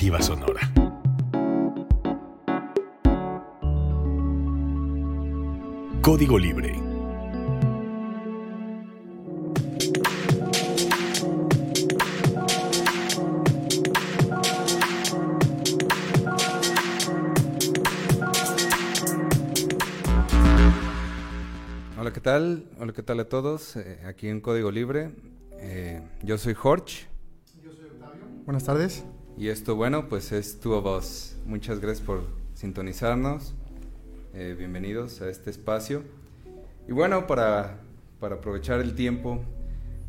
Sonora. 0.00 0.60
Código 6.00 6.38
Libre. 6.38 6.72
Hola, 21.98 22.12
¿qué 22.14 22.20
tal? 22.20 22.64
Hola, 22.78 22.92
¿qué 22.94 23.02
tal 23.02 23.20
a 23.20 23.28
todos? 23.28 23.76
Eh, 23.76 24.00
aquí 24.06 24.28
en 24.28 24.40
Código 24.40 24.70
Libre. 24.70 25.10
Eh, 25.58 26.00
yo 26.22 26.38
soy 26.38 26.54
Jorge. 26.54 27.06
Yo 27.62 27.70
soy 27.70 27.84
Octavio. 27.84 28.24
Buenas 28.46 28.64
tardes. 28.64 29.04
Y 29.40 29.48
esto, 29.48 29.74
bueno, 29.74 30.06
pues 30.06 30.32
es 30.32 30.60
Two 30.60 30.76
of 30.76 30.98
Us. 30.98 31.34
Muchas 31.46 31.80
gracias 31.80 32.06
por 32.06 32.24
sintonizarnos. 32.52 33.54
Eh, 34.34 34.54
bienvenidos 34.58 35.22
a 35.22 35.30
este 35.30 35.48
espacio. 35.48 36.02
Y 36.86 36.92
bueno, 36.92 37.26
para, 37.26 37.80
para, 38.20 38.34
aprovechar 38.34 38.80
el 38.80 38.94
tiempo, 38.94 39.42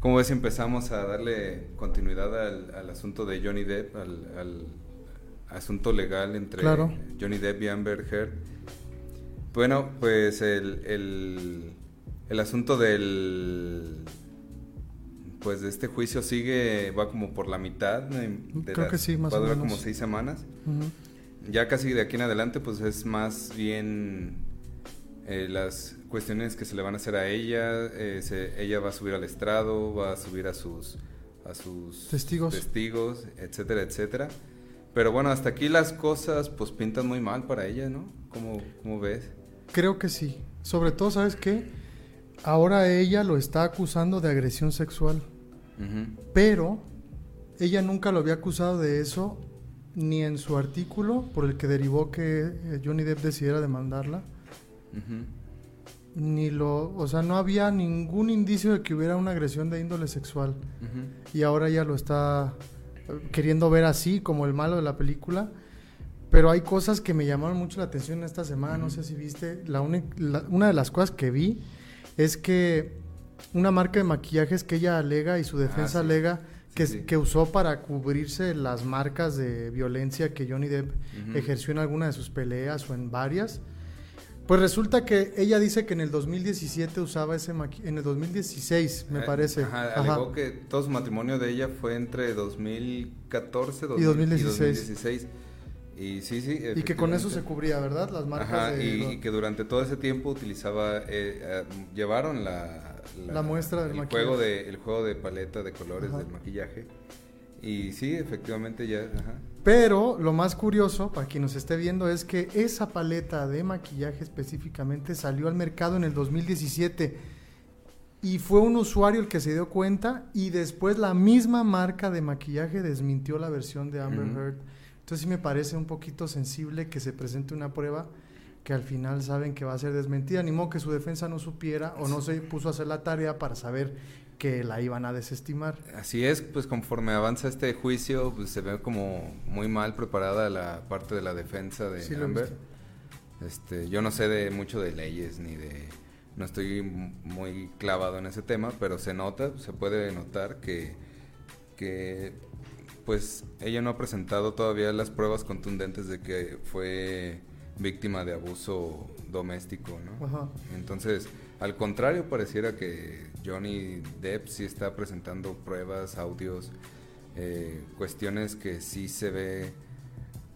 como 0.01 0.17
ves, 0.17 0.31
empezamos 0.31 0.91
a 0.91 1.05
darle 1.05 1.67
continuidad 1.77 2.45
al, 2.45 2.75
al 2.75 2.89
asunto 2.89 3.25
de 3.25 3.41
Johnny 3.41 3.63
Depp, 3.63 3.95
al, 3.95 4.37
al 4.37 4.65
asunto 5.47 5.93
legal 5.93 6.35
entre 6.35 6.59
claro. 6.59 6.93
Johnny 7.17 7.37
Depp 7.37 7.61
y 7.61 7.67
Amber 7.69 8.05
Heard. 8.11 8.33
Bueno, 9.53 9.91
pues 10.01 10.41
el, 10.41 10.83
el, 10.85 11.71
el 12.27 12.39
asunto 12.41 12.77
del 12.77 13.95
pues 15.41 15.61
este 15.63 15.87
juicio 15.87 16.21
sigue, 16.21 16.91
va 16.91 17.09
como 17.09 17.33
por 17.33 17.47
la 17.47 17.57
mitad. 17.57 18.01
De 18.03 18.37
Creo 18.65 18.77
las, 18.85 18.91
que 18.91 18.97
sí, 18.97 19.17
más 19.17 19.33
va 19.33 19.37
a 19.37 19.39
o 19.39 19.43
durar 19.43 19.57
menos. 19.57 19.71
como 19.73 19.81
seis 19.83 19.97
semanas. 19.97 20.45
Uh 20.65 20.71
-huh. 20.71 21.51
Ya 21.51 21.67
casi 21.67 21.91
de 21.93 22.01
aquí 22.01 22.15
en 22.15 22.21
adelante, 22.23 22.59
pues 22.59 22.79
es 22.81 23.05
más 23.05 23.51
bien 23.55 24.35
eh, 25.27 25.47
las 25.49 25.95
cuestiones 26.09 26.55
que 26.55 26.65
se 26.65 26.75
le 26.75 26.81
van 26.83 26.93
a 26.93 26.97
hacer 26.97 27.15
a 27.15 27.27
ella. 27.27 27.85
Eh, 27.87 28.21
se, 28.23 28.61
ella 28.61 28.79
va 28.79 28.89
a 28.89 28.91
subir 28.93 29.13
al 29.15 29.23
estrado, 29.23 29.93
va 29.95 30.13
a 30.13 30.17
subir 30.17 30.45
a 30.47 30.53
sus, 30.53 30.97
a 31.45 31.55
sus 31.55 32.07
testigos. 32.09 32.53
testigos, 32.53 33.25
etcétera, 33.37 33.81
etcétera. 33.81 34.27
Pero 34.93 35.11
bueno, 35.11 35.29
hasta 35.31 35.49
aquí 35.49 35.69
las 35.69 35.93
cosas 35.93 36.49
pues 36.49 36.69
pintan 36.71 37.07
muy 37.07 37.19
mal 37.21 37.47
para 37.47 37.65
ella, 37.65 37.89
¿no? 37.89 38.11
¿Cómo, 38.29 38.61
cómo 38.83 38.99
ves? 38.99 39.29
Creo 39.71 39.97
que 39.97 40.09
sí. 40.09 40.37
Sobre 40.63 40.91
todo, 40.91 41.09
¿sabes 41.11 41.35
qué? 41.35 41.63
Ahora 42.43 42.91
ella 42.91 43.23
lo 43.23 43.37
está 43.37 43.63
acusando 43.63 44.19
de 44.19 44.29
agresión 44.29 44.71
sexual. 44.71 45.21
Uh 45.81 45.83
-huh. 45.83 46.05
Pero 46.33 46.79
ella 47.59 47.81
nunca 47.81 48.11
lo 48.11 48.19
había 48.19 48.33
acusado 48.35 48.79
de 48.79 49.01
eso, 49.01 49.37
ni 49.95 50.23
en 50.23 50.37
su 50.37 50.57
artículo 50.57 51.29
por 51.33 51.45
el 51.45 51.57
que 51.57 51.67
derivó 51.67 52.11
que 52.11 52.41
eh, 52.41 52.81
Johnny 52.83 53.03
Depp 53.03 53.19
decidiera 53.19 53.59
demandarla. 53.61 54.23
Uh 54.93 54.97
-huh. 54.97 55.25
Ni 56.13 56.49
lo, 56.49 56.95
o 56.95 57.07
sea, 57.07 57.21
no 57.21 57.37
había 57.37 57.71
ningún 57.71 58.29
indicio 58.29 58.73
de 58.73 58.81
que 58.81 58.93
hubiera 58.93 59.15
una 59.15 59.31
agresión 59.31 59.69
de 59.69 59.79
índole 59.79 60.07
sexual. 60.07 60.49
Uh 60.49 60.85
-huh. 60.85 61.37
Y 61.37 61.43
ahora 61.43 61.69
ella 61.69 61.83
lo 61.83 61.95
está 61.95 62.53
eh, 63.07 63.29
queriendo 63.31 63.69
ver 63.69 63.85
así, 63.85 64.21
como 64.21 64.45
el 64.45 64.53
malo 64.53 64.75
de 64.75 64.81
la 64.81 64.97
película. 64.97 65.51
Pero 66.29 66.49
hay 66.49 66.61
cosas 66.61 67.01
que 67.01 67.13
me 67.13 67.25
llamaron 67.25 67.57
mucho 67.57 67.79
la 67.79 67.85
atención 67.85 68.23
esta 68.23 68.45
semana, 68.45 68.77
no 68.77 68.89
sé 68.89 69.03
si 69.03 69.15
viste. 69.15 69.63
La, 69.67 69.85
la 70.17 70.45
una 70.49 70.67
de 70.67 70.73
las 70.73 70.89
cosas 70.89 71.11
que 71.11 71.29
vi 71.29 71.59
es 72.15 72.37
que 72.37 73.00
una 73.53 73.71
marca 73.71 73.99
de 73.99 74.03
maquillajes 74.03 74.63
que 74.63 74.75
ella 74.75 74.97
alega 74.97 75.39
y 75.39 75.43
su 75.43 75.57
defensa 75.57 75.99
Ah, 75.99 76.01
sí. 76.03 76.07
alega 76.07 76.39
que, 76.73 76.87
Sí, 76.87 76.93
sí. 76.99 76.99
que 77.05 77.17
usó 77.17 77.51
para 77.51 77.81
cubrirse 77.81 78.55
las 78.55 78.85
marcas 78.85 79.35
de 79.37 79.69
violencia 79.71 80.33
que 80.33 80.47
Johnny 80.49 80.67
Depp 80.69 80.91
ejerció 81.35 81.71
en 81.71 81.79
alguna 81.79 82.05
de 82.07 82.13
sus 82.13 82.29
peleas 82.29 82.89
o 82.89 82.93
en 82.93 83.11
varias. 83.11 83.59
Pues 84.47 84.59
resulta 84.59 85.05
que 85.05 85.33
ella 85.37 85.59
dice 85.59 85.85
que 85.85 85.93
en 85.93 86.01
el 86.01 86.11
2017 86.11 86.99
usaba 87.01 87.35
ese 87.35 87.53
maquillaje, 87.53 87.89
en 87.89 87.97
el 87.97 88.03
2016 88.03 89.05
me 89.09 89.19
Eh, 89.19 89.23
parece. 89.25 89.63
Ajá, 89.63 89.83
Ajá. 89.91 90.01
alegó 90.15 90.31
que 90.31 90.49
todo 90.49 90.83
su 90.83 90.89
matrimonio 90.89 91.37
de 91.39 91.49
ella 91.51 91.69
fue 91.69 91.95
entre 91.95 92.33
2014 92.33 93.85
Y 93.97 94.01
2016. 94.03 94.59
y 94.59 94.93
2016. 94.93 95.27
Y 95.97 96.21
sí, 96.21 96.41
sí. 96.41 96.59
Y 96.75 96.81
que 96.83 96.95
con 96.95 97.13
eso 97.13 97.29
se 97.29 97.41
cubría, 97.41 97.79
¿verdad? 97.79 98.09
Las 98.09 98.25
marcas 98.25 98.49
Ajá, 98.49 98.71
de... 98.71 98.83
y, 98.85 99.03
y 99.03 99.17
que 99.19 99.29
durante 99.29 99.63
todo 99.65 99.83
ese 99.83 99.97
tiempo 99.97 100.29
utilizaba, 100.31 100.97
eh, 100.99 101.03
eh, 101.09 101.63
llevaron 101.93 102.43
la, 102.43 102.90
La 103.27 103.41
muestra 103.41 103.83
del 103.83 103.91
el 103.91 103.97
maquillaje. 103.97 104.25
juego 104.25 104.41
de 104.41 104.69
El 104.69 104.77
juego 104.77 105.03
de 105.03 105.15
paleta 105.15 105.63
de 105.63 105.71
colores 105.73 106.09
Ajá. 106.09 106.19
del 106.19 106.27
maquillaje. 106.27 106.87
Y 107.61 107.91
sí, 107.93 108.15
efectivamente 108.15 108.87
ya, 108.87 109.01
ajá. 109.03 109.35
Pero 109.63 110.17
lo 110.19 110.33
más 110.33 110.55
curioso, 110.55 111.11
para 111.11 111.27
quien 111.27 111.43
nos 111.43 111.55
esté 111.55 111.77
viendo, 111.77 112.09
es 112.09 112.25
que 112.25 112.47
esa 112.55 112.89
paleta 112.89 113.47
de 113.47 113.63
maquillaje 113.63 114.23
específicamente 114.23 115.13
salió 115.13 115.47
al 115.47 115.53
mercado 115.53 115.95
en 115.95 116.03
el 116.03 116.13
2017 116.15 117.17
y 118.23 118.39
fue 118.39 118.59
un 118.59 118.75
usuario 118.75 119.19
el 119.21 119.27
que 119.27 119.39
se 119.39 119.53
dio 119.53 119.69
cuenta 119.69 120.25
y 120.33 120.49
después 120.49 120.97
la 120.97 121.13
misma 121.13 121.63
marca 121.63 122.09
de 122.09 122.21
maquillaje 122.21 122.81
desmintió 122.81 123.37
la 123.37 123.49
versión 123.49 123.91
de 123.91 124.01
Amber. 124.01 124.27
Heard. 124.27 124.57
Entonces 124.99 125.19
sí 125.21 125.27
me 125.27 125.37
parece 125.37 125.75
un 125.77 125.85
poquito 125.85 126.27
sensible 126.27 126.89
que 126.89 126.99
se 126.99 127.13
presente 127.13 127.53
una 127.53 127.73
prueba 127.73 128.07
que 128.63 128.73
al 128.73 128.83
final 128.83 129.23
saben 129.23 129.53
que 129.53 129.65
va 129.65 129.73
a 129.73 129.77
ser 129.77 129.93
desmentida. 129.93 130.43
Ni 130.43 130.51
modo 130.51 130.69
que 130.69 130.79
su 130.79 130.91
defensa 130.91 131.27
no 131.27 131.39
supiera 131.39 131.93
o 131.97 132.07
no 132.07 132.21
se 132.21 132.41
puso 132.41 132.67
a 132.67 132.71
hacer 132.71 132.87
la 132.87 133.03
tarea 133.03 133.39
para 133.39 133.55
saber 133.55 133.95
que 134.37 134.63
la 134.63 134.81
iban 134.81 135.05
a 135.05 135.13
desestimar. 135.13 135.77
Así 135.95 136.25
es, 136.25 136.41
pues 136.41 136.65
conforme 136.67 137.11
avanza 137.11 137.47
este 137.47 137.73
juicio, 137.73 138.33
pues 138.35 138.49
se 138.49 138.61
ve 138.61 138.81
como 138.81 139.33
muy 139.45 139.67
mal 139.67 139.95
preparada 139.95 140.49
la 140.49 140.87
parte 140.89 141.15
de 141.15 141.21
la 141.21 141.33
defensa 141.33 141.89
de 141.89 142.01
Sí, 142.01 142.15
Amber. 142.15 142.51
Este, 143.45 143.89
yo 143.89 144.01
no 144.01 144.11
sé 144.11 144.27
de 144.27 144.51
mucho 144.51 144.79
de 144.79 144.91
leyes 144.91 145.39
ni 145.39 145.55
de 145.55 145.87
no 146.37 146.45
estoy 146.45 146.81
muy 146.81 147.69
clavado 147.77 148.17
en 148.17 148.25
ese 148.25 148.41
tema, 148.41 148.71
pero 148.79 148.97
se 148.97 149.13
nota, 149.13 149.57
se 149.57 149.73
puede 149.73 150.11
notar 150.11 150.59
que 150.59 150.95
que 151.81 152.33
pues 153.05 153.43
ella 153.59 153.81
no 153.81 153.89
ha 153.89 153.97
presentado 153.97 154.53
todavía 154.53 154.93
las 154.93 155.09
pruebas 155.09 155.43
contundentes 155.43 156.07
de 156.07 156.21
que 156.21 156.59
fue 156.63 157.41
víctima 157.81 158.23
de 158.25 158.33
abuso 158.33 159.09
doméstico, 159.31 159.99
¿no? 160.05 160.25
Ajá. 160.25 160.49
Entonces, 160.75 161.27
al 161.59 161.75
contrario, 161.75 162.29
pareciera 162.29 162.75
que 162.75 163.27
Johnny 163.45 164.01
Depp 164.21 164.47
sí 164.47 164.63
está 164.65 164.95
presentando 164.95 165.53
pruebas, 165.55 166.17
audios, 166.17 166.71
eh, 167.35 167.81
cuestiones 167.97 168.55
que 168.55 168.81
sí 168.81 169.07
se 169.07 169.29
ve, 169.31 169.73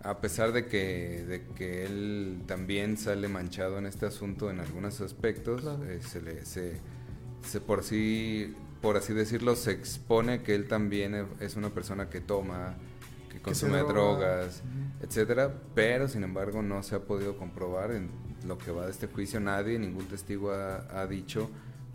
a 0.04 0.20
pesar 0.22 0.52
de 0.52 0.68
que, 0.68 1.24
de 1.28 1.44
que 1.56 1.86
él 1.86 2.42
también 2.46 2.98
sale 2.98 3.28
manchado 3.28 3.78
en 3.80 3.86
este 3.88 4.06
asunto 4.06 4.52
en 4.52 4.60
algunos 4.60 5.02
aspectos, 5.02 5.62
Claro. 5.62 5.84
eh, 5.86 6.00
se 6.02 6.22
le, 6.22 6.46
se, 6.46 6.74
se 7.48 7.60
por 7.62 7.84
sí, 7.84 8.54
por 8.82 8.98
así 8.98 9.14
decirlo, 9.14 9.56
se 9.56 9.72
expone 9.72 10.44
que 10.44 10.54
él 10.54 10.68
también 10.68 11.16
e- 11.16 11.26
es 11.40 11.56
una 11.56 11.70
persona 11.72 12.10
que 12.10 12.22
toma, 12.22 12.76
consume 13.46 13.78
droga. 13.80 13.94
drogas, 14.38 14.64
etcétera, 15.02 15.54
pero 15.74 16.08
sin 16.08 16.24
embargo 16.24 16.62
no 16.62 16.84
se 16.84 16.96
ha 16.96 17.00
podido 17.00 17.38
comprobar 17.38 17.92
en 17.92 18.10
lo 18.48 18.58
que 18.58 18.72
va 18.72 18.86
de 18.86 18.92
este 18.92 19.08
juicio 19.08 19.40
nadie, 19.40 19.80
ningún 19.80 20.06
testigo 20.08 20.52
ha, 20.52 20.86
ha 21.00 21.08
dicho 21.08 21.50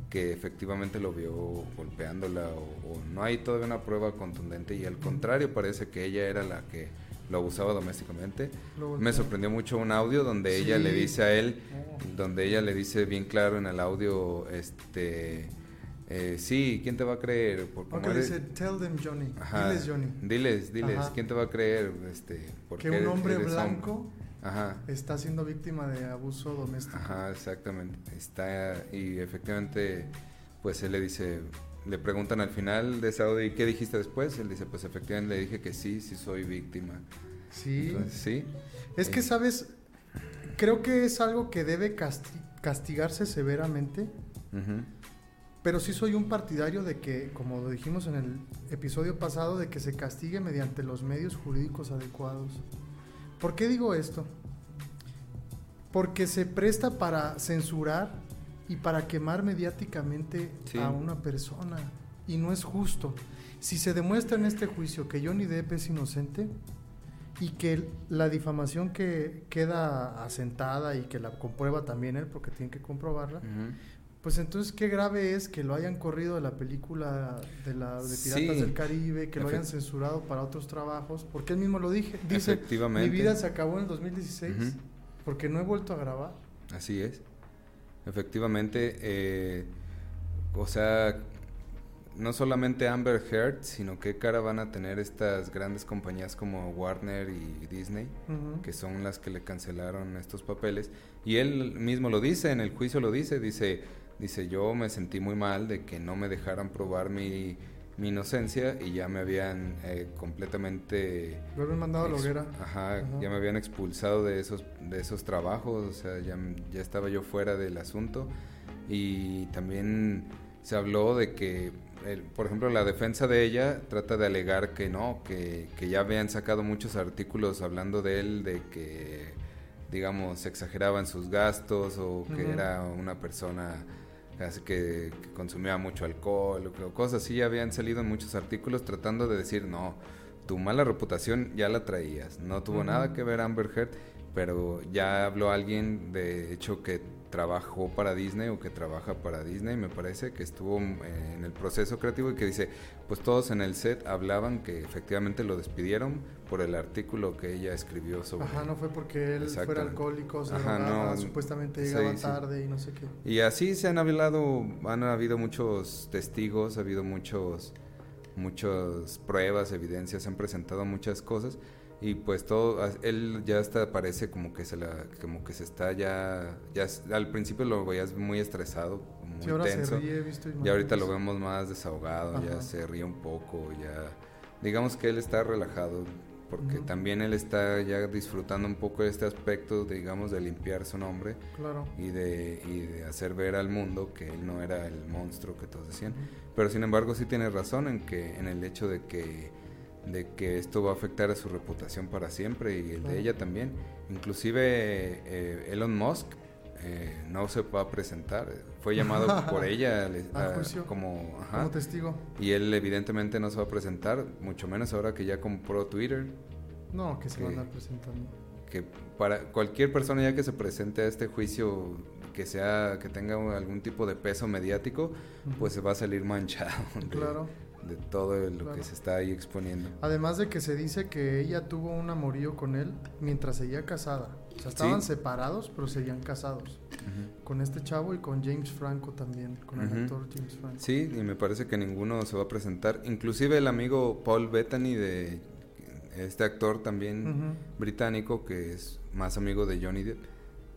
que 0.08 0.32
efectivamente 0.32 0.98
lo 0.98 1.12
vio 1.12 1.32
golpeándola 1.76 2.48
o, 2.48 2.92
o 2.92 3.00
no 3.14 3.22
hay 3.22 3.38
todavía 3.38 3.66
una 3.66 3.82
prueba 3.82 4.12
contundente 4.12 4.74
y 4.74 4.84
al 4.84 4.98
contrario 4.98 5.54
parece 5.54 5.88
que 5.88 6.04
ella 6.04 6.26
era 6.26 6.42
la 6.42 6.62
que 6.62 6.88
lo 7.30 7.38
abusaba 7.38 7.72
domésticamente. 7.72 8.50
Lo 8.76 8.96
Me 8.98 9.12
sorprendió 9.12 9.50
mucho 9.50 9.78
un 9.78 9.92
audio 9.92 10.24
donde 10.24 10.56
ella 10.56 10.78
le 10.78 10.92
dice 10.92 11.22
a 11.22 11.32
él, 11.32 11.60
Oh. 11.72 11.98
donde 12.16 12.44
ella 12.44 12.60
le 12.60 12.74
dice 12.74 13.04
bien 13.04 13.24
claro 13.24 13.56
en 13.58 13.66
el 13.66 13.78
audio, 13.78 14.48
este, 14.50 15.48
eh, 16.10 16.36
sí, 16.38 16.80
¿quién 16.82 16.96
te 16.96 17.04
va 17.04 17.14
a 17.14 17.18
creer? 17.18 17.66
Por 17.66 17.84
cómo 17.88 17.98
Ok, 17.98 18.06
le 18.08 18.12
eres- 18.12 18.28
dice, 18.30 18.40
tell 18.40 18.78
them 18.78 18.96
Johnny. 19.02 19.32
Ajá, 19.40 19.68
Diles 19.70 19.88
Johnny. 19.88 20.12
Diles, 20.22 20.72
diles, 20.72 20.98
Ajá. 20.98 21.12
¿quién 21.14 21.26
te 21.26 21.34
va 21.34 21.44
a 21.44 21.48
creer? 21.50 21.92
Este, 22.10 22.46
porque 22.68 22.82
Que 22.84 22.90
un 22.90 22.96
eres- 22.96 23.08
hombre 23.08 23.34
eres 23.34 23.46
blanco 23.46 24.10
Ajá. 24.42 24.76
está 24.88 25.16
siendo 25.18 25.44
víctima 25.44 25.86
de 25.86 26.04
abuso 26.06 26.52
doméstico. 26.54 26.96
Ajá, 26.98 27.30
exactamente. 27.30 27.98
Está 28.16 28.74
y 28.92 29.18
efectivamente, 29.18 30.06
pues 30.62 30.82
él 30.82 30.92
le 30.92 31.00
dice, 31.00 31.40
le 31.86 31.98
preguntan 31.98 32.40
al 32.40 32.50
final 32.50 33.00
de 33.00 33.08
ese 33.10 33.22
audio, 33.22 33.42
¿y 33.44 33.52
qué 33.52 33.64
dijiste 33.64 33.96
después? 33.96 34.38
Él 34.38 34.48
dice, 34.48 34.66
pues 34.66 34.84
efectivamente 34.84 35.34
le 35.36 35.40
dije 35.42 35.60
que 35.60 35.72
sí, 35.72 36.00
sí 36.00 36.16
soy 36.16 36.42
víctima. 36.44 37.00
Sí. 37.50 37.88
Entonces, 37.90 38.20
sí. 38.20 38.44
es 38.96 39.08
que, 39.08 39.20
Eh, 39.20 39.22
¿sabes? 39.22 39.68
Creo 40.56 40.82
que 40.82 41.04
es 41.04 41.20
algo 41.20 41.50
que 41.50 41.64
debe 41.64 41.96
casti- 41.96 42.28
castigarse 42.60 43.24
severamente, 43.26 44.02
ujú, 44.52 44.82
pero 45.62 45.78
sí 45.80 45.92
soy 45.92 46.14
un 46.14 46.28
partidario 46.28 46.82
de 46.82 47.00
que, 47.00 47.30
como 47.34 47.60
lo 47.60 47.68
dijimos 47.70 48.06
en 48.06 48.14
el 48.14 48.40
episodio 48.70 49.18
pasado, 49.18 49.58
de 49.58 49.68
que 49.68 49.80
se 49.80 49.94
castigue 49.94 50.40
mediante 50.40 50.82
los 50.82 51.02
medios 51.02 51.36
jurídicos 51.36 51.90
adecuados. 51.90 52.60
¿Por 53.40 53.54
qué 53.54 53.68
digo 53.68 53.94
esto? 53.94 54.24
Porque 55.92 56.26
se 56.26 56.46
presta 56.46 56.98
para 56.98 57.38
censurar 57.38 58.12
y 58.68 58.76
para 58.76 59.06
quemar 59.08 59.42
mediáticamente 59.42 60.50
Sí. 60.66 60.78
a 60.78 60.88
una 60.90 61.16
persona. 61.20 61.76
Y 62.26 62.36
no 62.36 62.52
es 62.52 62.62
justo. 62.64 63.14
Si 63.58 63.76
se 63.76 63.92
demuestra 63.92 64.38
en 64.38 64.46
este 64.46 64.66
juicio 64.66 65.08
que 65.08 65.24
Johnny 65.26 65.46
Depp 65.46 65.72
es 65.72 65.88
inocente, 65.88 66.48
y 67.40 67.50
que 67.52 67.88
la 68.10 68.28
difamación 68.28 68.90
que 68.90 69.44
queda 69.48 70.22
asentada 70.24 70.94
y 70.96 71.04
que 71.04 71.18
la 71.18 71.30
comprueba 71.38 71.86
también 71.86 72.16
él, 72.18 72.26
porque 72.26 72.50
tiene 72.50 72.70
que 72.70 72.82
comprobarla. 72.82 73.40
Pues 74.22 74.36
entonces 74.38 74.72
qué 74.72 74.88
grave 74.88 75.34
es 75.34 75.48
que 75.48 75.64
lo 75.64 75.74
hayan 75.74 75.96
corrido 75.96 76.34
de 76.34 76.40
la 76.42 76.52
película 76.52 77.40
de, 77.64 77.74
la, 77.74 78.02
de 78.02 78.16
Piratas 78.16 78.34
Sí. 78.34 78.46
del 78.60 78.72
Caribe, 78.74 79.30
que 79.30 79.40
lo 79.40 79.48
hayan 79.48 79.64
censurado 79.64 80.20
para 80.22 80.42
otros 80.42 80.66
trabajos, 80.66 81.26
porque 81.32 81.54
él 81.54 81.58
mismo 81.58 81.78
lo 81.78 81.90
dije, 81.90 82.18
dice, 82.28 82.52
Efectivamente. 82.52 83.08
mi 83.08 83.14
vida 83.16 83.34
se 83.36 83.46
acabó 83.46 83.76
en 83.76 83.82
el 83.84 83.88
2016 83.88 84.56
Ujú. 84.56 84.66
porque 85.24 85.48
no 85.48 85.58
he 85.60 85.62
vuelto 85.64 85.94
a 85.94 85.96
grabar. 85.96 86.32
Así 86.74 87.00
es. 87.00 87.20
Efectivamente, 88.06 88.96
eh, 89.00 89.64
o 90.54 90.66
sea, 90.66 91.16
no 92.16 92.32
solamente 92.32 92.88
Amber 92.88 93.22
Heard, 93.30 93.58
sino 93.62 93.98
qué 94.00 94.18
cara 94.18 94.40
van 94.40 94.58
a 94.58 94.70
tener 94.72 94.98
estas 94.98 95.50
grandes 95.52 95.84
compañías 95.84 96.36
como 96.36 96.70
Warner 96.70 97.30
y 97.30 97.66
Disney, 97.66 98.08
que 98.62 98.72
son 98.72 99.02
las 99.04 99.18
que 99.18 99.30
le 99.30 99.42
cancelaron 99.42 100.16
estos 100.16 100.42
papeles. 100.42 100.90
Y 101.24 101.36
él 101.36 101.72
mismo 101.72 102.10
lo 102.10 102.20
dice, 102.20 102.50
en 102.50 102.60
el 102.60 102.70
juicio 102.70 103.00
lo 103.00 103.12
dice, 103.12 103.38
dice, 103.38 103.82
dice, 104.20 104.48
yo 104.48 104.74
me 104.74 104.88
sentí 104.90 105.18
muy 105.20 105.34
mal 105.34 105.66
de 105.68 105.84
que 105.84 105.98
no 105.98 106.14
me 106.16 106.28
dejaran 106.28 106.68
probar 106.68 107.08
mi, 107.10 107.56
mi 107.96 108.08
inocencia 108.08 108.76
y 108.80 108.92
ya 108.92 109.08
me 109.08 109.20
habían 109.20 109.74
eh, 109.84 110.08
completamente... 110.16 111.38
Lo 111.56 111.62
habían 111.64 111.78
mandado 111.78 112.06
a 112.06 112.08
la 112.10 112.16
hoguera. 112.16 112.46
Ajá, 112.60 112.98
Ajá. 112.98 113.06
ya 113.20 113.30
me 113.30 113.36
habían 113.36 113.56
expulsado 113.56 114.24
de 114.24 114.40
esos, 114.40 114.64
de 114.88 115.00
esos 115.00 115.24
trabajos, 115.24 115.86
o 115.88 115.92
sea, 115.92 116.18
ya, 116.20 116.36
ya 116.72 116.80
estaba 116.80 117.08
yo 117.08 117.22
fuera 117.22 117.56
del 117.56 117.76
asunto. 117.78 118.28
Y 118.88 119.46
también 119.46 120.24
se 120.62 120.76
habló 120.76 121.16
de 121.16 121.34
que, 121.34 121.72
el- 122.06 122.22
por 122.22 122.46
ejemplo, 122.46 122.68
la 122.70 122.84
defensa 122.84 123.26
de 123.26 123.44
ella 123.44 123.80
trata 123.88 124.16
de 124.16 124.26
alegar 124.26 124.74
que 124.74 124.88
no, 124.88 125.20
que, 125.24 125.68
que 125.78 125.88
ya 125.88 126.00
habían 126.00 126.28
sacado 126.28 126.62
muchos 126.62 126.96
artículos 126.96 127.62
hablando 127.62 128.02
de 128.02 128.20
él, 128.20 128.42
de 128.42 128.62
que, 128.70 129.32
digamos, 129.90 130.46
exageraban 130.46 131.06
sus 131.06 131.30
gastos 131.30 131.98
o 131.98 132.26
que 132.34 132.50
era 132.50 132.82
una 132.82 133.16
persona 133.20 133.84
que, 134.64 135.12
que 135.22 135.28
consumía 135.34 135.76
mucho 135.76 136.04
alcohol 136.04 136.66
o 136.66 136.94
cosas 136.94 137.22
así, 137.22 137.36
ya 137.36 137.46
habían 137.46 137.72
salido 137.72 138.00
en 138.00 138.08
muchos 138.08 138.34
artículos 138.34 138.84
tratando 138.84 139.28
de 139.28 139.36
decir, 139.36 139.64
no, 139.64 139.94
tu 140.46 140.58
mala 140.58 140.82
reputación 140.82 141.52
ya 141.56 141.68
la 141.68 141.84
traías, 141.84 142.40
no 142.40 142.62
tuvo 142.62 142.82
nada 142.82 143.12
que 143.12 143.22
ver 143.22 143.40
Amber 143.40 143.70
Heard, 143.76 143.90
pero 144.34 144.80
ya 144.92 145.26
habló 145.26 145.50
alguien 145.50 146.12
de 146.12 146.52
hecho 146.52 146.82
que 146.82 147.00
trabajó 147.30 147.88
para 147.88 148.14
Disney 148.14 148.48
o 148.48 148.58
que 148.58 148.70
trabaja 148.70 149.14
para 149.14 149.42
Disney, 149.44 149.76
me 149.76 149.88
parece 149.88 150.32
que 150.32 150.42
estuvo 150.42 150.78
mm, 150.78 150.98
en 151.36 151.44
el 151.44 151.52
proceso 151.52 151.98
creativo 151.98 152.30
y 152.30 152.34
que 152.34 152.44
dice, 152.44 152.68
pues 153.08 153.20
todos 153.20 153.50
en 153.50 153.62
el 153.62 153.74
set 153.74 154.06
hablaban 154.06 154.62
que 154.62 154.80
efectivamente 154.80 155.44
lo 155.44 155.56
despidieron 155.56 156.20
por 156.48 156.60
el 156.60 156.74
artículo 156.74 157.36
que 157.36 157.54
ella 157.54 157.72
escribió 157.72 158.24
sobre 158.24 158.44
Ajá, 158.44 158.64
no 158.64 158.76
fue 158.76 158.88
porque 158.88 159.36
él 159.36 159.48
fuera 159.48 159.82
alcohólico, 159.82 160.44
se 160.44 160.54
Ajá, 160.54 160.78
drogaba, 160.78 161.14
no, 161.14 161.20
supuestamente 161.20 161.82
llegaba 161.82 162.16
sí. 162.16 162.22
tarde 162.22 162.64
y 162.64 162.68
no 162.68 162.78
sé 162.78 162.92
qué. 162.92 163.06
Y 163.24 163.40
así 163.40 163.74
se 163.76 163.88
han 163.88 163.98
hablado, 163.98 164.66
han 164.84 165.02
habido 165.04 165.38
muchos 165.38 166.08
testigos, 166.10 166.76
ha 166.76 166.80
habido 166.80 167.04
muchos, 167.04 167.72
muchas 168.34 169.18
pruebas, 169.26 169.72
evidencias, 169.72 170.24
se 170.24 170.28
han 170.28 170.34
presentado 170.34 170.84
muchas 170.84 171.22
cosas 171.22 171.58
y 172.00 172.14
pues 172.14 172.46
todo, 172.46 172.88
él 173.02 173.42
ya 173.44 173.58
hasta 173.58 173.92
parece 173.92 174.30
como 174.30 174.52
que 174.54 174.64
se 174.64 174.76
la, 174.76 175.04
como 175.20 175.44
que 175.44 175.52
se 175.52 175.64
está 175.64 175.92
ya, 175.92 176.58
ya 176.74 176.86
al 177.12 177.30
principio 177.30 177.64
lo 177.64 177.84
veías 177.84 178.14
muy 178.14 178.40
estresado, 178.40 179.02
muy 179.24 179.42
Sí, 179.42 179.50
ahora 179.50 179.64
tenso, 179.64 179.96
se 179.96 180.00
ríe, 180.00 180.20
visto 180.20 180.48
y 180.64 180.68
ahorita 180.68 180.96
lo 180.96 181.08
vemos 181.08 181.38
más 181.38 181.68
desahogado, 181.68 182.42
ya 182.42 182.52
Ajá. 182.52 182.62
se 182.62 182.86
ríe 182.86 183.04
un 183.04 183.20
poco, 183.20 183.70
ya, 183.80 184.10
digamos 184.62 184.96
que 184.96 185.08
él 185.10 185.18
está 185.18 185.42
relajado 185.44 186.04
porque 186.48 186.78
Ujú. 186.78 186.84
también 186.86 187.22
él 187.22 187.32
está 187.32 187.80
ya 187.82 188.04
disfrutando 188.08 188.66
un 188.66 188.74
poco 188.74 189.04
de 189.04 189.08
este 189.10 189.24
aspecto, 189.24 189.84
digamos, 189.84 190.32
de 190.32 190.40
limpiar 190.40 190.84
su 190.84 190.98
nombre 190.98 191.36
Claro. 191.56 191.86
y 191.96 192.08
de, 192.08 192.60
y 192.66 192.80
de 192.80 193.04
hacer 193.04 193.34
ver 193.34 193.54
al 193.54 193.68
mundo 193.68 194.12
que 194.12 194.28
él 194.28 194.44
no 194.44 194.60
era 194.60 194.84
el 194.88 195.06
monstruo 195.06 195.56
que 195.56 195.68
todos 195.68 195.86
decían. 195.86 196.12
Pero 196.56 196.68
sin 196.68 196.82
embargo 196.82 197.14
sí 197.14 197.24
tiene 197.24 197.48
razón 197.50 197.86
en 197.86 198.00
que 198.00 198.34
en 198.36 198.48
el 198.48 198.64
hecho 198.64 198.88
de 198.88 199.02
que 199.06 199.52
de 200.06 200.28
que 200.34 200.58
esto 200.58 200.82
va 200.82 200.90
a 200.90 200.94
afectar 200.94 201.30
a 201.30 201.36
su 201.36 201.48
reputación 201.48 202.06
para 202.08 202.30
siempre 202.30 202.78
y 202.78 202.90
el 202.92 203.02
de 203.02 203.18
ella 203.20 203.36
también. 203.36 203.72
Inclusive 204.10 204.60
eh, 205.26 205.68
Elon 205.72 205.96
Musk 205.96 206.26
eh, 206.82 207.14
no 207.28 207.46
se 207.48 207.60
va 207.62 207.82
a 207.82 207.90
presentar, 207.90 208.48
fue 208.80 208.96
llamado 208.96 209.26
por 209.50 209.64
ella 209.64 210.06
A 210.34 210.46
a- 210.54 210.84
como 210.86 211.36
ajá, 211.42 211.58
Como 211.58 211.70
testigo. 211.70 212.14
y 212.40 212.52
él 212.52 212.72
evidentemente 212.72 213.38
no 213.38 213.50
se 213.50 213.58
va 213.58 213.64
a 213.64 213.68
presentar, 213.68 214.24
mucho 214.40 214.66
menos 214.68 214.92
ahora 214.94 215.12
que 215.14 215.24
ya 215.26 215.40
compró 215.40 215.86
Twitter, 215.86 216.26
No, 216.92 217.18
que 217.18 217.28
se 217.28 217.40
va 217.42 217.48
a 217.48 217.50
andar 217.50 217.66
presentando. 217.70 218.30
que 218.70 218.82
para 219.18 219.40
cualquier 219.52 219.92
persona 219.92 220.22
ya 220.22 220.34
que 220.34 220.42
se 220.42 220.52
presente 220.52 221.02
a 221.02 221.06
este 221.06 221.26
juicio 221.26 221.96
que 222.32 222.46
sea 222.46 222.98
que 223.02 223.08
tenga 223.10 223.34
algún 223.56 223.80
tipo 223.82 224.06
de 224.06 224.14
peso 224.16 224.46
mediático, 224.48 225.12
pues 225.58 225.72
se 225.74 225.80
va 225.82 225.92
a 225.92 225.94
salir 225.94 226.24
manchado 226.24 226.70
Claro. 227.10 227.46
De 227.90 227.96
todo 227.96 228.36
lo 228.48 228.58
Claro. 228.64 228.74
que 228.76 228.82
se 228.84 228.94
está 228.94 229.16
ahí 229.16 229.30
exponiendo. 229.30 229.90
Además 230.00 230.38
de 230.38 230.48
que 230.48 230.60
se 230.62 230.74
dice 230.76 231.08
que 231.08 231.40
ella 231.40 231.68
tuvo 231.68 231.90
un 231.94 232.08
amorío 232.08 232.56
con 232.56 232.76
él 232.76 232.92
mientras 233.20 233.56
seguía 233.56 233.84
casada. 233.84 234.36
O 234.56 234.58
sea, 234.62 234.68
estaban 234.70 235.00
Sí. 235.02 235.08
separados, 235.08 235.70
pero 235.74 235.86
seguían 235.88 236.20
casados. 236.20 236.62
Ujú. 236.90 237.44
Con 237.44 237.60
este 237.60 237.82
chavo 237.82 238.14
y 238.14 238.18
con 238.18 238.42
James 238.42 238.70
Franco 238.70 239.12
también, 239.12 239.56
con 239.66 239.80
el 239.80 239.88
Ujú. 239.88 239.96
actor 240.00 240.28
James 240.34 240.56
Franco. 240.56 240.76
Sí, 240.78 241.10
y 241.14 241.22
me 241.22 241.34
parece 241.34 241.66
que 241.66 241.76
ninguno 241.78 242.22
se 242.26 242.36
va 242.36 242.44
a 242.44 242.48
presentar. 242.48 243.00
Inclusive 243.04 243.58
el 243.58 243.66
amigo 243.66 244.22
Paul 244.24 244.48
Bettany 244.48 244.94
de 244.94 245.40
este 246.16 246.44
actor 246.44 246.82
también 246.82 247.26
Ujú. 247.26 247.54
británico 247.78 248.44
que 248.44 248.72
es 248.72 249.00
más 249.14 249.36
amigo 249.38 249.66
de 249.66 249.80
Johnny 249.84 250.02
Depp, 250.02 250.18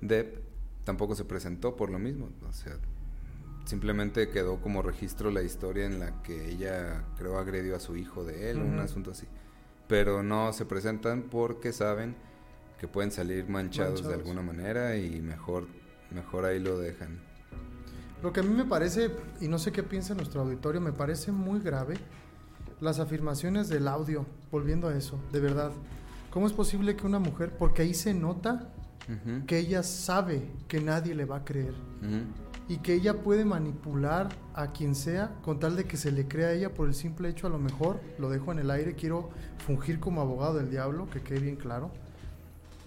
Depp, 0.02 0.38
tampoco 0.84 1.16
se 1.16 1.26
presentó 1.26 1.76
por 1.76 1.90
lo 1.90 2.00
mismo. 2.00 2.30
O 2.48 2.54
sea, 2.54 2.78
simplemente 3.66 4.30
quedó 4.30 4.60
como 4.60 4.82
registro 4.82 5.32
la 5.32 5.42
historia 5.42 5.86
en 5.86 6.00
la 6.00 6.22
que 6.24 6.50
ella 6.50 7.04
creo 7.18 7.38
agredió 7.38 7.76
a 7.76 7.80
su 7.80 7.96
hijo 7.96 8.24
de 8.24 8.52
él, 8.52 8.62
un 8.62 8.80
asunto 8.80 9.12
así. 9.12 9.28
Pero 9.88 10.24
no 10.24 10.54
se 10.54 10.66
presentan 10.66 11.24
porque 11.24 11.72
saben 11.72 12.16
que 12.80 12.88
pueden 12.88 13.12
salir 13.12 13.48
manchados, 13.48 14.08
de 14.08 14.14
alguna 14.14 14.42
manera 14.42 14.98
y 14.98 15.22
mejor, 15.22 15.68
mejor 16.12 16.46
ahí 16.46 16.60
lo 16.60 16.78
dejan. 16.78 17.22
Lo 18.22 18.32
que 18.32 18.40
a 18.40 18.44
mí 18.44 18.54
me 18.54 18.66
parece, 18.66 19.12
y 19.42 19.48
no 19.48 19.60
sé 19.60 19.72
qué 19.72 19.84
piensa 19.84 20.16
nuestro 20.16 20.42
auditorio, 20.42 20.80
me 20.80 20.94
parece 20.94 21.32
muy 21.32 21.60
grave 21.60 21.96
las 22.80 23.00
afirmaciones 23.00 23.70
del 23.70 23.88
audio, 23.88 24.26
volviendo 24.52 24.88
a 24.88 24.96
eso, 24.98 25.20
de 25.32 25.40
verdad. 25.40 25.72
¿Cómo 26.30 26.48
es 26.48 26.54
posible 26.54 26.96
que 26.96 27.06
una 27.06 27.20
mujer, 27.20 27.56
porque 27.58 27.84
ahí 27.84 27.94
se 27.94 28.14
nota 28.14 28.70
que 29.48 29.58
ella 29.58 29.84
sabe 29.84 30.50
que 30.68 30.80
nadie 30.80 31.14
le 31.14 31.26
va 31.26 31.38
a 31.38 31.44
creer 31.44 31.74
ujú. 32.02 32.24
Y 32.68 32.78
que 32.78 32.94
ella 32.94 33.22
puede 33.22 33.46
manipular 33.46 34.30
a 34.54 34.72
quien 34.72 34.96
sea 34.96 35.36
con 35.44 35.60
tal 35.60 35.76
de 35.76 35.86
que 35.86 35.98
se 35.98 36.12
le 36.12 36.28
crea 36.28 36.48
a 36.48 36.52
ella 36.54 36.74
por 36.74 36.88
el 36.88 36.94
simple 36.94 37.30
hecho, 37.30 37.48
a 37.48 37.50
lo 37.50 37.60
mejor, 37.60 38.00
lo 38.18 38.30
dejo 38.30 38.52
en 38.52 38.60
el 38.60 38.72
aire, 38.72 38.96
quiero 38.96 39.30
fungir 39.66 40.00
como 40.00 40.22
abogado 40.22 40.56
del 40.56 40.70
diablo, 40.70 41.10
que 41.10 41.22
quede 41.22 41.40
bien 41.40 41.56
claro. 41.56 41.92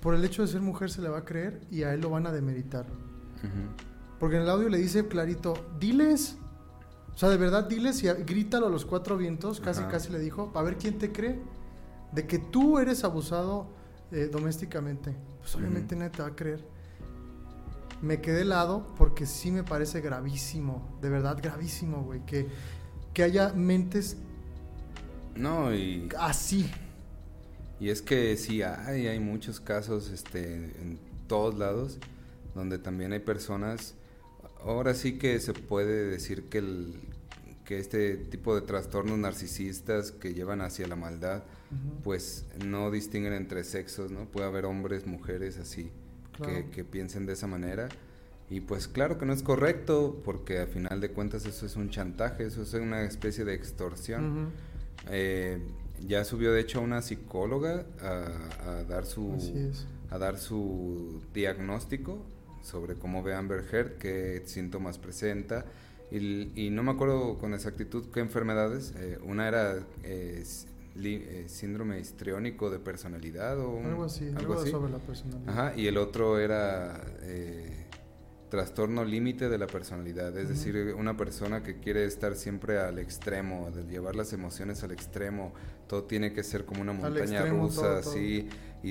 Por 0.00 0.14
el 0.14 0.25
hecho 0.25 0.42
de 0.42 0.49
ser 0.49 0.61
mujer 0.61 0.90
se 0.90 1.02
le 1.02 1.09
va 1.09 1.18
a 1.18 1.25
creer 1.25 1.61
y 1.71 1.83
a 1.83 1.92
él 1.92 2.00
lo 2.00 2.11
van 2.11 2.26
a 2.26 2.33
demeritar. 2.33 2.87
Porque 4.18 4.37
en 4.37 4.42
el 4.42 4.50
audio 4.50 4.68
le 4.68 4.78
dice 4.78 5.06
clarito, 5.06 5.54
diles. 5.78 6.37
O 7.14 7.18
sea, 7.18 7.28
de 7.28 7.37
verdad, 7.37 7.64
diles 7.64 8.02
y 8.02 8.09
grítalo 8.09 8.66
a 8.66 8.71
los 8.71 8.85
cuatro 8.85 9.16
vientos, 9.16 9.61
casi 9.61 9.80
Ajá. 9.80 9.90
casi 9.90 10.11
le 10.11 10.18
dijo, 10.18 10.52
a 10.54 10.62
ver 10.62 10.76
quién 10.76 10.99
te 10.99 11.12
cree 11.12 11.40
de 12.12 12.26
que 12.26 12.38
tú 12.38 12.78
eres 12.78 13.04
abusado 13.04 13.68
eh, 14.11 14.28
domésticamente. 14.30 15.14
Pues 15.40 15.54
obviamente 15.56 15.97
nadie 15.97 16.11
te 16.11 16.23
va 16.23 16.28
a 16.28 16.37
creer. 16.37 16.75
Me 18.02 18.20
quedé 18.20 18.42
helado 18.42 18.94
porque 18.96 19.26
sí 19.26 19.50
me 19.50 19.64
parece 19.64 20.00
gravísimo, 20.00 20.98
de 21.00 21.08
verdad 21.10 21.38
gravísimo, 21.42 22.02
güey, 22.04 22.24
que, 22.26 22.48
que 23.14 23.22
haya 23.22 23.52
mentes 23.54 24.18
No, 25.34 25.74
y, 25.74 26.08
así. 26.18 26.70
y 27.78 27.90
es 27.90 28.02
que 28.02 28.36
sí 28.36 28.62
hay, 28.62 29.06
hay 29.06 29.20
muchos 29.20 29.60
casos 29.60 30.10
este, 30.10 30.54
en 30.80 30.98
todos 31.26 31.56
lados 31.58 31.98
donde 32.54 32.78
también 32.78 33.12
hay 33.12 33.20
personas, 33.20 33.94
ahora 34.60 34.94
sí 34.94 35.18
que 35.18 35.38
se 35.40 35.52
puede 35.54 36.06
decir 36.06 36.48
que, 36.48 36.58
el, 36.58 37.00
que 37.64 37.78
este 37.78 38.16
tipo 38.16 38.54
de 38.54 38.62
trastornos 38.62 39.18
narcisistas 39.18 40.10
que 40.12 40.32
llevan 40.34 40.62
hacia 40.62 40.86
la 40.86 40.96
maldad, 40.96 41.44
pues 42.02 42.46
no 42.64 42.90
distinguen 42.90 43.34
entre 43.34 43.64
sexos, 43.64 44.10
¿no? 44.10 44.26
Puede 44.30 44.46
haber 44.46 44.64
hombres, 44.64 45.06
mujeres 45.06 45.58
así, 45.58 45.92
Claro. 46.37 46.52
que, 46.52 46.71
que 46.71 46.85
piensen 46.85 47.26
de 47.26 47.33
esa 47.35 47.47
manera. 47.47 47.88
Y 48.49 48.61
pues 48.61 48.87
claro 48.87 49.19
que 49.19 49.26
no 49.26 49.33
es 49.33 49.43
correcto, 49.43 50.21
porque 50.25 50.61
a 50.61 50.66
final 50.66 51.00
de 51.00 51.11
cuentas 51.11 51.47
eso 51.47 51.66
es 51.66 51.75
un 51.76 51.90
chantaje, 51.90 52.45
eso 52.47 52.62
es 52.62 52.73
una 52.75 53.02
especie 53.02 53.45
de 53.45 53.55
extorsión. 53.55 54.31
Ujú. 54.33 54.50
Eh, 55.11 55.59
ya 56.07 56.25
subió 56.25 56.52
de 56.52 56.61
hecho 56.61 56.81
una 56.81 57.02
psicóloga 57.02 57.87
a, 58.00 58.71
a 58.71 58.85
dar 58.85 59.07
su 59.07 59.37
a 60.11 60.19
dar 60.19 60.38
su 60.38 61.21
diagnóstico 61.35 62.19
sobre 62.62 62.95
cómo 62.95 63.23
ve 63.23 63.35
Amber 63.35 63.64
Heard, 63.73 63.99
qué 63.99 64.43
síntomas 64.47 64.99
presenta 64.99 65.64
y, 66.11 66.50
y 66.55 66.71
no 66.71 66.83
me 66.85 66.93
acuerdo 66.93 67.38
con 67.38 67.55
exactitud 67.55 68.05
qué 68.12 68.21
enfermedades. 68.21 68.93
eh, 68.99 69.19
una 69.25 69.49
era 69.49 69.78
eh, 70.05 70.45
síndrome 71.48 72.00
histriónico 72.00 72.70
de 72.70 72.78
personalidad 72.78 73.58
o 73.60 73.70
un- 73.70 73.86
Algo 73.86 74.04
así, 74.04 74.26
algo 74.28 74.38
algo 74.40 74.60
así. 74.60 74.70
sobre 74.70 74.92
la 74.92 74.98
personalidad. 74.98 75.48
Ajá, 75.50 75.72
y 75.76 75.86
el 75.86 75.96
otro 75.98 76.38
era 76.38 77.00
eh, 77.22 77.84
trastorno 78.48 79.04
límite 79.04 79.48
de 79.48 79.58
la 79.58 79.66
personalidad, 79.66 80.36
es 80.38 80.48
decir, 80.48 80.94
una 80.96 81.16
persona 81.16 81.62
que 81.62 81.80
quiere 81.80 82.04
estar 82.04 82.36
siempre 82.36 82.78
al 82.78 82.98
extremo, 82.98 83.70
de 83.72 83.82
llevar 83.84 84.14
las 84.14 84.32
emociones 84.32 84.82
al 84.84 84.92
extremo, 84.92 85.52
todo 85.88 86.04
tiene 86.04 86.32
que 86.32 86.42
ser 86.44 86.64
como 86.64 86.80
una 86.80 86.92
montaña 86.92 87.38
extremo, 87.40 87.64
rusa, 87.64 87.80
todo, 87.82 88.00
todo. 88.00 88.10
así, 88.12 88.48
y, 88.83 88.90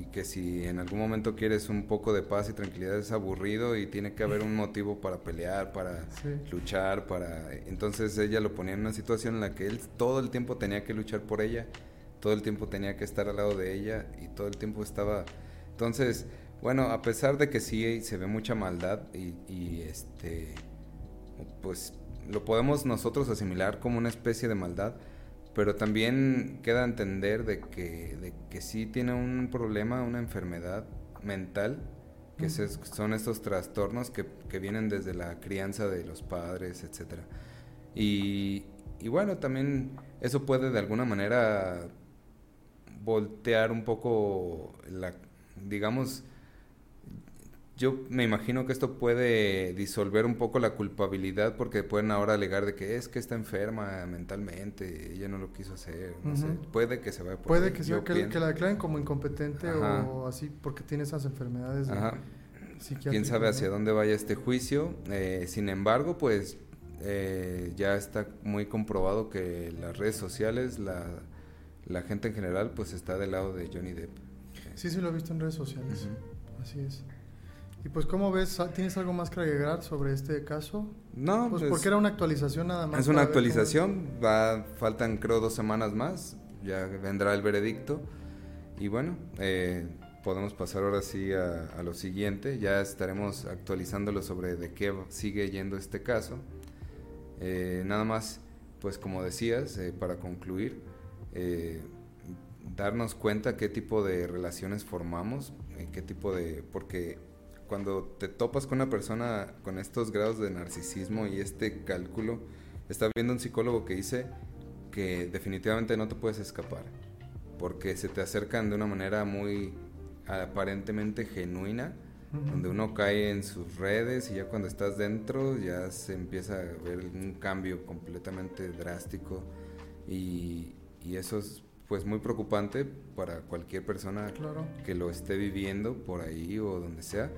y 0.00 0.08
que 0.12 0.24
si 0.24 0.64
en 0.64 0.78
algún 0.78 0.98
momento 0.98 1.36
quieres 1.36 1.68
un 1.68 1.86
poco 1.86 2.12
de 2.12 2.22
paz 2.22 2.48
y 2.50 2.52
tranquilidad 2.52 2.98
es 2.98 3.12
aburrido 3.12 3.76
y 3.76 3.86
tiene 3.86 4.14
que 4.14 4.22
haber 4.24 4.42
un 4.42 4.54
motivo 4.56 5.00
para 5.00 5.18
pelear, 5.22 5.72
para 5.72 6.04
Sí. 6.22 6.28
luchar, 6.50 7.06
para... 7.06 7.52
Entonces 7.66 8.16
ella 8.18 8.40
lo 8.40 8.54
ponía 8.54 8.74
en 8.74 8.80
una 8.80 8.92
situación 8.92 9.34
en 9.36 9.40
la 9.40 9.54
que 9.54 9.66
él 9.66 9.78
todo 9.96 10.20
el 10.20 10.30
tiempo 10.30 10.56
tenía 10.56 10.82
que 10.84 10.94
luchar 10.94 11.20
por 11.20 11.40
ella, 11.40 11.66
todo 12.20 12.32
el 12.32 12.42
tiempo 12.42 12.68
tenía 12.68 12.96
que 12.96 13.04
estar 13.04 13.28
al 13.28 13.36
lado 13.36 13.54
de 13.56 13.74
ella 13.74 14.06
y 14.22 14.28
todo 14.28 14.48
el 14.48 14.56
tiempo 14.56 14.82
estaba... 14.82 15.24
Entonces, 15.70 16.26
bueno, 16.62 16.84
a 16.84 17.02
pesar 17.02 17.36
de 17.38 17.50
que 17.50 17.60
sí 17.60 18.00
se 18.00 18.16
ve 18.16 18.26
mucha 18.26 18.54
maldad 18.54 19.02
y, 19.12 19.34
y, 19.52 19.82
este, 19.82 20.54
pues 21.62 21.92
lo 22.28 22.44
podemos 22.44 22.86
nosotros 22.86 23.28
asimilar 23.28 23.78
como 23.78 23.98
una 23.98 24.08
especie 24.08 24.48
de 24.48 24.54
maldad, 24.54 24.94
pero 25.56 25.74
también 25.74 26.60
queda 26.62 26.84
entender 26.84 27.46
de 27.46 27.60
que, 27.60 28.14
de 28.20 28.34
que 28.50 28.60
sí 28.60 28.84
tiene 28.84 29.14
un 29.14 29.48
problema, 29.50 30.02
una 30.02 30.18
enfermedad 30.18 30.84
mental, 31.22 31.78
que 32.36 32.50
son 32.50 33.14
estos 33.14 33.40
trastornos 33.40 34.10
que, 34.10 34.26
que 34.50 34.58
vienen 34.58 34.90
desde 34.90 35.14
la 35.14 35.40
crianza 35.40 35.88
de 35.88 36.04
los 36.04 36.22
padres, 36.22 36.84
etcétera. 36.84 37.22
Y, 37.94 38.66
y 39.00 39.08
bueno, 39.08 39.38
también 39.38 39.92
eso 40.20 40.44
puede 40.44 40.70
de 40.70 40.78
alguna 40.78 41.06
manera 41.06 41.88
voltear 43.02 43.72
un 43.72 43.84
poco 43.84 44.74
la, 44.90 45.14
digamos, 45.64 46.22
yo 47.76 48.04
me 48.08 48.24
imagino 48.24 48.64
que 48.66 48.72
esto 48.72 48.98
puede 48.98 49.74
disolver 49.74 50.24
un 50.24 50.36
poco 50.36 50.58
la 50.58 50.70
culpabilidad 50.74 51.56
porque 51.56 51.82
pueden 51.82 52.10
ahora 52.10 52.34
alegar 52.34 52.64
de 52.64 52.74
que 52.74 52.96
es 52.96 53.08
que 53.08 53.18
está 53.18 53.34
enferma 53.34 54.06
mentalmente, 54.06 55.12
ella 55.12 55.28
no 55.28 55.36
lo 55.38 55.52
quiso 55.52 55.74
hacer, 55.74 56.14
no 56.24 56.34
sé. 56.36 56.46
Puede 56.72 57.00
que 57.00 57.12
se 57.12 57.22
vaya 57.22 57.36
por 57.36 57.46
Puede 57.48 57.66
ahí, 57.66 57.72
que 57.72 57.84
sea 57.84 58.02
que, 58.02 58.14
la 58.40 58.46
declaren 58.48 58.76
como 58.76 58.98
incompetente 58.98 59.68
Ajá. 59.68 60.04
o 60.04 60.26
así 60.26 60.50
porque 60.62 60.82
tiene 60.84 61.04
esas 61.04 61.24
enfermedades 61.26 61.88
de- 61.88 61.92
Ajá. 61.92 62.18
Quién 63.02 63.24
sabe 63.24 63.48
hacia 63.48 63.68
dónde 63.70 63.90
vaya 63.92 64.14
este 64.14 64.34
juicio. 64.34 64.94
Eh, 65.10 65.46
sin 65.48 65.68
embargo, 65.70 66.18
pues 66.18 66.58
eh, 67.00 67.72
ya 67.76 67.94
está 67.96 68.26
muy 68.42 68.66
comprobado 68.66 69.30
que 69.30 69.72
las 69.80 69.96
redes 69.96 70.16
sociales, 70.16 70.78
la, 70.78 71.06
la 71.86 72.02
gente 72.02 72.28
en 72.28 72.34
general, 72.34 72.72
pues 72.74 72.92
está 72.92 73.16
del 73.18 73.30
lado 73.32 73.54
de 73.54 73.68
Johnny 73.72 73.92
Depp. 73.92 74.10
Sí, 74.74 74.90
sí 74.90 75.00
lo 75.00 75.08
he 75.08 75.12
visto 75.12 75.32
en 75.32 75.40
redes 75.40 75.54
sociales. 75.54 76.06
Ujú. 76.06 76.62
Así 76.62 76.80
es. 76.80 77.02
Y 77.86 77.88
pues, 77.88 78.04
¿cómo 78.04 78.32
ves? 78.32 78.60
¿Tienes 78.74 78.96
algo 78.96 79.12
más 79.12 79.30
que 79.30 79.38
agregar 79.38 79.80
sobre 79.80 80.12
este 80.12 80.42
caso? 80.42 80.90
No, 81.14 81.48
Pues 81.48 81.60
pues, 81.62 81.70
porque 81.70 81.86
era 81.86 81.96
una 81.96 82.08
actualización 82.08 82.66
nada 82.66 82.88
más. 82.88 82.98
es 82.98 83.06
una 83.06 83.18
cómo- 83.18 83.26
actualización. 83.28 84.08
Va, 84.22 84.64
faltan 84.76 85.18
creo 85.18 85.38
dos 85.38 85.54
semanas 85.54 85.92
más. 85.94 86.36
Ya 86.64 86.84
vendrá 86.86 87.32
el 87.32 87.42
veredicto. 87.42 88.00
Y 88.80 88.88
bueno, 88.88 89.16
eh, 89.38 89.86
podemos 90.24 90.52
pasar 90.52 90.82
ahora 90.82 91.00
sí 91.00 91.32
a, 91.32 91.68
a 91.78 91.84
lo 91.84 91.94
siguiente. 91.94 92.58
Ya 92.58 92.80
estaremos 92.80 93.44
actualizándolo 93.44 94.20
sobre 94.20 94.56
de 94.56 94.72
qué 94.72 94.92
sigue 95.08 95.48
yendo 95.50 95.76
este 95.76 96.02
caso. 96.02 96.38
Eh, 97.40 97.84
nada 97.86 98.02
más, 98.02 98.40
pues 98.80 98.98
como 98.98 99.22
decías, 99.22 99.78
eh, 99.78 99.92
para 99.96 100.16
concluir, 100.16 100.82
darnos 102.74 103.14
cuenta 103.14 103.56
qué 103.56 103.68
tipo 103.68 104.02
de 104.02 104.26
relaciones 104.26 104.84
formamos, 104.84 105.52
qué 105.92 106.02
tipo 106.02 106.34
de... 106.34 106.64
porque 106.72 107.24
cuando 107.68 108.04
te 108.18 108.28
topas 108.28 108.66
con 108.66 108.78
una 108.80 108.90
persona 108.90 109.54
con 109.62 109.78
estos 109.78 110.12
grados 110.12 110.38
de 110.38 110.50
narcisismo 110.50 111.26
y 111.26 111.40
este 111.40 111.84
cálculo, 111.84 112.40
está 112.88 113.10
viendo 113.14 113.32
un 113.32 113.40
psicólogo 113.40 113.84
que 113.84 113.94
dice 113.96 114.26
que 114.90 115.26
definitivamente 115.26 115.96
no 115.96 116.08
te 116.08 116.14
puedes 116.14 116.38
escapar, 116.38 116.84
porque 117.58 117.96
se 117.96 118.08
te 118.08 118.20
acercan 118.20 118.70
de 118.70 118.76
una 118.76 118.86
manera 118.86 119.24
muy 119.24 119.72
aparentemente 120.26 121.24
genuina, 121.24 121.94
Ujú. 122.34 122.50
donde 122.50 122.68
uno 122.68 122.92
cae 122.92 123.30
en 123.30 123.44
sus 123.44 123.76
redes 123.76 124.30
y 124.32 124.34
ya 124.34 124.46
cuando 124.46 124.66
estás 124.66 124.98
dentro 124.98 125.56
ya 125.58 125.90
se 125.92 126.12
empieza 126.14 126.54
a 126.54 126.64
ver 126.84 126.98
un 127.14 127.34
cambio 127.38 127.86
completamente 127.86 128.68
drástico 128.70 129.44
y, 130.08 130.74
y 131.04 131.16
eso 131.16 131.38
es 131.38 131.62
pues 131.86 132.04
muy 132.04 132.18
preocupante 132.18 132.84
para 132.84 133.42
cualquier 133.42 133.86
persona 133.86 134.32
Claro. 134.32 134.66
que 134.84 134.96
lo 134.96 135.08
esté 135.08 135.36
viviendo 135.36 135.94
por 135.94 136.20
ahí 136.20 136.58
o 136.58 136.80
donde 136.80 137.02
sea. 137.04 137.30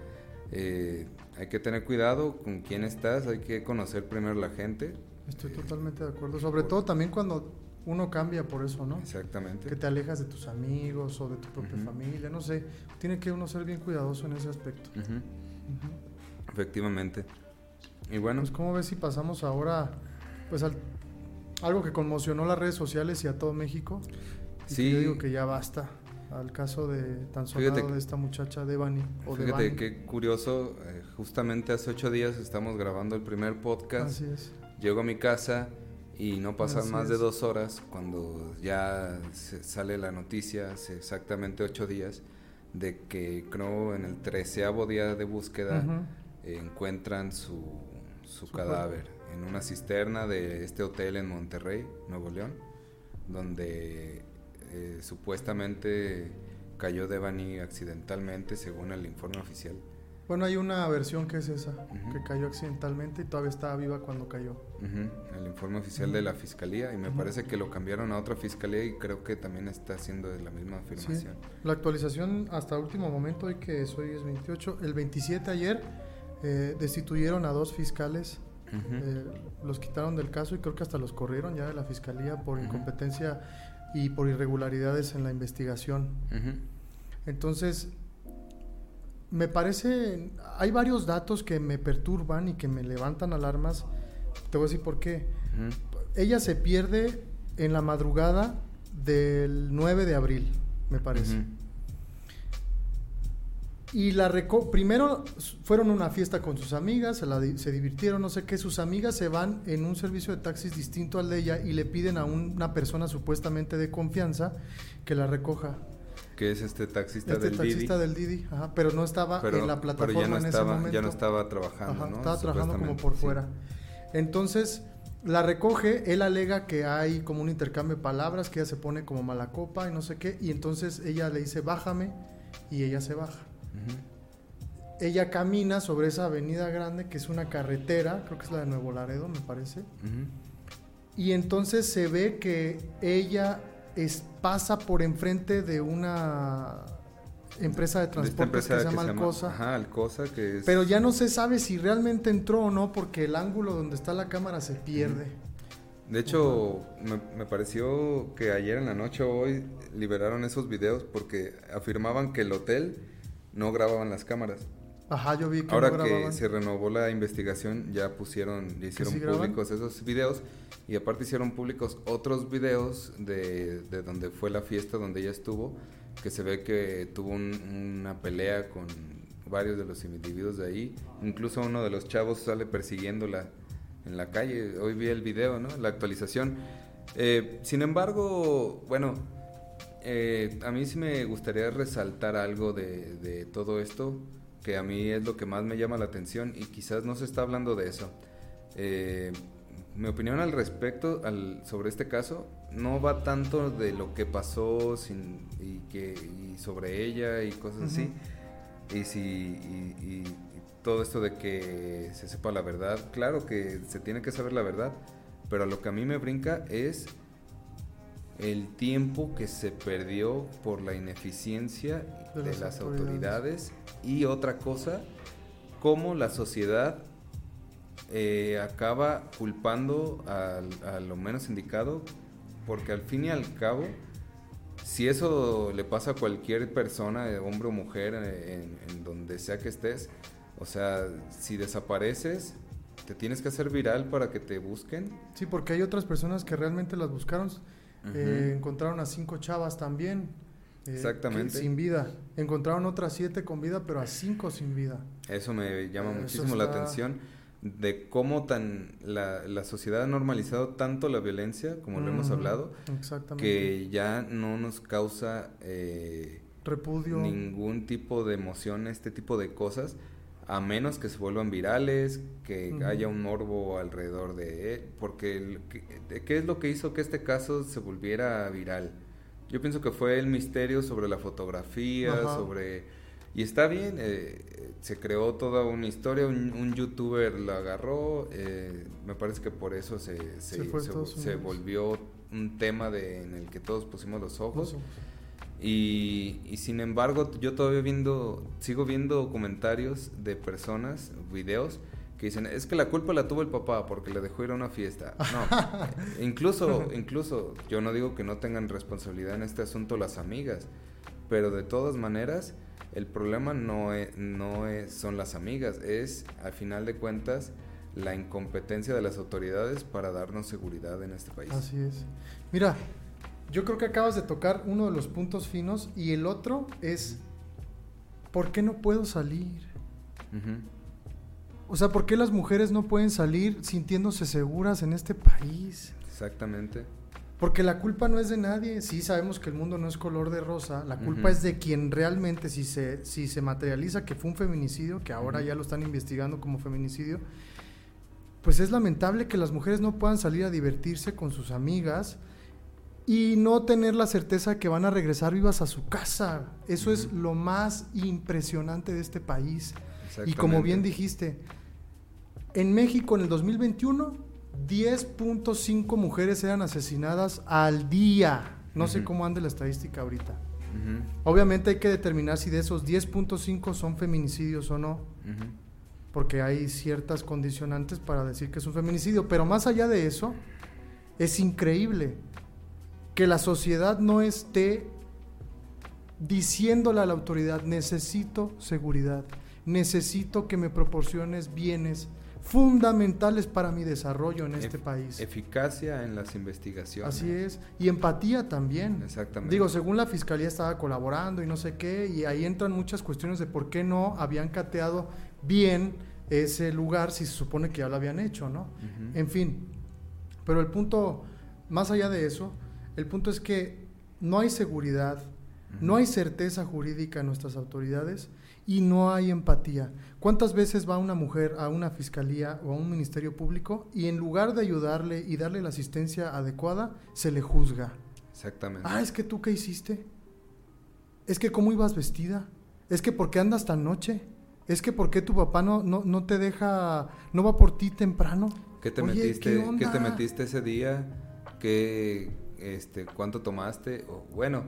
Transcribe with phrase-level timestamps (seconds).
[0.50, 4.94] Eh, hay que tener cuidado con quién estás, hay que conocer primero la gente.
[5.28, 6.40] Estoy totalmente de acuerdo.
[6.40, 7.52] Sobre todo también cuando
[7.86, 8.98] uno cambia por eso, ¿no?
[8.98, 9.68] Exactamente.
[9.68, 12.64] Que te alejas de tus amigos o de tu propia familia, no sé.
[12.98, 14.90] Tiene que uno ser bien cuidadoso en ese aspecto.
[16.52, 17.24] Efectivamente.
[18.10, 19.90] Y bueno, Pues, ¿cómo ves si pasamos ahora,
[20.48, 20.72] pues, al
[21.62, 24.00] algo que conmocionó las redes sociales y a todo México?
[24.06, 24.92] Y que Sí.
[24.92, 25.88] yo digo que ya basta.
[26.30, 29.02] Al caso de tan Fíjate sonado que- de esta muchacha Devani.
[29.26, 29.76] O fíjate Devani.
[29.76, 34.10] qué curioso, eh, justamente hace ocho días estamos grabando el primer podcast.
[34.10, 34.52] Así es.
[34.80, 35.68] Llego a mi casa
[36.18, 37.20] y no pasan Así más de es.
[37.20, 42.22] dos horas cuando ya se- sale la noticia, hace exactamente ocho días,
[42.74, 45.92] de que creo en el treceavo día de búsqueda Ujú.
[46.44, 47.64] eh, encuentran su,
[48.24, 52.52] su Su cadáver en una cisterna de este hotel en Monterrey, Nuevo León,
[53.26, 54.22] donde
[54.72, 56.30] eh, supuestamente
[56.76, 59.76] cayó Devani accidentalmente, según el informe oficial.
[60.28, 61.72] Bueno, hay una versión que es esa,
[62.12, 64.56] que cayó accidentalmente y todavía estaba viva cuando cayó.
[64.82, 68.84] El informe oficial de la fiscalía y me parece que lo cambiaron a otra fiscalía
[68.84, 71.34] y creo que también está haciendo la misma afirmación.
[71.64, 75.80] La actualización hasta último momento, hoy que es hoy es 28, el 27 ayer
[76.42, 78.38] eh, destituyeron a dos fiscales,
[78.70, 79.24] eh,
[79.64, 82.60] los quitaron del caso y creo que hasta los corrieron ya de la fiscalía por
[82.60, 83.40] incompetencia
[83.94, 86.08] y por irregularidades en la investigación.
[87.26, 87.88] Entonces,
[89.30, 93.84] me parece, hay varios datos que me perturban y que me levantan alarmas.
[94.50, 95.28] Te voy a decir por qué.
[96.14, 97.24] Ella se pierde
[97.56, 98.62] en la madrugada
[99.04, 100.52] del 9 de abril,
[100.90, 101.44] me parece.
[103.94, 105.24] Y la reco primero
[105.64, 108.58] fueron a una fiesta con sus amigas, se, la di- se divirtieron, no sé qué.
[108.58, 111.86] Sus amigas se van en un servicio de taxis distinto al de ella y le
[111.86, 114.52] piden a un- una persona supuestamente de confianza
[115.06, 115.78] que la recoja.
[116.36, 118.14] Que es este taxista Este del taxista Didi.
[118.14, 120.64] del Didi, ajá, pero no estaba pero, en la pero plataforma ya no en estaba,
[120.70, 120.94] ese momento.
[120.94, 122.16] ya no estaba trabajando, Ajá, ¿no?
[122.18, 123.20] estaba trabajando como por sí.
[123.22, 123.48] fuera.
[124.12, 124.82] Entonces,
[125.24, 129.04] la recoge, él alega que hay como un intercambio de palabras, que ella se pone
[129.04, 132.12] como mala copa y no sé qué, y entonces ella le dice, bájame,
[132.70, 133.38] y ella se baja.
[135.00, 138.66] Ella camina sobre esa avenida grande, que es una carretera, creo que es la de
[138.66, 139.82] Nuevo Laredo, me parece,
[141.16, 143.60] y entonces se ve que ella
[143.96, 146.84] es, pasa por enfrente de una
[147.60, 149.48] empresa de transporte que se llama llama- Alcosa.
[149.48, 150.64] Ajá, Alcosa, que es...
[150.64, 154.12] Pero ya no se sabe si realmente entró o no porque el ángulo donde está
[154.14, 155.26] la cámara se pierde.
[156.08, 161.02] De hecho, me, me pareció que ayer en la noche o hoy liberaron esos videos
[161.04, 162.96] porque afirmaban que el hotel
[163.52, 164.66] no grababan las cámaras.
[165.10, 169.14] Ajá, yo vi que Ahora no que se renovó la investigación, ya pusieron, ya hicieron
[169.14, 169.38] sí graban?
[169.40, 170.42] públicos esos videos
[170.86, 175.74] y aparte hicieron públicos otros videos de, de donde fue la fiesta donde ella estuvo,
[176.22, 178.86] que se ve que tuvo un- una pelea con
[179.48, 180.94] varios de los individuos de ahí.
[181.22, 183.48] Incluso uno de los chavos sale persiguiéndola
[184.04, 184.76] en la calle.
[184.78, 185.68] Hoy vi el video, ¿no?
[185.78, 186.56] La actualización.
[187.14, 189.14] Eh, sin embargo, bueno,
[190.02, 194.20] eh, a mí sí me gustaría resaltar algo de, de todo esto,
[194.62, 197.24] que a mí es lo que más me llama la atención y quizás no se
[197.24, 198.10] está hablando de eso.
[198.76, 199.32] Eh,
[199.94, 204.96] mi opinión al respecto, al, sobre este caso, no va tanto de lo que pasó
[204.96, 208.12] sin, y, que, y sobre ella y cosas así.
[208.94, 210.24] Y, si, y
[210.82, 214.62] todo esto de que se sepa la verdad, claro que se tiene que saber la
[214.62, 214.92] verdad,
[215.50, 217.06] pero lo que a mí me brinca es
[218.38, 222.04] el tiempo que se perdió por la ineficiencia
[222.34, 223.10] De de, las las autoridades.
[223.70, 223.72] autoridades
[224.04, 225.00] y otra cosa,
[225.80, 227.02] cómo la sociedad
[228.10, 232.02] eh, acaba culpando al- a lo menos indicado,
[232.66, 233.84] porque al fin y al cabo,
[234.84, 239.38] si eso le pasa a cualquier persona, eh, hombre o mujer, eh, en, en donde
[239.38, 240.08] sea que estés,
[240.58, 242.54] o sea, si desapareces,
[243.06, 245.10] te tienes que hacer viral para que te busquen.
[245.34, 247.50] Sí, porque hay otras personas que realmente las buscaron.
[248.14, 250.28] Eh, encontraron a cinco chavas también.
[250.86, 251.58] eh, Exactamente.
[251.58, 252.12] sin vida.
[252.36, 255.00] Encontraron otras siete con vida, pero a cinco sin vida.
[255.28, 257.18] Eso me llama muchísimo la atención
[257.60, 262.72] de cómo tan la, la sociedad ha normalizado tanto la violencia, como lo hemos hablado,
[263.36, 267.18] que ya no nos causa eh, Repudio.
[267.18, 269.96] ningún tipo de emoción este tipo de cosas,
[270.48, 275.58] a menos que se vuelvan virales, que haya un morbo alrededor de él, porque
[276.24, 278.92] ¿qué, es lo que hizo que este caso se volviera viral?
[279.50, 282.84] Yo pienso que fue el misterio sobre la fotografía, sobre...
[283.34, 288.86] Y está bien, eh, se creó toda una historia, un, un youtuber la agarró, eh,
[289.06, 290.64] me parece que por eso se, se,
[291.04, 291.98] Se volvió
[292.32, 294.76] un tema de, en el que todos pusimos los ojos.
[295.60, 301.80] Y, y sin embargo, yo todavía viendo, sigo viendo comentarios de personas, videos,
[302.18, 304.54] que dicen, es que la culpa la tuvo el papá porque le dejó ir a
[304.54, 305.14] una fiesta.
[305.18, 310.66] No, incluso, incluso, yo no digo que no tengan responsabilidad en este asunto las amigas,
[311.28, 312.54] pero de todas maneras,
[312.92, 317.52] el problema no, es, no es, son las amigas, es, al final de cuentas,
[317.94, 321.52] la incompetencia de las autoridades para darnos seguridad en este país.
[321.52, 322.04] Así es.
[322.50, 322.76] Mira,
[323.50, 327.18] yo creo que acabas de tocar uno de los puntos finos y el otro es,
[328.30, 329.66] ¿por qué no puedo salir?
[331.68, 335.94] O sea, ¿por qué las mujeres no pueden salir sintiéndose seguras en este país?
[336.06, 336.84] Exactamente.
[337.38, 338.82] Porque la culpa no es de nadie.
[338.82, 340.84] Sí, sabemos que el mundo no es color de rosa.
[340.84, 345.04] La culpa es de quien realmente, si se, si se materializa que fue un feminicidio,
[345.04, 347.20] que ahora ya lo están investigando como feminicidio,
[348.42, 352.18] pues es lamentable que las mujeres no puedan salir a divertirse con sus amigas
[353.08, 356.52] y no tener la certeza que van a regresar vivas a su casa.
[356.68, 359.74] Eso es lo más impresionante de este país.
[360.26, 361.40] Y como bien dijiste,
[362.52, 364.14] en México en el 2021,
[364.68, 368.58] 10.5 mujeres eran asesinadas al día.
[368.74, 370.38] No sé cómo ande la estadística ahorita.
[371.24, 375.00] Obviamente hay que determinar si de esos 10.5 son feminicidios o no,
[376.12, 379.28] porque hay ciertas condicionantes para decir que es un feminicidio.
[379.28, 380.34] Pero más allá de eso,
[381.18, 382.16] es increíble
[383.18, 384.86] que la sociedad no esté
[386.20, 389.24] diciéndole a la autoridad, necesito seguridad,
[389.66, 392.06] necesito que me proporciones bienes
[392.42, 395.18] fundamentales para mi desarrollo en este país.
[395.18, 397.12] Eficacia en las investigaciones.
[397.12, 397.58] Así es.
[397.80, 399.02] Y empatía también.
[399.02, 399.52] Exactamente.
[399.52, 403.40] Digo, según la fiscalía estaba colaborando y no sé qué, y ahí entran muchas cuestiones
[403.40, 405.08] de por qué no habían cateado
[405.42, 405.96] bien
[406.30, 408.68] ese lugar si se supone que ya lo habían hecho, ¿no?
[409.12, 409.66] En fin,
[410.44, 411.24] pero el punto,
[411.68, 412.52] más allá de eso,
[412.98, 413.86] el punto es que
[414.20, 415.22] no hay seguridad,
[415.80, 418.28] no hay certeza jurídica en nuestras autoridades
[418.66, 419.92] y no hay empatía.
[420.18, 424.16] ¿Cuántas veces va una mujer a una fiscalía o a un ministerio público y en
[424.16, 427.92] lugar de ayudarle y darle la asistencia adecuada, se le juzga?
[428.32, 428.88] Exactamente.
[428.90, 430.04] Ah, es que tú qué hiciste.
[431.28, 432.48] Es que cómo ibas vestida.
[432.90, 434.22] Es que por qué andas tan noche.
[434.66, 437.90] Es que por qué tu papá no, no, no te deja, no va por ti
[437.90, 438.48] temprano.
[438.82, 439.40] ¿Qué te Oye, metiste?
[439.40, 441.06] ¿qué ¿qué, te metiste ese día?
[441.60, 444.64] ¿Qué, este, cuánto tomaste, o bueno,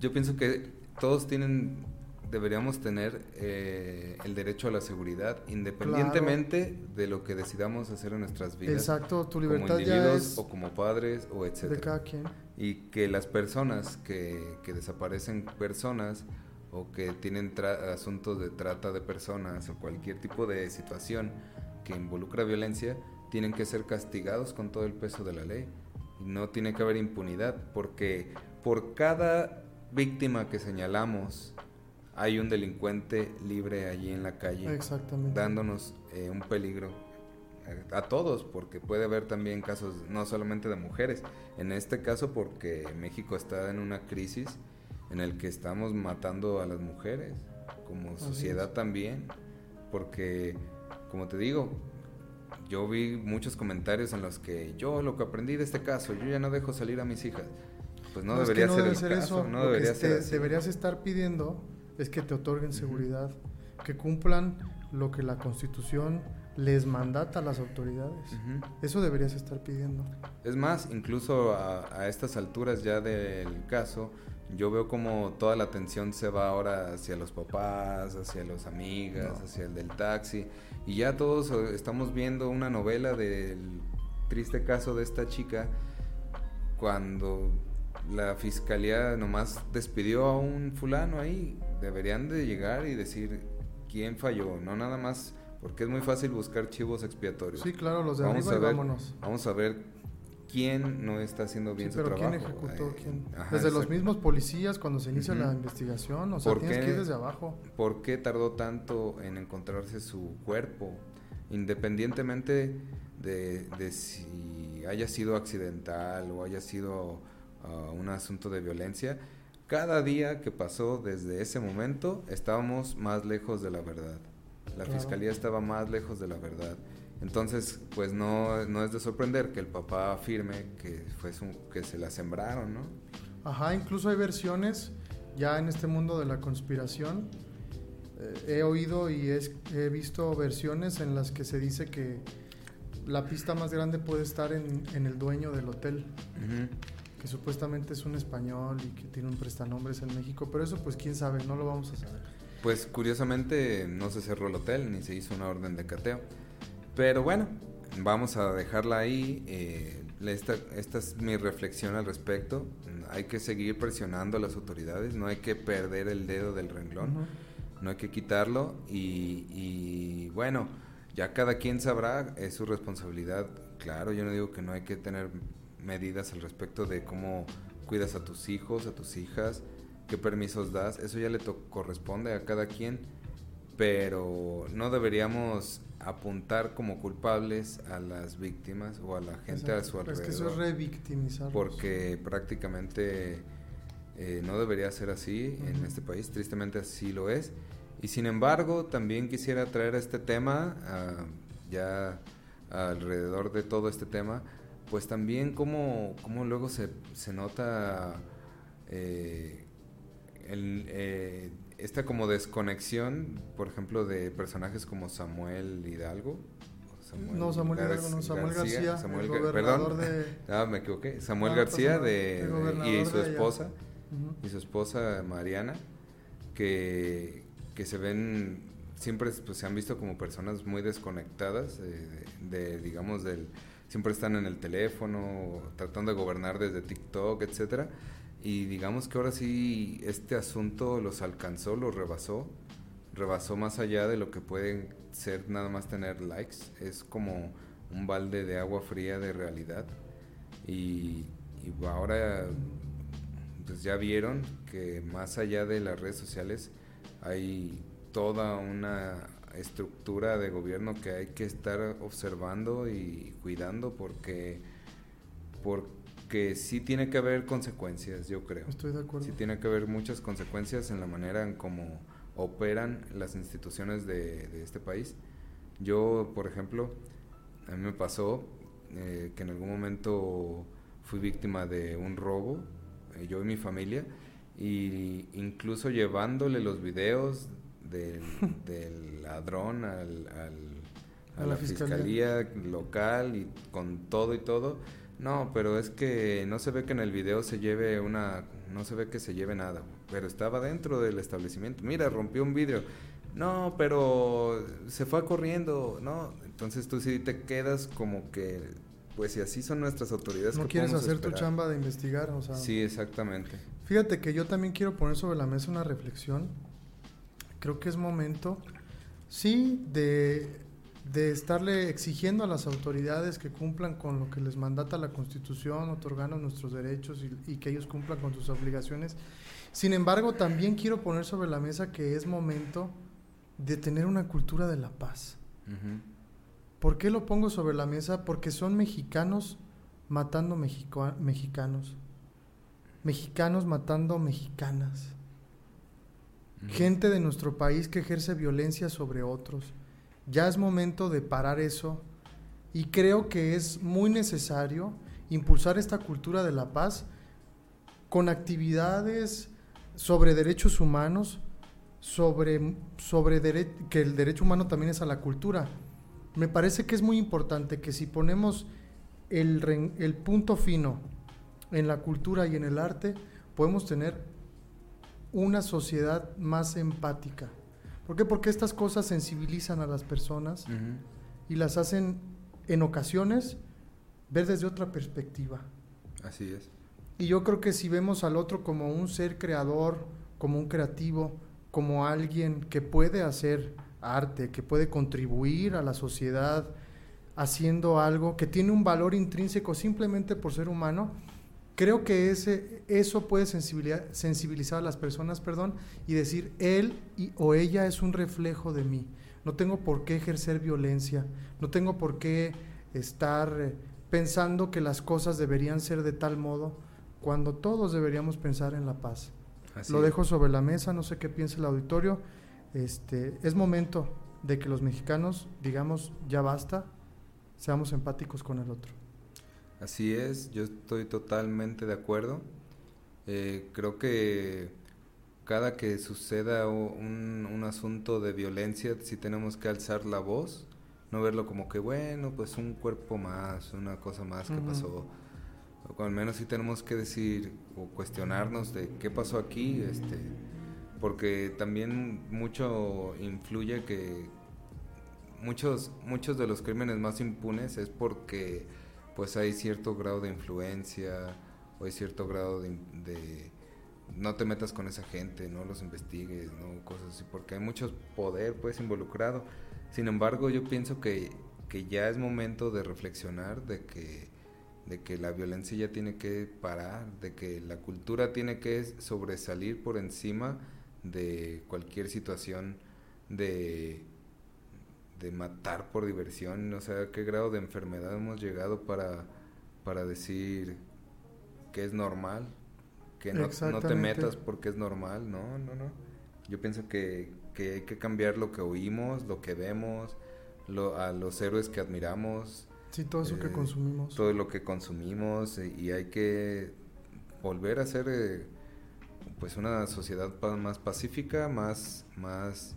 [0.00, 1.84] yo pienso que todos tienen,
[2.30, 8.20] deberíamos tener eh, el derecho a la seguridad, independientemente de lo que decidamos hacer en
[8.20, 8.74] nuestras vidas.
[8.76, 11.74] Exacto, tu libertad como individuos ya es o como padres o etcétera.
[11.74, 12.24] de cada quien.
[12.56, 16.24] Y que las personas que, que desaparecen personas
[16.72, 21.32] o que tienen tra- asuntos de trata de personas o cualquier tipo de situación
[21.84, 22.96] que involucra violencia,
[23.30, 25.66] tienen que ser castigados con todo el peso de la ley.
[26.20, 28.32] No tiene que haber impunidad, porque
[28.64, 31.54] por cada víctima que señalamos,
[32.14, 35.38] hay un delincuente libre allí en la calle Exactamente.
[35.38, 36.88] dándonos eh, un peligro
[37.66, 41.22] eh, a todos, porque puede haber también casos no solamente de mujeres,
[41.58, 44.58] en este caso porque México está en una crisis
[45.10, 47.34] en el que estamos matando a las mujeres,
[47.86, 49.28] como sociedad también,
[49.92, 50.56] porque
[51.10, 51.70] como te digo,
[52.68, 56.26] yo vi muchos comentarios en los que yo lo que aprendí de este caso, yo
[56.26, 57.44] ya no dejo salir a mis hijas.
[58.12, 59.48] Pues no, es que debería no ser debe el ser caso, eso.
[59.48, 61.62] no Lo que debería este- ser deberías estar pidiendo
[61.98, 63.30] es que te otorguen seguridad,
[63.84, 64.58] que cumplan
[64.92, 66.22] lo que la Constitución
[66.56, 68.32] les mandata a las autoridades.
[68.32, 68.66] Ujú.
[68.82, 70.04] Eso deberías estar pidiendo.
[70.44, 74.10] Es más, incluso a, a estas alturas ya del caso,
[74.54, 79.38] yo veo como toda la atención se va ahora hacia los papás, hacia los amigas,
[79.38, 79.44] No.
[79.44, 80.46] hacia el del taxi,
[80.86, 83.58] y ya todos eh, estamos viendo una novela del
[84.28, 85.68] triste caso de esta chica
[86.78, 87.50] cuando
[88.10, 91.58] la fiscalía nomás despidió a un fulano ahí.
[91.80, 93.40] Deberían de llegar y decir
[93.90, 97.62] quién falló, no nada más, porque es muy fácil buscar chivos expiatorios.
[97.62, 99.14] Sí, claro, los de Vamos arriba a y ver, vámonos.
[99.20, 99.76] Vamos a ver
[100.56, 102.38] quién no está haciendo bien Sí, su pero trabajo.
[102.38, 102.94] ¿quién ejecutó?
[102.96, 103.24] ¿Quién?
[103.36, 106.84] ajá, Desde los mismos policías cuando se inicia la investigación, o sea, ¿Por tienes qué?
[106.86, 107.58] que ir desde abajo.
[107.76, 110.92] ¿Por qué tardó tanto en encontrarse su cuerpo?
[111.50, 112.74] Independientemente
[113.20, 117.20] de, de si haya sido accidental o haya sido
[117.64, 119.18] ah, un asunto de violencia,
[119.66, 124.18] cada día que pasó desde ese momento estábamos más lejos de la verdad.
[124.78, 124.92] La Claro.
[125.00, 126.76] fiscalía estaba más lejos de la verdad.
[127.22, 131.82] Entonces, pues no, no es de sorprender que el papá afirme que, fue su- que
[131.82, 132.80] se la sembraron, ¿no?
[133.44, 134.92] Ajá, incluso hay versiones
[135.36, 137.28] ya en este mundo de la conspiración.
[138.18, 142.18] eh, he oído y es- he visto versiones en las que se dice que
[143.06, 146.06] la pista más grande puede estar en, en el dueño del hotel,
[146.38, 146.66] Ujú.
[147.20, 150.96] que supuestamente es un español y que tiene un prestanombres en México, pero eso pues
[150.96, 152.22] quién sabe, no lo vamos a saber.
[152.62, 156.20] Pues curiosamente no se cerró el hotel ni se hizo una orden de cateo.
[156.96, 157.46] Pero bueno,
[157.98, 159.44] vamos a dejarla ahí.
[159.46, 162.66] eh, esta, esta es mi reflexión al respecto.
[163.10, 167.26] Hay que seguir presionando a las autoridades, no hay que perder el dedo del renglón,
[167.82, 170.68] no hay que quitarlo y, y bueno,
[171.14, 173.46] ya cada quien sabrá, es su responsabilidad.
[173.78, 175.28] Claro, yo no digo que no hay que tener
[175.84, 177.46] medidas al respecto de cómo
[177.84, 179.62] cuidas a tus hijos, a tus hijas,
[180.08, 181.38] qué permisos das, eso ya le
[181.70, 183.00] corresponde a cada quien,
[183.76, 189.98] pero no deberíamos apuntar como culpables a las víctimas o a la gente a su
[189.98, 191.52] Exacto, Es alrededor que eso es revictimizar.
[191.52, 193.38] porque prácticamente
[194.16, 197.52] eh, no debería ser así en este país, tristemente así lo es.
[198.02, 201.26] Y sin embargo, también quisiera traer este tema, ah,
[201.70, 202.20] ya
[202.70, 204.42] alrededor de todo este tema,
[204.90, 208.16] pues también cómo, cómo luego se, se nota
[208.88, 209.64] eh,
[210.46, 216.38] el, eh, esta como desconexión, por ejemplo, de personajes como Samuel Hidalgo.
[217.02, 219.96] Samuel no, Samuel Gar- Hidalgo, no, Samuel García, Samuel Gar- perdón.
[220.00, 220.24] de...
[220.48, 221.20] Ah, me equivoqué.
[221.20, 222.48] Samuel No, pasa García de,
[222.86, 223.68] y su esposa
[224.42, 225.74] y su esposa Mariana
[226.54, 227.42] que,
[227.74, 228.60] que se ven
[228.96, 233.46] siempre pues, se han visto como personas muy desconectadas eh, de, de, digamos del
[233.88, 237.88] siempre están en el teléfono tratando de gobernar desde TikTok etcétera
[238.46, 242.46] y digamos que ahora sí este asunto los alcanzó los rebasó
[243.12, 247.52] rebasó más allá de lo que pueden ser nada más tener likes es como
[247.90, 249.84] un balde de agua fría de realidad.
[250.64, 251.24] Y,
[251.64, 252.46] y ahora
[253.66, 256.70] pues ya vieron que más allá de las redes sociales
[257.22, 257.82] hay
[258.12, 264.60] toda una estructura de gobierno que hay que estar observando y cuidando porque
[265.64, 266.05] porque
[266.54, 268.66] sí tiene que haber consecuencias, yo creo.
[268.68, 269.26] Estoy de acuerdo.
[269.26, 272.00] Sí tiene que haber muchas consecuencias en la manera en cómo
[272.36, 275.14] operan las instituciones de, de este país.
[275.80, 276.94] Yo, por ejemplo,
[277.68, 278.44] a mí me pasó
[278.92, 280.64] eh, que en algún momento
[281.04, 282.58] fui víctima de un robo,
[283.16, 284.04] eh, yo y mi familia,
[284.58, 287.48] y incluso llevándole los videos
[287.90, 288.20] del,
[288.66, 290.76] del ladrón al, al-
[291.36, 291.96] a, A la, la fiscalía.
[292.38, 292.70] fiscalía.
[292.70, 294.78] local y con todo y todo,
[295.18, 298.44] No, pero es que no se ve que en el video se lleve una...
[298.72, 301.82] No se ve que se lleve nada, pero estaba dentro del establecimiento.
[301.84, 302.82] Mira, rompió un vidrio.
[303.34, 306.34] No, pero se fue corriendo, ¿no?
[306.44, 308.60] Entonces tú sí te quedas como que...
[309.14, 310.58] Pues si así son nuestras autoridades...
[310.58, 312.54] No ¿qué quieres hacer tu chamba de investigar, o sea...
[312.54, 313.52] Sí, exactamente.
[313.86, 316.48] Fíjate que yo también quiero poner sobre la mesa una reflexión.
[317.60, 318.58] Creo que es momento,
[319.28, 320.65] sí, de,
[321.12, 325.88] de estarle exigiendo a las autoridades que cumplan con lo que les mandata la Constitución,
[325.90, 329.16] otorgando nuestros derechos y, y que ellos cumplan con sus obligaciones.
[329.72, 332.90] Sin embargo, también quiero poner sobre la mesa que es momento
[333.58, 335.36] de tener una cultura de la paz.
[336.80, 338.24] ¿Por qué lo pongo sobre la mesa?
[338.24, 339.58] Porque son mexicanos
[340.08, 341.96] matando mexico- mexicanos.
[343.02, 345.12] Mexicanos matando mexicanas.
[346.68, 349.72] Gente de nuestro país que ejerce violencia sobre otros.
[350.26, 352.02] Ya es momento de parar eso
[352.72, 354.92] y creo que es muy necesario
[355.30, 357.06] impulsar esta cultura de la paz
[358.08, 359.50] con actividades
[359.94, 361.40] sobre derechos humanos,
[362.00, 363.40] sobre, sobre
[363.88, 365.68] que el derecho humano también es a la cultura.
[366.34, 368.66] Me parece que es muy importante que si ponemos
[369.30, 371.00] el, el punto fino
[371.70, 373.14] en la cultura y en el arte,
[373.54, 374.24] podemos tener
[375.32, 377.48] una sociedad más empática.
[378.06, 378.24] ¿Por qué?
[378.24, 380.66] Porque estas cosas sensibilizan a las personas
[381.48, 382.18] y las hacen
[382.68, 383.56] en ocasiones
[384.30, 385.62] ver desde otra perspectiva.
[386.22, 386.70] Así es.
[387.18, 390.06] Y yo creo que si vemos al otro como un ser creador,
[390.38, 391.36] como un creativo,
[391.70, 396.68] como alguien que puede hacer arte, que puede contribuir a la sociedad
[397.34, 401.12] haciendo algo, que tiene un valor intrínseco simplemente por ser humano,
[401.76, 405.74] creo que ese, eso puede sensibilizar, a las personas, perdón,
[406.06, 409.06] y decir, él y, o ella es un reflejo de mí.
[409.44, 411.24] No tengo por qué ejercer violencia,
[411.60, 412.52] no tengo por qué
[412.94, 413.74] estar eh,
[414.10, 416.76] pensando que las cosas deberían ser de tal modo,
[417.20, 419.32] cuando todos deberíamos pensar en la paz.
[419.74, 422.20] Así Lo dejo sobre la mesa, no sé qué piensa el auditorio.
[422.72, 424.08] Este, es momento
[424.42, 426.86] de que los mexicanos digamos ya basta,
[427.56, 429.05] seamos empáticos con el otro.
[429.80, 432.40] Así es, yo estoy totalmente de acuerdo.
[433.26, 434.70] Eh, creo que
[435.44, 440.66] cada que suceda un, un asunto de violencia, sí tenemos que alzar la voz,
[441.12, 445.06] no verlo como que, bueno, pues un cuerpo más, una cosa más que pasó.
[445.96, 450.18] O al menos sí tenemos que decir o cuestionarnos de qué pasó aquí, este,
[451.00, 454.26] porque también mucho influye que
[455.42, 458.66] muchos muchos de los crímenes más impunes es porque
[459.16, 461.36] pues hay cierto grado de influencia
[461.80, 462.70] o hay cierto grado de,
[463.04, 463.52] de-
[464.16, 467.92] no te metas con esa gente, no los investigues, no cosas así, porque hay mucho
[468.14, 469.44] poder pues involucrado.
[469.90, 471.30] Sin embargo, yo pienso que,
[471.68, 474.30] que ya es momento de reflexionar de que
[474.86, 479.82] de que la violencia ya tiene que parar, de que la cultura tiene que sobresalir
[479.82, 480.58] por encima
[481.02, 482.78] de cualquier situación
[483.28, 484.02] de,
[485.18, 489.24] de matar por diversión, o sea, qué grado de enfermedad hemos llegado para,
[489.84, 490.76] para decir
[491.72, 492.46] que es normal,
[493.18, 495.90] que no, no te metas porque es normal, no, no, no.
[496.48, 500.16] Yo pienso que, que hay que cambiar lo que oímos, lo que vemos,
[500.68, 504.14] lo, a los héroes que admiramos, Sí, todo eso que Eh, consumimos.
[504.14, 506.72] todo lo que consumimos eh, y hay que
[507.42, 508.46] volver a ser eh,
[509.40, 512.74] pues una sociedad pa- más pacífica, más más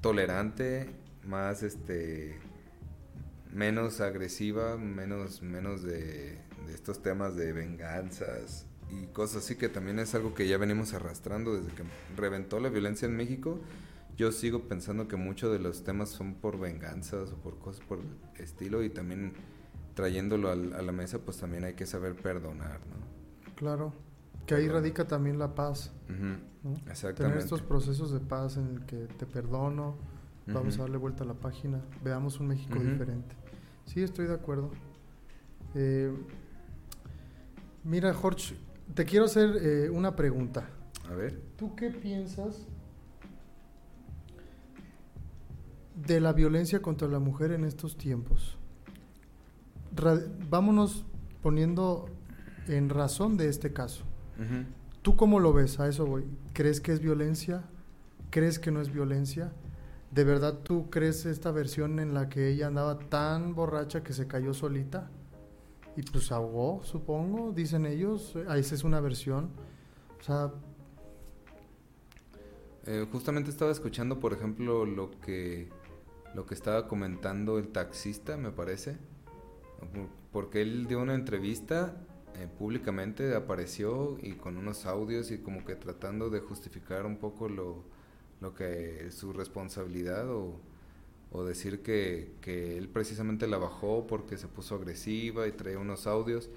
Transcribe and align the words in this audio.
tolerante, 0.00 0.90
más 1.26 1.62
este 1.62 2.38
menos 3.52 4.00
agresiva, 4.00 4.76
menos 4.76 5.42
menos 5.42 5.82
de, 5.82 6.38
de 6.66 6.74
estos 6.74 7.02
temas 7.02 7.36
de 7.36 7.52
venganzas 7.52 8.66
y 8.90 9.06
cosas 9.06 9.44
así 9.44 9.56
que 9.56 9.68
también 9.68 9.98
es 9.98 10.14
algo 10.14 10.34
que 10.34 10.46
ya 10.46 10.58
venimos 10.58 10.94
arrastrando 10.94 11.54
desde 11.54 11.74
que 11.74 11.82
reventó 12.16 12.60
la 12.60 12.68
violencia 12.68 13.06
en 13.06 13.16
México. 13.16 13.58
Yo 14.16 14.32
sigo 14.32 14.62
pensando 14.68 15.08
que 15.08 15.16
muchos 15.16 15.52
de 15.52 15.58
los 15.58 15.84
temas 15.84 16.08
son 16.08 16.34
por 16.34 16.58
venganzas 16.58 17.32
o 17.32 17.36
por 17.36 17.58
cosas 17.58 17.84
por 17.84 17.98
el 17.98 18.42
estilo 18.42 18.82
y 18.82 18.88
también 18.88 19.34
trayéndolo 19.94 20.50
a 20.50 20.56
la 20.56 20.92
mesa 20.92 21.18
pues 21.18 21.38
también 21.38 21.64
hay 21.64 21.74
que 21.74 21.86
saber 21.86 22.14
perdonar, 22.14 22.80
¿no? 22.86 23.54
Claro. 23.56 23.92
Que 24.46 24.54
ahí 24.54 24.68
radica 24.68 25.06
también 25.06 25.38
la 25.38 25.54
paz. 25.54 25.92
¿no? 26.08 26.14
Tener 26.74 26.90
Exactamente. 26.90 27.38
estos 27.40 27.62
procesos 27.62 28.12
de 28.12 28.20
paz 28.20 28.56
en 28.56 28.68
el 28.68 28.86
que 28.86 29.06
te 29.18 29.26
perdono, 29.26 29.96
vamos 30.54 30.78
a 30.78 30.82
darle 30.82 30.96
vuelta 30.96 31.24
a 31.24 31.26
la 31.26 31.34
página, 31.34 31.80
veamos 32.04 32.38
un 32.40 32.46
México 32.48 32.78
diferente. 32.92 33.34
Sí, 33.86 34.02
estoy 34.02 34.26
de 34.26 34.34
acuerdo. 34.34 34.70
Eh, 35.74 36.12
mira, 37.84 38.12
Jorge, 38.14 38.54
te 38.94 39.04
quiero 39.04 39.24
hacer 39.26 39.56
eh, 39.60 39.90
una 39.90 40.14
pregunta. 40.16 40.68
A 41.10 41.14
ver. 41.14 41.40
¿Tú 41.56 41.74
qué 41.76 41.90
piensas 41.90 42.66
de 45.94 46.20
la 46.20 46.32
violencia 46.32 46.80
contra 46.82 47.08
la 47.08 47.18
mujer 47.18 47.52
en 47.52 47.64
estos 47.64 47.96
tiempos? 47.96 48.56
Ra- 49.94 50.20
vámonos 50.50 51.06
poniendo 51.42 52.06
en 52.68 52.88
razón 52.88 53.36
de 53.36 53.48
este 53.48 53.72
caso. 53.72 54.04
¿Tú 55.02 55.16
cómo 55.16 55.40
lo 55.40 55.52
ves? 55.52 55.78
A 55.80 55.88
eso 55.88 56.04
voy. 56.04 56.24
¿Crees 56.52 56.80
que 56.80 56.92
es 56.92 57.00
violencia? 57.00 57.62
¿Crees 58.30 58.58
que 58.58 58.70
no 58.70 58.80
es 58.80 58.92
violencia? 58.92 59.52
¿De 60.16 60.24
verdad 60.24 60.60
tú 60.62 60.88
crees 60.88 61.26
esta 61.26 61.50
versión 61.52 62.00
en 62.00 62.14
la 62.14 62.30
que 62.30 62.48
ella 62.48 62.68
andaba 62.68 62.98
tan 62.98 63.54
borracha 63.54 64.02
que 64.02 64.14
se 64.14 64.26
cayó 64.26 64.54
solita? 64.54 65.10
Y 65.94 66.02
pues 66.02 66.32
ahogó, 66.32 66.82
supongo, 66.84 67.52
dicen 67.52 67.84
ellos. 67.84 68.34
Eh, 68.34 68.46
Esa 68.56 68.74
es 68.74 68.82
una 68.84 69.00
versión. 69.00 69.50
O 70.18 70.22
sea, 70.22 70.52
Eh, 72.86 73.06
justamente 73.12 73.50
estaba 73.50 73.70
escuchando, 73.72 74.20
por 74.20 74.32
ejemplo, 74.32 74.86
lo 74.86 75.10
que 75.20 75.68
lo 76.34 76.46
que 76.46 76.54
estaba 76.54 76.88
comentando 76.88 77.58
el 77.58 77.68
taxista, 77.68 78.36
me 78.38 78.50
parece, 78.52 78.96
Porque 80.32 80.62
él 80.62 80.86
dio 80.86 81.00
una 81.00 81.14
entrevista 81.14 81.94
eh, 82.36 82.48
públicamente, 82.58 83.34
apareció 83.34 84.18
y 84.22 84.32
con 84.34 84.56
unos 84.56 84.86
audios 84.86 85.30
y 85.30 85.38
como 85.38 85.64
que 85.64 85.74
tratando 85.76 86.30
de 86.30 86.40
justificar 86.40 87.06
un 87.06 87.18
poco 87.18 87.48
lo, 87.48 87.84
lo 88.40 88.54
que 88.54 89.10
su 89.10 89.32
responsabilidad 89.32 90.30
o, 90.30 90.60
o 91.32 91.44
decir 91.44 91.82
que, 91.82 92.32
que, 92.40 92.78
él 92.78 92.88
precisamente 92.88 93.46
la 93.46 93.58
bajó 93.58 94.06
porque 94.06 94.36
se 94.36 94.48
puso 94.48 94.74
agresiva 94.74 95.46
y 95.46 95.52
traía 95.52 95.78
unos 95.78 96.06
audios. 96.06 96.48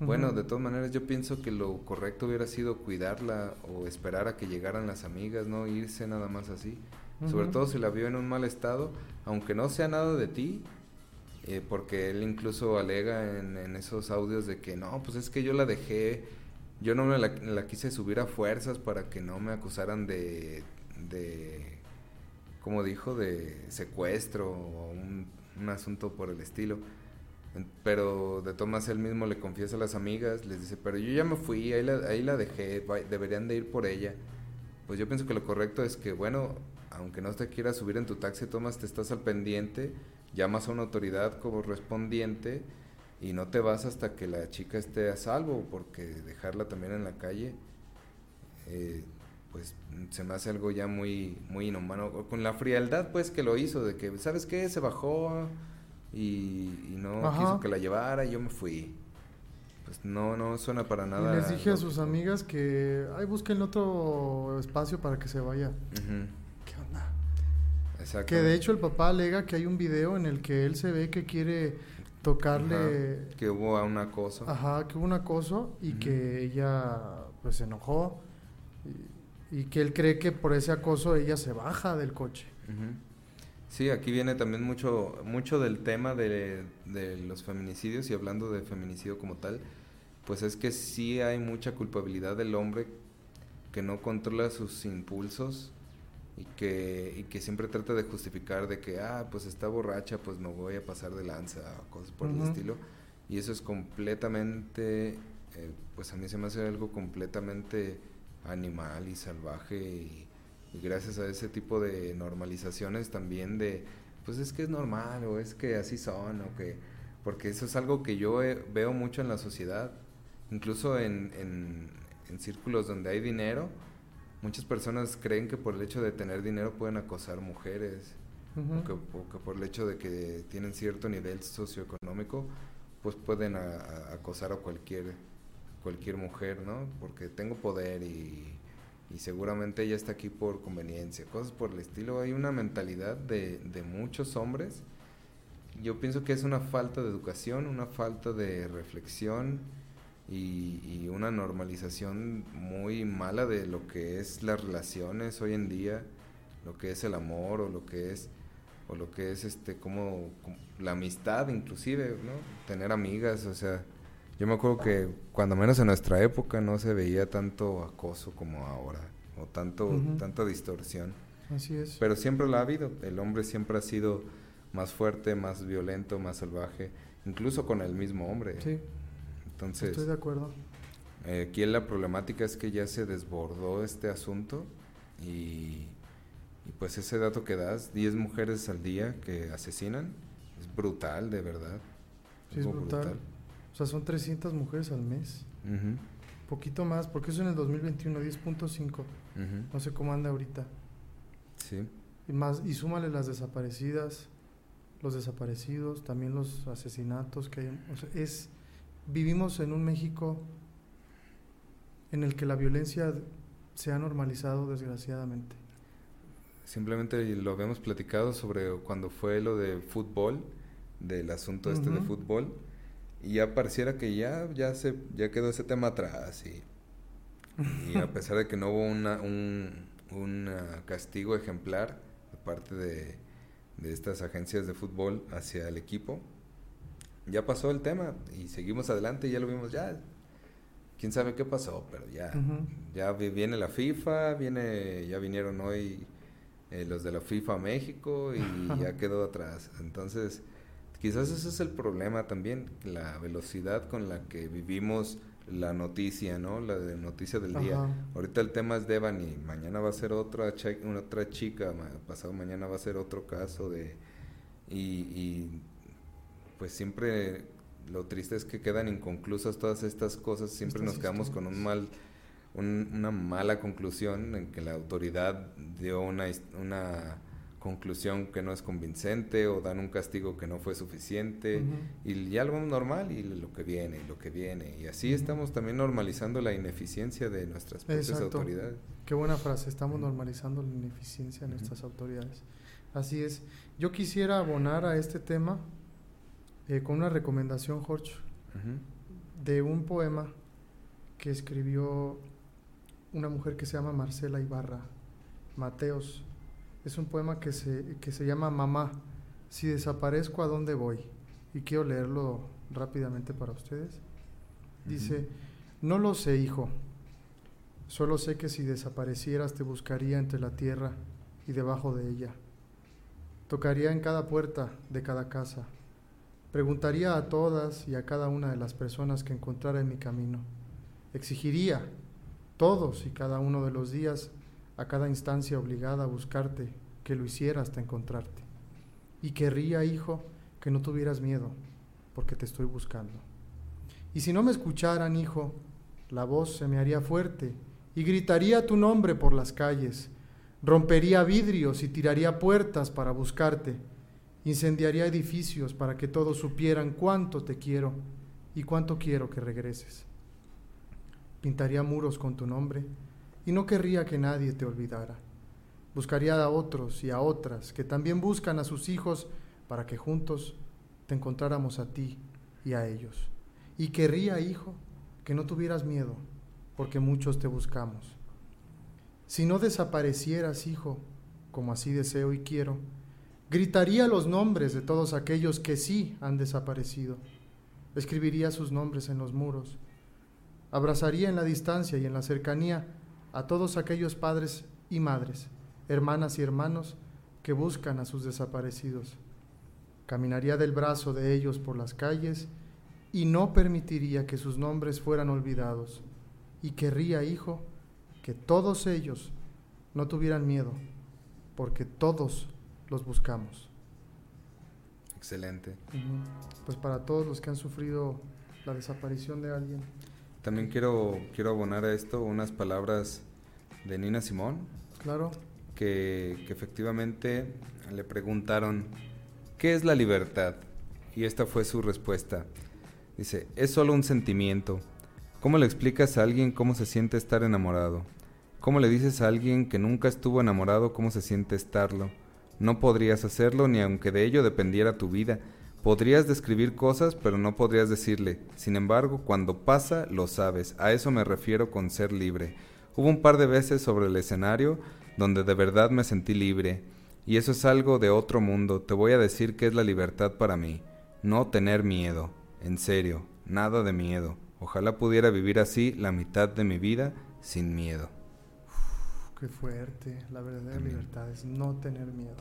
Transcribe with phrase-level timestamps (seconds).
[0.00, 4.36] Bueno, de todas maneras yo pienso que lo correcto hubiera sido cuidarla o esperar a
[4.38, 6.78] que llegaran las amigas, no irse nada más así.
[7.30, 8.92] Sobre todo si la vio en un mal estado,
[9.26, 10.62] aunque no sea nada de ti,
[11.46, 15.42] eh, porque él incluso alega en, en, esos audios de que no, pues es que
[15.42, 16.24] yo la dejé,
[16.80, 20.64] yo no me la, la quise subir a fuerzas para que no me acusaran de,
[21.08, 21.80] de
[22.60, 25.26] como dijo, de secuestro o un,
[25.58, 26.78] un asunto por el estilo.
[27.82, 31.24] Pero de Tomás él mismo le confiesa a las amigas, les dice, pero yo ya
[31.24, 34.14] me fui, ahí la, ahí la dejé, deberían de ir por ella.
[34.86, 36.54] Pues yo pienso que lo correcto es que, bueno,
[36.90, 39.92] aunque no te quieras subir en tu taxi, Tomás, te estás al pendiente,
[40.32, 42.62] llamas a una autoridad correspondiente
[43.20, 47.02] y no te vas hasta que la chica esté a salvo, porque dejarla también en
[47.02, 47.54] la calle,
[48.68, 49.02] eh,
[49.52, 49.74] pues
[50.10, 52.10] se me hace algo ya muy, muy inhumano.
[52.28, 54.68] Con la frialdad, pues, que lo hizo, de que, ¿sabes qué?
[54.68, 55.48] Se bajó
[56.12, 57.38] y, y no Ajá.
[57.38, 58.94] quiso que la llevara y yo me fui.
[59.84, 61.32] Pues no, no suena para nada.
[61.32, 65.72] Y les dije a sus amigas que, ay, busquen otro espacio para que se vaya.
[65.94, 68.24] ¿Qué onda?
[68.24, 70.92] Que de hecho el papá alega que hay un video en el que él se
[70.92, 71.76] ve que quiere
[72.22, 73.18] tocarle...
[73.26, 73.36] Ajá.
[73.36, 74.48] Que hubo un acoso.
[74.48, 78.22] Ajá, que hubo un acoso y que ella pues se enojó
[79.50, 82.46] y, que él cree que por ese acoso ella se baja del coche.
[83.68, 88.62] Sí, aquí viene también mucho, mucho del tema de, de, los feminicidios y hablando de
[88.62, 89.60] feminicidio como tal,
[90.24, 92.86] pues es que sí hay mucha culpabilidad del hombre
[93.72, 95.72] que no controla sus impulsos
[96.36, 100.38] y que, y que siempre trata de justificar de que, ah, pues está borracha, pues
[100.38, 102.42] me voy a pasar de lanza o cosas por uh -huh.
[102.42, 102.76] el estilo.
[103.28, 107.98] Y eso es completamente, eh, pues a mí se me hace algo completamente
[108.44, 110.26] animal y salvaje y
[110.72, 113.84] y gracias a ese tipo de normalizaciones también de,
[114.24, 116.76] pues es que es normal o es que así son o que,
[117.24, 119.92] porque eso es algo que yo he, veo mucho en la sociedad,
[120.50, 121.90] incluso en, en,
[122.28, 123.68] en, círculos donde hay dinero,
[124.42, 128.14] muchas personas creen que por el hecho de tener dinero pueden acosar mujeres.
[128.56, 128.80] Uh -huh.
[128.80, 132.46] o, que, o, que, por el hecho de que tienen cierto nivel socioeconómico,
[133.02, 135.14] pues pueden a, a acosar a cualquier
[135.82, 136.86] cualquier mujer, ¿no?
[137.00, 138.60] Porque tengo poder y
[139.12, 142.20] y seguramente ella está aquí por conveniencia, cosas por el estilo.
[142.20, 144.82] Hay una mentalidad de, de muchos hombres.
[145.82, 149.60] Yo pienso que es una falta de educación, una falta de reflexión
[150.28, 156.04] y, y, una normalización muy mala de lo que es las relaciones hoy en día,
[156.64, 158.28] lo que es el amor o lo que es
[158.86, 162.32] o lo que es este como, como la amistad inclusive, ¿no?
[162.68, 163.82] Tener amigas, o sea,
[164.40, 168.66] yo me acuerdo que cuando menos en nuestra época no se veía tanto acoso como
[168.66, 169.00] ahora,
[169.38, 170.16] o tanto, uh -huh.
[170.16, 171.12] tanta distorsión.
[171.54, 171.98] Así es.
[172.00, 172.90] Pero siempre lo ha habido.
[173.02, 174.22] El hombre siempre ha sido
[174.72, 176.90] más fuerte, más violento, más salvaje,
[177.26, 178.58] incluso con el mismo hombre.
[178.62, 178.78] Sí.
[179.52, 179.90] Entonces.
[179.90, 180.50] Estoy de acuerdo.
[181.26, 184.64] Eh, aquí la problemática es que ya se desbordó este asunto
[185.22, 185.84] y,
[186.64, 190.14] y pues ese dato que das, 10 mujeres al día que asesinan,
[190.58, 191.78] es brutal, de verdad.
[192.54, 193.00] Sí, es brutal.
[193.00, 193.18] brutal.
[193.72, 195.44] O sea, son 300 mujeres al mes.
[195.64, 195.96] Uh -huh.
[196.48, 199.00] Poquito más, porque eso en el 2021, 10.5.
[199.00, 199.64] Uh -huh.
[199.72, 200.66] No sé cómo anda ahorita.
[201.56, 201.86] Sí.
[202.28, 204.28] Y, más, y súmale las desaparecidas,
[205.02, 207.78] los desaparecidos, también los asesinatos que hay.
[207.92, 208.48] O sea, es,
[209.06, 210.40] vivimos en un México
[212.12, 213.14] en el que la violencia
[213.74, 215.56] se ha normalizado desgraciadamente.
[216.64, 220.40] Simplemente lo habíamos platicado sobre cuando fue lo de fútbol,
[221.00, 221.76] del asunto uh -huh.
[221.76, 222.52] este de fútbol
[223.22, 226.62] y ya pareciera que ya, ya, se, ya quedó ese tema atrás y,
[227.92, 232.00] y a pesar de que no hubo una, un, un uh, castigo ejemplar
[232.32, 233.16] de parte de,
[233.76, 236.20] de, estas agencias de fútbol hacia el equipo,
[237.26, 240.00] ya pasó el tema y seguimos adelante y ya lo vimos ya.
[240.98, 242.66] Quién sabe qué pasó, pero ya, uh -huh.
[242.94, 246.06] ya viene la FIFA, viene, ya vinieron hoy
[246.70, 248.40] eh, los de la FIFA a México y
[248.80, 249.70] ya quedó atrás.
[249.80, 250.42] Entonces,
[251.00, 255.18] Quizás ese es el problema también, la velocidad con la que vivimos
[255.50, 256.60] la noticia, ¿no?
[256.60, 257.88] La de noticia del día.
[258.14, 260.52] Ahorita el tema es Devani, mañana va a ser otra,
[260.98, 261.72] otra chica,
[262.06, 263.96] pasado mañana va a ser otro caso de...
[264.68, 265.60] Y, y
[266.58, 267.44] pues siempre
[267.90, 271.88] lo triste es que quedan inconclusas todas estas cosas, siempre nos quedamos con un mal,
[272.54, 275.48] un, una mala conclusión en que la autoridad
[275.78, 276.26] dio una,
[276.60, 277.16] una
[277.60, 281.62] conclusión que no es convincente o dan un castigo que no fue suficiente
[282.04, 285.12] y ya lo vemos normal y lo que viene y lo que viene y así
[285.12, 288.38] estamos también normalizando la ineficiencia de nuestras propias Exacto.
[288.38, 288.78] autoridades.
[289.04, 292.42] Qué buena frase, estamos normalizando la ineficiencia de nuestras autoridades.
[292.94, 293.42] Así es.
[293.78, 295.60] Yo quisiera abonar a este tema
[296.66, 298.12] eh, con una recomendación, Jorge,
[299.44, 300.32] de un poema
[301.18, 302.18] que escribió
[303.12, 304.80] una mujer que se llama Marcela Ibarra,
[305.56, 306.24] Mateos.
[306.84, 308.92] Es un poema que se, que se llama Mamá,
[309.50, 311.00] si desaparezco, ¿a dónde voy?
[311.52, 313.98] Y quiero leerlo rápidamente para ustedes.
[314.86, 315.28] Dice,
[315.82, 316.68] no lo sé, hijo.
[317.88, 320.92] Solo sé que si desaparecieras te buscaría entre la tierra
[321.48, 322.32] y debajo de ella.
[323.48, 325.66] Tocaría en cada puerta de cada casa.
[326.52, 330.38] Preguntaría a todas y a cada una de las personas que encontrara en mi camino.
[331.12, 331.84] Exigiría
[332.56, 334.30] todos y cada uno de los días
[334.80, 336.72] a cada instancia obligada a buscarte
[337.04, 338.42] que lo hiciera hasta encontrarte.
[339.20, 340.24] Y querría, hijo,
[340.58, 341.50] que no tuvieras miedo,
[342.14, 343.12] porque te estoy buscando.
[344.14, 345.54] Y si no me escucharan, hijo,
[346.08, 347.52] la voz se me haría fuerte
[347.94, 350.08] y gritaría tu nombre por las calles,
[350.62, 353.76] rompería vidrios y tiraría puertas para buscarte,
[354.46, 357.92] incendiaría edificios para que todos supieran cuánto te quiero
[358.54, 360.06] y cuánto quiero que regreses.
[361.42, 362.82] Pintaría muros con tu nombre
[363.46, 365.18] y no querría que nadie te olvidara.
[365.94, 369.26] Buscaría a otros y a otras que también buscan a sus hijos
[369.68, 370.54] para que juntos
[371.06, 372.18] te encontráramos a ti
[372.64, 373.28] y a ellos.
[373.76, 374.74] Y querría, hijo,
[375.24, 376.16] que no tuvieras miedo,
[376.76, 378.16] porque muchos te buscamos.
[379.26, 380.98] Si no desaparecieras, hijo,
[381.50, 382.78] como así deseo y quiero,
[383.50, 387.18] gritaría los nombres de todos aquellos que sí han desaparecido.
[387.94, 389.78] Escribiría sus nombres en los muros.
[390.70, 392.86] Abrazaría en la distancia y en la cercanía
[393.32, 395.48] a todos aquellos padres y madres,
[395.88, 396.96] hermanas y hermanos
[397.42, 399.16] que buscan a sus desaparecidos.
[400.06, 402.48] Caminaría del brazo de ellos por las calles
[403.12, 406.02] y no permitiría que sus nombres fueran olvidados.
[406.62, 407.62] Y querría, hijo,
[408.22, 409.32] que todos ellos
[409.94, 410.72] no tuvieran miedo,
[411.56, 412.48] porque todos
[412.88, 413.68] los buscamos.
[415.16, 415.76] Excelente.
[416.64, 418.20] Pues para todos los que han sufrido
[418.64, 419.82] la desaparición de alguien.
[420.42, 423.22] También quiero, quiero abonar a esto unas palabras
[423.84, 424.58] de Nina Simón,
[425.02, 425.30] Claro,
[425.74, 427.46] que, que efectivamente
[427.92, 428.86] le preguntaron,
[429.58, 430.56] ¿qué es la libertad?
[431.16, 432.44] Y esta fue su respuesta.
[433.16, 434.80] Dice, es solo un sentimiento.
[435.40, 438.04] ¿Cómo le explicas a alguien cómo se siente estar enamorado?
[438.60, 442.10] ¿Cómo le dices a alguien que nunca estuvo enamorado cómo se siente estarlo?
[442.58, 445.40] No podrías hacerlo ni aunque de ello dependiera tu vida.
[445.82, 448.38] Podrías describir cosas, pero no podrías decirle.
[448.54, 450.74] Sin embargo, cuando pasa, lo sabes.
[450.78, 452.54] A eso me refiero con ser libre.
[452.96, 454.78] Hubo un par de veces sobre el escenario
[455.16, 456.84] donde de verdad me sentí libre.
[457.24, 458.82] Y eso es algo de otro mundo.
[458.82, 460.82] Te voy a decir que es la libertad para mí.
[461.22, 462.30] No tener miedo.
[462.62, 464.36] En serio, nada de miedo.
[464.58, 468.10] Ojalá pudiera vivir así la mitad de mi vida sin miedo.
[469.38, 470.18] qué fuerte.
[470.30, 470.96] La verdadera También.
[470.98, 472.36] libertad es no tener miedo.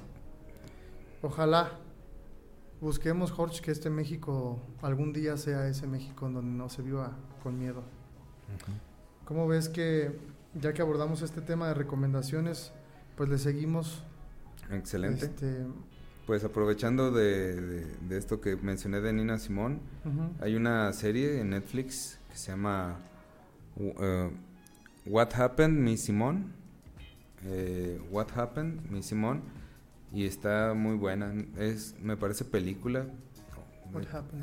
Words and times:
Ojalá 1.21 1.71
busquemos, 2.82 3.32
Jorge, 3.32 3.61
que 3.61 3.71
este 3.71 3.89
México 3.89 4.59
algún 4.82 5.13
día 5.13 5.38
sea 5.38 5.67
ese 5.67 5.88
México 5.88 6.27
en 6.27 6.34
donde 6.34 6.51
no 6.57 6.69
se 6.69 6.82
viva 6.82 7.17
con 7.43 7.57
miedo. 7.59 7.84
¿Cómo 9.25 9.47
ves 9.47 9.69
que, 9.69 10.17
ya 10.55 10.73
que 10.73 10.82
abordamos 10.82 11.21
este 11.21 11.41
tema 11.41 11.67
de 11.67 11.73
recomendaciones, 11.75 12.71
pues 13.15 13.30
le 13.30 13.38
seguimos? 13.38 14.03
Excelente. 14.71 15.25
Este, 15.25 15.65
Pues 16.25 16.43
aprovechando 16.43 17.11
de, 17.11 17.59
de- 17.61 17.95
de 18.07 18.17
esto 18.17 18.39
que 18.41 18.55
mencioné 18.55 19.01
de 19.01 19.13
Nina 19.13 19.38
Simón, 19.39 19.80
ujú. 20.05 20.32
hay 20.43 20.55
una 20.55 20.91
serie 20.93 21.41
en 21.41 21.51
Netflix 21.51 22.19
que 22.30 22.38
se 22.38 22.51
llama 22.51 22.97
uh, 23.77 24.30
What 25.05 25.34
Happened, 25.36 25.77
Miss 25.80 26.03
Simón. 26.03 26.53
Eh, 27.45 27.99
What 28.11 28.27
Happened, 28.36 28.89
Miss 28.91 29.05
Simón. 29.07 29.41
Y 30.14 30.26
está 30.26 30.74
muy 30.74 30.95
buena. 30.95 31.34
Es, 31.57 31.95
me 32.01 32.18
parece 32.18 32.45
película. 32.45 33.07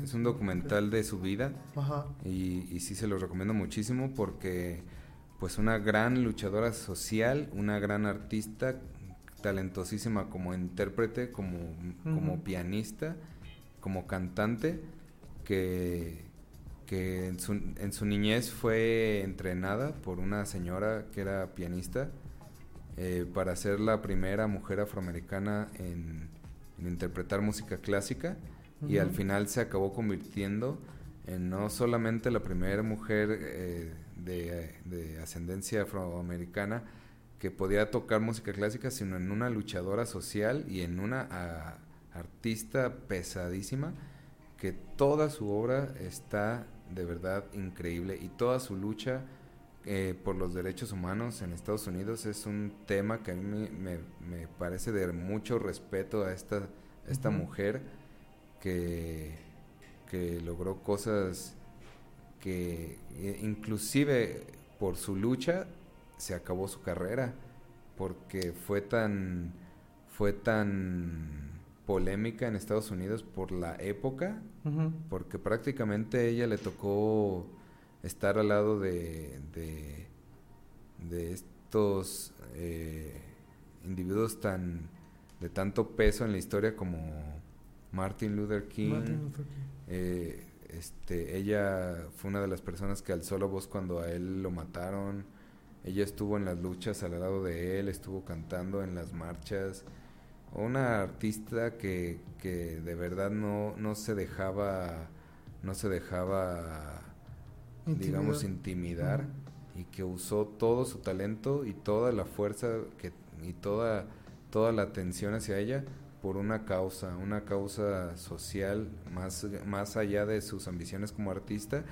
Es 0.03 0.13
un 0.13 0.23
documental 0.23 0.89
de 0.89 1.03
su 1.03 1.19
vida. 1.19 1.53
Ajá. 1.75 2.05
Y, 2.25 2.67
y 2.71 2.79
sí 2.79 2.95
se 2.95 3.07
lo 3.07 3.17
recomiendo 3.17 3.53
muchísimo 3.53 4.11
porque 4.15 4.81
pues 5.39 5.57
una 5.57 5.77
gran 5.77 6.23
luchadora 6.23 6.73
social, 6.73 7.49
una 7.53 7.79
gran 7.79 8.05
artista, 8.05 8.79
talentosísima 9.41 10.29
como 10.29 10.53
intérprete, 10.53 11.31
como, 11.31 11.59
como 12.03 12.43
pianista, 12.43 13.15
como 13.79 14.07
cantante, 14.07 14.81
que, 15.43 16.25
que 16.85 17.27
en, 17.27 17.39
su, 17.39 17.53
en 17.53 17.93
su 17.93 18.05
niñez 18.05 18.51
fue 18.51 19.21
entrenada 19.23 19.93
por 19.93 20.19
una 20.19 20.45
señora 20.45 21.05
que 21.13 21.21
era 21.21 21.53
pianista 21.53 22.09
eh, 22.97 23.25
para 23.31 23.55
ser 23.55 23.79
la 23.79 24.01
primera 24.01 24.47
mujer 24.47 24.79
afroamericana 24.79 25.67
en, 25.75 26.29
en 26.79 26.87
interpretar 26.87 27.41
música 27.41 27.77
clásica 27.77 28.37
y 28.87 28.97
al 28.99 29.09
final 29.09 29.47
se 29.47 29.61
acabó 29.61 29.93
convirtiendo 29.93 30.77
en 31.25 31.49
no 31.49 31.69
solamente 31.69 32.29
la 32.31 32.41
primera 32.41 32.83
mujer 32.83 33.29
eh, 33.31 33.93
de, 34.15 34.75
de 34.85 35.19
ascendencia 35.19 35.83
afroamericana 35.83 36.83
que 37.39 37.51
podía 37.51 37.91
tocar 37.91 38.21
música 38.21 38.53
clásica, 38.53 38.91
sino 38.91 39.15
en 39.15 39.31
una 39.31 39.49
luchadora 39.49 40.05
social 40.05 40.65
y 40.67 40.81
en 40.81 40.99
una 40.99 41.27
ah, 41.29 41.77
artista 42.13 42.95
pesadísima 43.07 43.93
que 44.57 44.71
toda 44.71 45.29
su 45.29 45.49
obra 45.49 45.93
está 45.99 46.65
de 46.93 47.05
verdad 47.05 47.45
increíble 47.53 48.17
y 48.19 48.29
toda 48.29 48.59
su 48.59 48.75
lucha 48.75 49.21
eh, 49.89 50.13
por 50.23 50.35
los 50.35 50.53
derechos 50.53 50.91
humanos 50.91 51.41
en 51.41 51.53
Estados 51.53 51.87
Unidos 51.87 52.25
es 52.25 52.45
un 52.45 52.73
tema 52.85 53.23
que 53.23 53.31
a 53.31 53.35
mí 53.35 53.43
me, 53.43 53.69
me- 53.69 53.99
me 54.39 54.47
parece 54.59 54.91
de 54.91 55.11
mucho 55.13 55.59
respeto 55.59 56.25
a 56.25 56.33
esta, 56.33 56.57
a 56.57 57.09
esta 57.11 57.29
mujer 57.29 57.81
que, 58.59 59.35
que 60.09 60.41
logró 60.41 60.83
cosas 60.83 61.55
que 62.41 62.97
eh, 63.15 63.39
inclusive 63.41 64.43
por 64.79 64.95
su 64.97 65.15
lucha 65.15 65.67
se 66.17 66.33
acabó 66.35 66.67
su 66.67 66.81
carrera 66.81 67.33
porque 67.97 68.51
fue 68.51 68.81
tan 68.81 69.53
fue 70.17 70.33
tan 70.33 71.51
polémica 71.85 72.47
en 72.47 72.55
Estados 72.55 72.91
Unidos 72.91 73.23
por 73.23 73.51
la 73.51 73.75
época, 73.77 74.41
porque 75.09 75.39
prácticamente 75.39 76.27
ella 76.27 76.45
le 76.47 76.57
tocó 76.57 77.45
estar 78.03 78.37
al 78.37 78.49
lado 78.49 78.79
de, 78.79 79.39
de, 79.53 80.07
de 81.09 81.33
estos 81.33 82.33
eh, 82.55 83.21
individuos 83.83 84.39
tan 84.39 84.89
de 85.39 85.49
tanto 85.49 85.89
peso 85.95 86.25
en 86.25 86.31
la 86.31 86.37
historia 86.37 86.75
como 86.75 86.97
Martin 87.91 88.35
Luther 88.35 88.67
King. 88.67 88.89
Martin 88.91 89.23
Luther 89.23 89.45
King. 89.45 89.53
Eh, 89.87 90.43
este, 90.69 91.37
ella 91.37 92.07
fue 92.15 92.29
una 92.29 92.41
de 92.41 92.47
las 92.47 92.61
personas 92.61 93.01
que 93.01 93.13
alzó 93.13 93.37
la 93.37 93.45
voz 93.45 93.67
cuando 93.67 93.99
a 93.99 94.11
él 94.11 94.43
lo 94.43 94.51
mataron. 94.51 95.25
Ella 95.83 96.03
estuvo 96.03 96.37
en 96.37 96.45
las 96.45 96.57
luchas 96.57 97.03
al 97.03 97.11
lado 97.11 97.43
de 97.43 97.79
él, 97.79 97.87
estuvo 97.87 98.25
cantando 98.25 98.83
en 98.83 98.95
las 98.95 99.13
marchas. 99.13 99.85
Una 100.53 101.01
artista 101.01 101.77
que, 101.77 102.19
que 102.39 102.81
de 102.81 102.95
verdad 102.95 103.29
no, 103.29 103.75
no 103.77 103.95
se 103.95 104.15
dejaba, 104.15 105.07
no 105.63 105.73
se 105.73 105.87
dejaba, 105.87 107.01
digamos, 107.87 108.43
Intimidar. 108.43 109.25
y 109.75 109.85
que 109.85 110.03
usó 110.03 110.45
todo 110.45 110.85
su 110.85 110.99
talento 110.99 111.65
y 111.65 111.73
toda 111.73 112.11
la 112.11 112.25
fuerza 112.25 112.67
que, 112.97 113.11
y 113.43 113.53
toda, 113.53 114.07
toda 114.49 114.71
la 114.71 114.83
atención 114.83 115.33
hacia 115.33 115.57
ella 115.59 115.83
por 116.21 116.37
una 116.37 116.65
causa, 116.65 117.15
una 117.17 117.45
causa 117.45 118.17
social 118.17 118.89
más, 119.11 119.45
más 119.65 119.97
allá 119.97 120.25
de 120.25 120.41
sus 120.41 120.67
ambiciones 120.67 121.11
como 121.11 121.31
artista. 121.31 121.85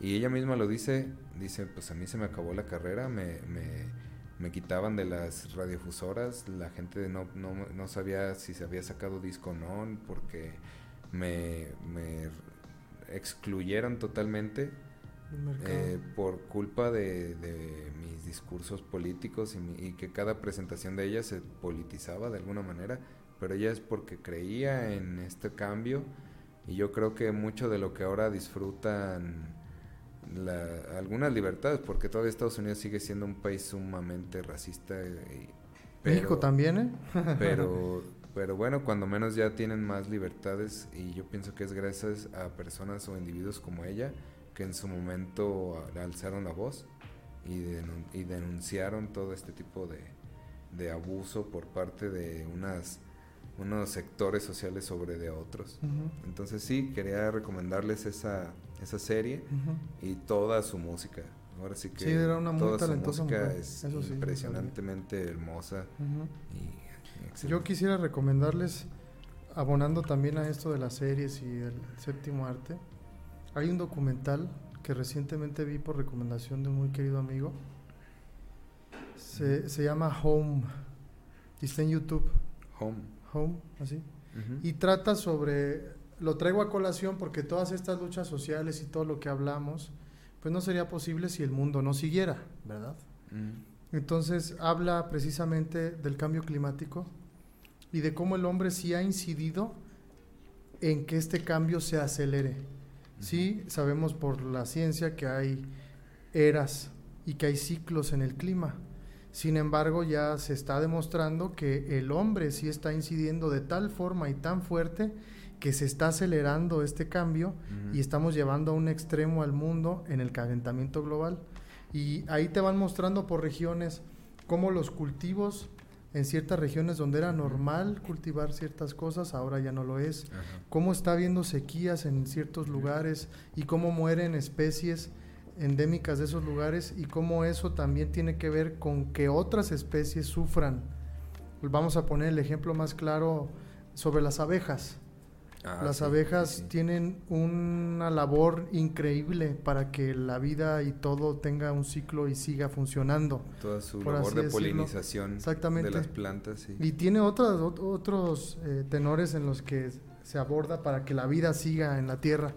Y 0.00 0.14
ella 0.16 0.28
misma 0.30 0.56
lo 0.56 0.66
dice, 0.68 1.08
dice, 1.38 1.66
pues 1.66 1.90
a 1.90 1.94
mí 1.94 2.06
se 2.06 2.18
me 2.18 2.24
acabó 2.26 2.52
la 2.54 2.66
carrera, 2.66 3.08
me, 3.08 3.40
me, 3.48 3.92
me 4.38 4.50
quitaban 4.50 4.96
de 4.96 5.04
las 5.04 5.54
radiofusoras, 5.54 6.48
la 6.48 6.70
gente 6.70 7.08
no, 7.08 7.26
no, 7.34 7.54
no 7.74 7.88
sabía 7.88 8.34
si 8.34 8.54
se 8.54 8.64
había 8.64 8.82
sacado 8.82 9.20
disco 9.20 9.50
o 9.50 9.54
no, 9.54 9.98
porque 10.06 10.52
me, 11.12 11.68
me 11.86 12.28
excluyeron 13.08 13.98
totalmente. 13.98 14.70
Eh, 15.66 15.98
por 16.16 16.40
culpa 16.42 16.90
de, 16.90 17.34
de 17.36 17.92
mis 18.00 18.24
discursos 18.24 18.82
políticos 18.82 19.54
y, 19.54 19.58
mi- 19.58 19.76
y 19.88 19.92
que 19.94 20.10
cada 20.12 20.40
presentación 20.40 20.96
de 20.96 21.04
ella 21.06 21.22
se 21.22 21.40
politizaba 21.40 22.30
de 22.30 22.38
alguna 22.38 22.62
manera, 22.62 22.98
pero 23.40 23.54
ella 23.54 23.70
es 23.70 23.80
porque 23.80 24.18
creía 24.18 24.92
en 24.94 25.18
este 25.18 25.50
cambio 25.50 26.02
y 26.66 26.76
yo 26.76 26.92
creo 26.92 27.14
que 27.14 27.30
mucho 27.32 27.68
de 27.68 27.78
lo 27.78 27.92
que 27.94 28.04
ahora 28.04 28.30
disfrutan 28.30 29.54
la- 30.34 30.98
algunas 30.98 31.32
libertades, 31.32 31.78
porque 31.80 32.08
todavía 32.08 32.30
Estados 32.30 32.58
Unidos 32.58 32.78
sigue 32.78 33.00
siendo 33.00 33.26
un 33.26 33.34
país 33.36 33.62
sumamente 33.62 34.42
racista. 34.42 34.94
y- 35.04 35.48
México 36.04 36.28
pero- 36.30 36.38
también, 36.38 36.78
¿eh? 36.78 36.90
pero, 37.38 38.02
pero 38.34 38.56
bueno, 38.56 38.84
cuando 38.84 39.06
menos 39.06 39.34
ya 39.36 39.54
tienen 39.54 39.82
más 39.84 40.08
libertades 40.08 40.88
y 40.94 41.12
yo 41.14 41.24
pienso 41.24 41.54
que 41.54 41.64
es 41.64 41.72
gracias 41.72 42.28
a 42.34 42.48
personas 42.56 43.08
o 43.08 43.16
individuos 43.16 43.60
como 43.60 43.84
ella 43.84 44.12
que 44.54 44.62
en 44.62 44.74
su 44.74 44.88
momento 44.88 45.84
alzaron 46.00 46.44
la 46.44 46.52
voz 46.52 46.86
y, 47.44 47.58
denun- 47.58 48.06
y 48.12 48.24
denunciaron 48.24 49.12
todo 49.12 49.32
este 49.32 49.52
tipo 49.52 49.86
de, 49.86 50.00
de 50.72 50.90
abuso 50.90 51.46
por 51.50 51.66
parte 51.66 52.10
de 52.10 52.46
unas 52.46 53.00
unos 53.56 53.90
sectores 53.90 54.42
sociales 54.42 54.84
sobre 54.84 55.16
de 55.16 55.30
otros. 55.30 55.78
Ujú, 55.80 56.10
Entonces 56.26 56.60
sí, 56.64 56.90
quería 56.92 57.30
recomendarles 57.30 58.04
esa, 58.04 58.52
esa 58.82 58.98
serie 58.98 59.44
ujú. 59.46 59.76
y 60.10 60.16
toda 60.16 60.60
su 60.62 60.76
música. 60.76 61.22
Ahora 61.60 61.76
sí 61.76 61.90
que 61.90 62.04
Sí, 62.04 62.10
era 62.10 62.36
una 62.36 62.50
muy 62.50 62.58
toda 62.60 62.80
su 62.80 62.86
talentosa 62.86 63.22
música 63.22 63.42
mujer, 63.44 63.60
es 63.60 63.84
eso 63.84 64.02
sí, 64.02 64.12
impresionantemente 64.12 65.22
hermosa 65.22 65.86
Ujú. 66.00 66.26
y 66.52 66.68
excelente. 66.98 67.46
Yo 67.46 67.62
quisiera 67.62 67.96
recomendarles, 67.96 68.86
abonando 69.54 70.02
también 70.02 70.36
a 70.36 70.48
esto 70.48 70.72
de 70.72 70.78
las 70.80 70.94
series 70.94 71.40
y 71.40 71.46
el 71.60 71.74
séptimo 71.96 72.46
arte, 72.48 72.76
hay 73.54 73.70
un 73.70 73.78
documental 73.78 74.48
que 74.82 74.94
recientemente 74.94 75.64
vi 75.64 75.78
por 75.78 75.96
recomendación 75.96 76.62
de 76.62 76.68
un 76.68 76.76
muy 76.76 76.90
querido 76.90 77.18
amigo. 77.18 77.52
Se, 79.16 79.68
se 79.68 79.84
llama 79.84 80.16
Home 80.22 80.62
y 81.60 81.66
está 81.66 81.82
en 81.82 81.90
YouTube. 81.90 82.30
Home. 82.78 82.98
Home, 83.32 83.56
así. 83.80 84.02
Y 84.62 84.74
trata 84.74 85.14
sobre, 85.14 85.92
lo 86.18 86.36
traigo 86.36 86.60
a 86.60 86.68
colación 86.68 87.16
porque 87.18 87.44
todas 87.44 87.70
estas 87.70 88.00
luchas 88.00 88.26
sociales 88.26 88.82
y 88.82 88.86
todo 88.86 89.04
lo 89.04 89.20
que 89.20 89.28
hablamos, 89.28 89.92
pues 90.40 90.52
no 90.52 90.60
sería 90.60 90.88
posible 90.88 91.28
si 91.28 91.44
el 91.44 91.52
mundo 91.52 91.82
no 91.82 91.94
siguiera, 91.94 92.42
¿verdad? 92.64 92.96
Entonces 93.92 94.56
habla 94.58 95.08
precisamente 95.08 95.92
del 95.92 96.16
cambio 96.16 96.42
climático 96.42 97.06
y 97.92 98.00
de 98.00 98.12
cómo 98.12 98.34
el 98.34 98.44
hombre 98.44 98.72
sí 98.72 98.92
ha 98.92 99.02
incidido 99.02 99.74
en 100.80 101.06
que 101.06 101.16
este 101.16 101.44
cambio 101.44 101.80
se 101.80 101.98
acelere. 101.98 102.56
Sí, 103.24 103.64
sabemos 103.68 104.12
por 104.12 104.42
la 104.42 104.66
ciencia 104.66 105.16
que 105.16 105.26
hay 105.26 105.64
eras 106.34 106.90
y 107.24 107.36
que 107.36 107.46
hay 107.46 107.56
ciclos 107.56 108.12
en 108.12 108.20
el 108.20 108.34
clima. 108.34 108.74
Sin 109.32 109.56
embargo, 109.56 110.02
ya 110.04 110.36
se 110.36 110.52
está 110.52 110.78
demostrando 110.78 111.52
que 111.52 111.98
el 111.98 112.12
hombre 112.12 112.50
sí 112.50 112.68
está 112.68 112.92
incidiendo 112.92 113.48
de 113.48 113.62
tal 113.62 113.88
forma 113.88 114.28
y 114.28 114.34
tan 114.34 114.60
fuerte 114.60 115.14
que 115.58 115.72
se 115.72 115.86
está 115.86 116.08
acelerando 116.08 116.82
este 116.82 117.08
cambio 117.08 117.54
y 117.94 118.00
estamos 118.00 118.34
llevando 118.34 118.72
a 118.72 118.74
un 118.74 118.88
extremo 118.88 119.42
al 119.42 119.52
mundo 119.52 120.04
en 120.08 120.20
el 120.20 120.30
calentamiento 120.30 121.02
global. 121.02 121.38
Y 121.94 122.28
ahí 122.28 122.48
te 122.48 122.60
van 122.60 122.76
mostrando 122.76 123.26
por 123.26 123.40
regiones 123.40 124.02
cómo 124.46 124.70
los 124.70 124.90
cultivos 124.90 125.70
en 126.14 126.24
ciertas 126.24 126.58
regiones 126.58 126.96
donde 126.96 127.18
era 127.18 127.32
normal 127.32 128.00
cultivar 128.00 128.52
ciertas 128.52 128.94
cosas, 128.94 129.34
ahora 129.34 129.58
ya 129.58 129.72
no 129.72 129.84
lo 129.84 129.98
es. 129.98 130.26
Ajá. 130.32 130.42
Cómo 130.70 130.92
está 130.92 131.12
habiendo 131.12 131.44
sequías 131.44 132.06
en 132.06 132.26
ciertos 132.26 132.68
lugares 132.68 133.28
y 133.56 133.64
cómo 133.64 133.90
mueren 133.90 134.34
especies 134.34 135.10
endémicas 135.58 136.18
de 136.18 136.24
esos 136.24 136.44
lugares 136.44 136.94
y 136.96 137.04
cómo 137.04 137.44
eso 137.44 137.72
también 137.72 138.12
tiene 138.12 138.36
que 138.38 138.48
ver 138.48 138.78
con 138.78 139.12
que 139.12 139.28
otras 139.28 139.72
especies 139.72 140.26
sufran. 140.26 140.82
Vamos 141.62 141.96
a 141.96 142.06
poner 142.06 142.28
el 142.28 142.38
ejemplo 142.38 142.74
más 142.74 142.94
claro 142.94 143.48
sobre 143.94 144.22
las 144.22 144.40
abejas. 144.40 144.98
Ah, 145.66 145.80
Las 145.82 145.96
sí, 145.96 146.04
abejas 146.04 146.50
sí, 146.56 146.62
tienen 146.68 147.22
una 147.30 148.10
labor 148.10 148.68
increíble 148.72 149.48
para 149.64 149.90
que 149.90 150.14
la 150.14 150.38
vida 150.38 150.82
y 150.82 150.92
todo 150.92 151.36
tenga 151.38 151.72
un 151.72 151.84
ciclo 151.84 152.28
y 152.28 152.34
siga 152.34 152.68
funcionando. 152.68 153.42
Toda 153.62 153.80
su 153.80 154.02
labor 154.02 154.34
de 154.34 154.42
decirlo. 154.42 154.50
polinización 154.52 155.36
Exactamente. 155.36 155.88
de 155.90 155.96
las 155.96 156.06
plantas. 156.08 156.60
Sí. 156.60 156.76
Y 156.78 156.92
tiene 156.92 157.20
otras, 157.20 157.52
ot- 157.52 157.80
otros 157.80 158.58
eh, 158.64 158.84
tenores 158.90 159.32
en 159.34 159.46
los 159.46 159.62
que 159.62 159.90
se 160.22 160.38
aborda 160.38 160.82
para 160.82 161.04
que 161.06 161.14
la 161.14 161.26
vida 161.26 161.54
siga 161.54 161.98
en 161.98 162.08
la 162.08 162.20
Tierra. 162.20 162.52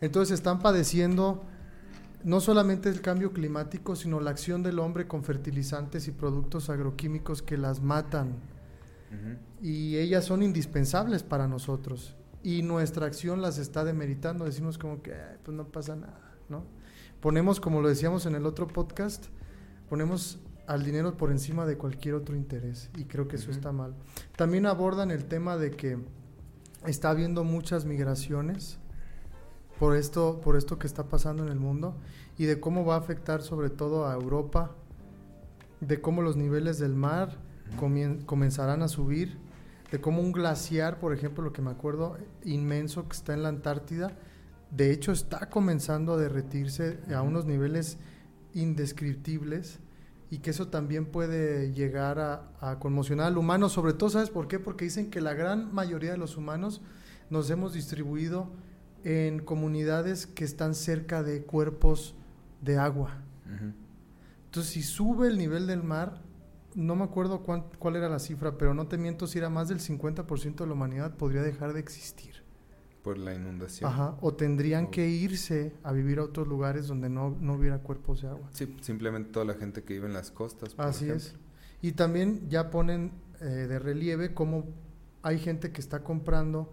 Entonces 0.00 0.34
están 0.34 0.58
padeciendo 0.60 1.44
no 2.24 2.40
solamente 2.40 2.88
el 2.88 3.00
cambio 3.02 3.32
climático, 3.32 3.94
sino 3.94 4.18
la 4.20 4.30
acción 4.30 4.62
del 4.64 4.78
hombre 4.80 5.06
con 5.06 5.22
fertilizantes 5.22 6.08
y 6.08 6.10
productos 6.10 6.70
agroquímicos 6.70 7.40
que 7.40 7.56
las 7.56 7.80
matan. 7.82 8.34
Ujú. 9.10 9.36
y 9.66 9.96
ellas 9.98 10.24
son 10.24 10.42
indispensables 10.42 11.22
para 11.22 11.48
nosotros. 11.48 12.16
Y 12.42 12.62
nuestra 12.62 13.06
acción 13.06 13.42
las 13.42 13.58
está 13.58 13.84
demeritando. 13.84 14.44
Decimos 14.44 14.78
como 14.78 15.02
que 15.02 15.12
"Ay, 15.12 15.36
pues 15.44 15.56
no 15.56 15.66
pasa 15.66 15.96
nada 15.96 16.20
no 16.48 16.64
ponemos 17.20 17.60
como 17.60 17.80
lo 17.82 17.88
decíamos 17.88 18.24
en 18.26 18.34
el 18.34 18.46
otro 18.46 18.66
podcast 18.66 19.26
ponemos 19.88 20.38
al 20.66 20.84
dinero 20.84 21.16
por 21.16 21.30
encima 21.32 21.66
de 21.66 21.76
cualquier 21.76 22.14
otro 22.14 22.34
interés. 22.36 22.90
Y 22.96 23.04
creo 23.04 23.26
que 23.28 23.36
eso 23.36 23.50
Ujú. 23.50 23.56
está 23.58 23.72
mal. 23.72 23.94
También 24.36 24.66
abordan 24.66 25.10
el 25.10 25.24
tema 25.26 25.56
de 25.56 25.72
que 25.72 25.98
está 26.86 27.10
habiendo 27.10 27.42
muchas 27.44 27.84
migraciones 27.84 28.78
por 29.78 29.96
esto 29.96 30.40
por 30.42 30.56
esto 30.56 30.78
que 30.78 30.86
está 30.86 31.08
pasando 31.08 31.42
en 31.42 31.48
el 31.50 31.58
mundo 31.58 31.96
y 32.38 32.44
de 32.46 32.60
cómo 32.60 32.84
va 32.84 32.94
a 32.94 32.98
afectar 32.98 33.42
sobre 33.42 33.68
todo 33.70 34.06
a 34.06 34.14
Europa 34.14 34.70
de 35.80 36.00
cómo 36.00 36.22
los 36.22 36.36
niveles 36.36 36.78
del 36.78 36.94
mar 36.94 37.36
comien- 37.78 38.24
comenzarán 38.24 38.82
a 38.82 38.88
subir, 38.88 39.38
de 39.90 40.00
cómo 40.00 40.20
un 40.22 40.32
glaciar, 40.32 40.98
por 41.00 41.12
ejemplo, 41.12 41.42
lo 41.42 41.52
que 41.52 41.62
me 41.62 41.70
acuerdo, 41.70 42.16
inmenso 42.44 43.08
que 43.08 43.16
está 43.16 43.34
en 43.34 43.42
la 43.42 43.48
Antártida, 43.48 44.12
de 44.70 44.92
hecho 44.92 45.10
está 45.10 45.50
comenzando 45.50 46.14
a 46.14 46.16
derretirse 46.16 47.00
a 47.14 47.22
unos 47.22 47.44
niveles 47.44 47.98
indescriptibles 48.54 49.80
y 50.30 50.38
que 50.38 50.50
eso 50.50 50.68
también 50.68 51.06
puede 51.06 51.72
llegar 51.72 52.20
a, 52.20 52.52
a 52.60 52.78
conmocionar 52.78 53.26
al 53.26 53.36
humano, 53.38 53.68
sobre 53.68 53.94
todo, 53.94 54.10
¿sabes 54.10 54.30
por 54.30 54.46
qué? 54.46 54.60
Porque 54.60 54.84
dicen 54.84 55.10
que 55.10 55.20
la 55.20 55.34
gran 55.34 55.74
mayoría 55.74 56.12
de 56.12 56.18
los 56.18 56.36
humanos 56.36 56.82
nos 57.30 57.50
hemos 57.50 57.72
distribuido 57.72 58.48
en 59.02 59.40
comunidades 59.40 60.26
que 60.26 60.44
están 60.44 60.74
cerca 60.74 61.24
de 61.24 61.42
cuerpos 61.42 62.14
de 62.60 62.78
agua. 62.78 63.22
Entonces, 64.44 64.72
si 64.72 64.82
sube 64.82 65.26
el 65.26 65.36
nivel 65.38 65.66
del 65.66 65.82
mar, 65.82 66.22
no 66.74 66.94
me 66.96 67.04
acuerdo 67.04 67.42
cuán- 67.42 67.64
cuál 67.78 67.96
era 67.96 68.08
la 68.08 68.18
cifra, 68.18 68.56
pero 68.58 68.74
no 68.74 68.86
te 68.86 68.96
miento, 68.98 69.26
si 69.26 69.38
era 69.38 69.48
más 69.50 69.68
del 69.68 69.80
50% 69.80 70.64
de 70.64 70.68
la 70.68 70.74
humanidad 70.74 71.16
podría 71.16 71.42
dejar 71.42 71.72
de 71.72 71.80
existir. 71.80 72.34
Por 73.02 73.16
la 73.16 73.34
inundación. 73.34 73.90
Ajá, 73.90 74.16
o 74.20 74.34
tendrían 74.34 74.88
que 74.90 75.08
irse 75.08 75.72
a 75.82 75.92
vivir 75.92 76.18
a 76.18 76.24
otros 76.24 76.46
lugares 76.46 76.86
donde 76.86 77.08
no, 77.08 77.34
no 77.40 77.54
hubiera 77.54 77.78
cuerpos 77.78 78.20
de 78.22 78.28
agua. 78.28 78.48
Sí, 78.52 78.76
simplemente 78.82 79.30
toda 79.32 79.46
la 79.46 79.54
gente 79.54 79.82
que 79.82 79.94
vive 79.94 80.06
en 80.06 80.12
las 80.12 80.30
costas. 80.30 80.74
por 80.74 80.84
Así 80.84 81.06
ejemplo. 81.06 81.26
es. 81.28 81.34
Y 81.80 81.92
también 81.92 82.46
ya 82.50 82.68
ponen 82.70 83.12
eh, 83.40 83.44
de 83.44 83.78
relieve 83.78 84.34
cómo 84.34 84.64
hay 85.22 85.38
gente 85.38 85.72
que 85.72 85.80
está 85.80 86.04
comprando 86.04 86.70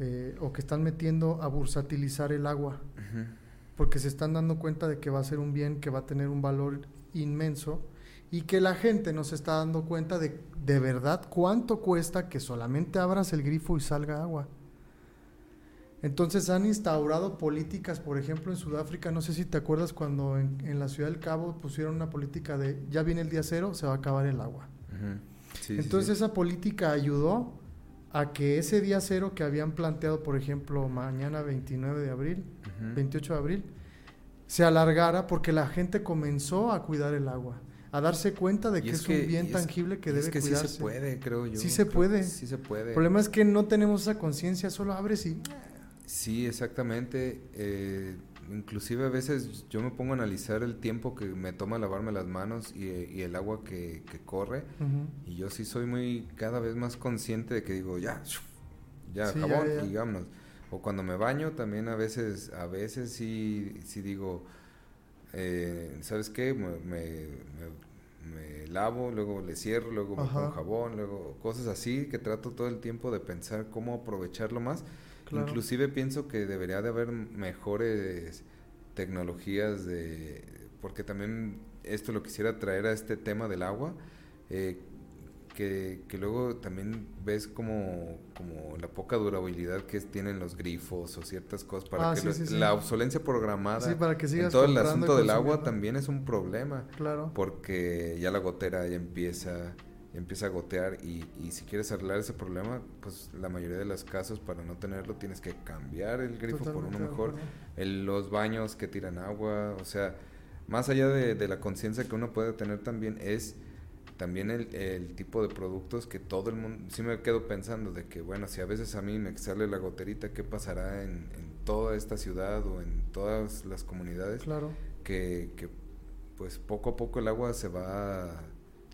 eh, 0.00 0.34
o 0.40 0.52
que 0.52 0.60
están 0.62 0.82
metiendo 0.82 1.40
a 1.42 1.46
bursatilizar 1.46 2.32
el 2.32 2.46
agua, 2.48 2.80
porque 3.76 4.00
se 4.00 4.08
están 4.08 4.32
dando 4.32 4.58
cuenta 4.58 4.88
de 4.88 4.98
que 4.98 5.10
va 5.10 5.20
a 5.20 5.24
ser 5.24 5.38
un 5.38 5.52
bien 5.52 5.80
que 5.80 5.90
va 5.90 6.00
a 6.00 6.06
tener 6.06 6.26
un 6.28 6.42
valor 6.42 6.80
inmenso 7.14 7.80
y 8.32 8.42
que 8.42 8.60
la 8.60 8.74
gente 8.74 9.12
no 9.12 9.22
se 9.22 9.36
está 9.36 9.58
dando 9.58 9.84
cuenta 9.84 10.18
de 10.18 10.40
de 10.64 10.78
verdad 10.80 11.22
cuánto 11.28 11.80
cuesta 11.80 12.28
que 12.28 12.40
solamente 12.40 12.98
abras 12.98 13.32
el 13.32 13.42
grifo 13.42 13.76
y 13.76 13.80
salga 13.80 14.22
agua. 14.22 14.48
Entonces 16.02 16.50
han 16.50 16.66
instaurado 16.66 17.38
políticas, 17.38 18.00
por 18.00 18.18
ejemplo 18.18 18.50
en 18.52 18.58
Sudáfrica, 18.58 19.10
no 19.12 19.20
sé 19.22 19.32
si 19.34 19.44
te 19.44 19.58
acuerdas 19.58 19.92
cuando 19.92 20.38
en, 20.38 20.58
en 20.64 20.78
la 20.80 20.88
ciudad 20.88 21.10
del 21.10 21.20
Cabo 21.20 21.60
pusieron 21.60 21.94
una 21.94 22.10
política 22.10 22.58
de 22.58 22.82
ya 22.90 23.02
viene 23.04 23.20
el 23.20 23.28
día 23.28 23.42
cero, 23.44 23.74
se 23.74 23.86
va 23.86 23.92
a 23.92 23.96
acabar 23.96 24.26
el 24.26 24.40
agua. 24.40 24.68
Sí, 25.60 25.76
Entonces 25.78 26.06
sí. 26.06 26.12
esa 26.24 26.32
política 26.32 26.92
ayudó 26.92 27.52
a 28.12 28.32
que 28.32 28.58
ese 28.58 28.80
día 28.80 29.00
cero 29.00 29.32
que 29.34 29.42
habían 29.42 29.72
planteado, 29.72 30.22
por 30.22 30.36
ejemplo, 30.36 30.88
mañana 30.88 31.42
29 31.42 32.00
de 32.00 32.10
abril, 32.10 32.44
Ujú. 32.62 32.94
28 32.94 33.32
de 33.34 33.38
abril, 33.38 33.64
se 34.46 34.64
alargara 34.64 35.26
porque 35.26 35.52
la 35.52 35.66
gente 35.66 36.02
comenzó 36.02 36.72
a 36.72 36.82
cuidar 36.84 37.14
el 37.14 37.28
agua, 37.28 37.60
a 37.92 38.00
darse 38.00 38.32
cuenta 38.32 38.70
de 38.70 38.82
que 38.82 38.90
es, 38.90 39.02
que- 39.02 39.20
un 39.20 39.26
bien 39.28 39.52
tangible 39.52 39.98
que 40.00 40.10
debe 40.10 40.24
es 40.26 40.30
que 40.30 40.40
cuidarse. 40.40 40.66
sí 40.68 40.74
se 40.74 40.80
puede, 40.80 41.18
creo 41.20 41.46
yo. 41.46 41.60
Sí 41.60 41.70
se 41.70 41.86
puede. 41.86 42.24
Sí 42.24 42.46
se 42.46 42.58
puede. 42.58 42.88
El 42.88 42.94
problema 42.94 43.20
es 43.20 43.28
que 43.28 43.44
no 43.44 43.66
tenemos 43.66 44.02
esa 44.02 44.18
conciencia, 44.18 44.70
solo 44.70 44.94
abres 44.94 45.24
y 45.26 45.36
Sí, 46.06 46.46
exactamente. 46.46 47.40
Eh, 47.54 48.16
inclusive 48.50 49.04
a 49.06 49.08
veces 49.08 49.64
yo 49.70 49.80
me 49.82 49.90
pongo 49.90 50.12
a 50.12 50.16
analizar 50.16 50.62
el 50.62 50.76
tiempo 50.78 51.14
que 51.14 51.26
me 51.26 51.52
toma 51.52 51.78
lavarme 51.78 52.12
las 52.12 52.26
manos 52.26 52.72
y, 52.74 52.86
y 52.88 53.22
el 53.22 53.36
agua 53.36 53.62
que, 53.64 54.02
que 54.10 54.18
corre. 54.18 54.64
Y 55.26 55.36
yo 55.36 55.48
sí 55.50 55.64
soy 55.64 55.86
muy 55.86 56.26
cada 56.36 56.60
vez 56.60 56.74
más 56.76 56.96
consciente 56.96 57.54
de 57.54 57.62
que 57.62 57.72
digo, 57.74 57.98
ya, 57.98 58.22
ya, 59.14 59.26
Sí, 59.32 59.38
ya, 59.38 59.46
jabón 59.48 59.66
ya. 59.68 59.84
y 59.84 59.94
vámonos. 59.94 60.26
O 60.70 60.80
cuando 60.80 61.02
me 61.02 61.16
baño 61.16 61.50
también 61.52 61.88
a 61.88 61.94
veces, 61.94 62.50
a 62.54 62.66
veces 62.66 63.12
sí, 63.12 63.74
sí 63.84 64.00
digo, 64.02 64.44
eh, 65.32 65.98
¿sabes 66.02 66.30
qué? 66.30 66.54
Me, 66.54 66.78
me- 66.78 68.66
lavo, 68.68 69.10
luego 69.10 69.42
le 69.42 69.54
cierro, 69.56 69.90
luego 69.90 70.16
me 70.16 70.22
Ajá. 70.22 70.34
pongo 70.40 70.50
jabón, 70.52 70.96
luego 70.96 71.36
cosas 71.42 71.66
así 71.66 72.06
que 72.06 72.18
trato 72.18 72.52
todo 72.52 72.68
el 72.68 72.78
tiempo 72.80 73.10
de 73.10 73.20
pensar 73.20 73.66
cómo 73.70 73.94
aprovecharlo 73.94 74.60
más. 74.60 74.84
Claro. 75.26 75.46
Inclusive 75.48 75.88
pienso 75.88 76.28
que 76.28 76.46
debería 76.46 76.80
de 76.82 76.88
haber 76.88 77.08
mejores 77.12 78.44
tecnologías 78.94 79.84
de 79.84 80.42
porque 80.80 81.04
también 81.04 81.58
esto 81.84 82.12
lo 82.12 82.22
quisiera 82.22 82.58
traer 82.58 82.86
a 82.86 82.92
este 82.92 83.16
tema 83.16 83.48
del 83.48 83.62
agua 83.62 83.94
eh, 84.50 84.78
que, 85.54 86.02
que 86.08 86.16
luego 86.18 86.56
también 86.56 87.06
ves 87.24 87.46
como, 87.46 88.18
como 88.36 88.76
la 88.78 88.88
poca 88.88 89.16
durabilidad 89.16 89.82
que 89.82 90.00
tienen 90.00 90.38
los 90.38 90.56
grifos 90.56 91.16
o 91.18 91.22
ciertas 91.22 91.62
cosas 91.64 91.88
para 91.88 92.10
Ah, 92.10 92.14
que 92.14 92.20
sí, 92.20 92.26
lo- 92.26 92.32
sí, 92.32 92.46
sí. 92.46 92.58
la 92.58 92.72
obsolencia 92.72 93.22
programada 93.22 93.80
Sí, 93.88 93.94
para 93.94 94.16
que 94.16 94.28
sigas 94.28 94.46
en 94.46 94.50
todo 94.52 94.64
el 94.64 94.76
asunto 94.78 95.16
del 95.16 95.30
agua 95.30 95.62
también 95.62 95.96
es 95.96 96.08
un 96.08 96.24
problema 96.24 96.86
Claro. 96.96 97.30
porque 97.34 98.16
ya 98.20 98.30
la 98.30 98.38
gotera 98.38 98.86
ya 98.86 98.96
empieza 98.96 99.74
ya 100.12 100.18
empieza 100.18 100.44
a 100.46 100.48
gotear 100.50 100.98
y, 101.02 101.24
y 101.40 101.52
si 101.52 101.64
quieres 101.64 101.90
arreglar 101.90 102.18
ese 102.18 102.34
problema 102.34 102.82
pues 103.00 103.30
la 103.38 103.48
mayoría 103.48 103.78
de 103.78 103.86
los 103.86 104.04
casos 104.04 104.40
para 104.40 104.62
no 104.62 104.74
tenerlo 104.76 105.14
tienes 105.16 105.40
que 105.40 105.54
cambiar 105.64 106.20
el 106.20 106.36
grifo 106.38 106.64
por 106.64 106.84
uno 106.84 106.98
mejor 106.98 107.34
el- 107.76 108.04
los 108.04 108.30
baños 108.30 108.76
que 108.76 108.88
tiran 108.88 109.18
agua 109.18 109.74
o 109.80 109.84
sea 109.84 110.14
más 110.68 110.88
allá 110.90 111.08
de, 111.08 111.34
de 111.34 111.48
la 111.48 111.60
conciencia 111.60 112.04
que 112.04 112.14
uno 112.14 112.32
puede 112.32 112.52
tener 112.52 112.78
también 112.82 113.18
es 113.22 113.56
también 114.16 114.50
el, 114.50 114.74
el 114.74 115.14
tipo 115.14 115.42
de 115.46 115.52
productos 115.54 116.06
que 116.06 116.18
todo 116.18 116.50
el 116.50 116.56
mundo 116.56 116.84
sí 116.88 117.02
me 117.02 117.20
quedo 117.22 117.46
pensando 117.48 117.92
de 117.92 118.06
que 118.06 118.20
bueno 118.20 118.46
si 118.48 118.60
a 118.60 118.66
veces 118.66 118.94
a 118.94 119.02
mí 119.02 119.18
me 119.18 119.36
sale 119.38 119.66
la 119.66 119.78
goterita 119.78 120.32
qué 120.32 120.44
pasará 120.44 121.02
en, 121.02 121.28
en 121.34 121.52
toda 121.64 121.96
esta 121.96 122.16
ciudad 122.16 122.64
o 122.66 122.80
en 122.82 123.02
todas 123.12 123.64
las 123.64 123.84
comunidades 123.84 124.42
Claro. 124.42 124.70
que, 125.04 125.50
que, 125.56 125.68
pues 126.36 126.58
poco 126.58 126.90
a 126.90 126.96
poco 126.96 127.18
el 127.20 127.28
agua 127.28 127.52
se 127.54 127.68
va 127.68 128.42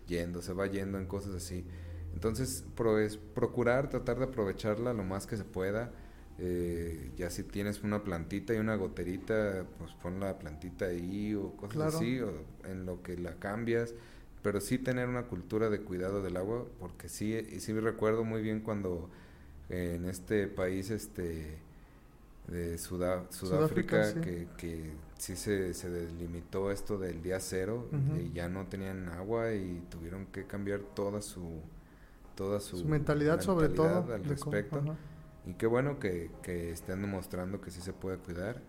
yendo, 0.07 0.41
se 0.41 0.53
va 0.53 0.67
yendo 0.67 0.97
en 0.97 1.05
cosas 1.05 1.33
así. 1.35 1.65
Entonces, 2.13 2.63
pro, 2.75 2.97
es 2.99 3.17
procurar 3.17 3.89
tratar 3.89 4.17
de 4.17 4.25
aprovecharla 4.25 4.93
lo 4.93 5.03
más 5.03 5.27
que 5.27 5.37
se 5.37 5.43
pueda. 5.43 5.91
Eh, 6.39 7.11
ya 7.17 7.29
si 7.29 7.43
tienes 7.43 7.83
una 7.83 8.03
plantita 8.03 8.53
y 8.53 8.57
una 8.57 8.75
goterita, 8.75 9.65
pues 9.77 9.91
pon 10.01 10.19
la 10.19 10.39
plantita 10.39 10.85
ahí 10.85 11.35
o 11.35 11.51
cosas 11.57 11.75
Claro. 11.75 11.97
así, 11.97 12.19
o 12.21 12.31
en 12.65 12.85
lo 12.85 13.01
que 13.03 13.17
la 13.17 13.35
cambias. 13.35 13.93
Pero 14.41 14.61
sí 14.61 14.77
tener 14.77 15.07
una 15.09 15.23
cultura 15.23 15.69
de 15.69 15.81
cuidado 15.81 16.21
del 16.21 16.37
agua, 16.37 16.65
porque 16.79 17.09
sí, 17.09 17.35
y 17.35 17.59
sí 17.59 17.73
recuerdo 17.73 18.23
muy 18.23 18.41
bien 18.41 18.61
cuando 18.61 19.09
eh, 19.69 19.95
en 19.95 20.05
este 20.05 20.47
país, 20.47 20.89
este 20.91 21.57
de 22.47 22.77
Sudá- 22.79 23.27
Sudáfrica, 23.31 24.05
Sudáfrica, 24.05 24.05
sí. 24.05 24.21
que, 24.21 24.47
que 24.57 24.91
sí 25.19 25.35
se, 25.35 25.73
se 25.75 25.89
delimitó 25.89 26.71
esto 26.71 26.97
del 26.97 27.21
día 27.21 27.39
cero 27.39 27.87
y 28.19 28.31
ya 28.33 28.49
no 28.49 28.65
tenían 28.65 29.07
agua 29.09 29.53
y 29.53 29.83
tuvieron 29.91 30.25
que 30.27 30.45
cambiar 30.45 30.79
toda 30.95 31.21
su 31.21 31.61
toda 32.35 32.59
su, 32.61 32.77
Su 32.77 32.85
mentalidad 32.87 33.41
sobre 33.41 33.69
todo. 33.69 33.97
al 34.13 34.21
cómo- 34.21 34.29
respecto 34.29 34.81
y 35.45 35.53
qué 35.55 35.67
bueno 35.67 35.99
que, 35.99 36.31
que 36.41 36.71
estén 36.71 37.01
demostrando 37.01 37.61
que 37.61 37.69
sí 37.69 37.81
se 37.81 37.93
puede 37.93 38.17
cuidar 38.17 38.61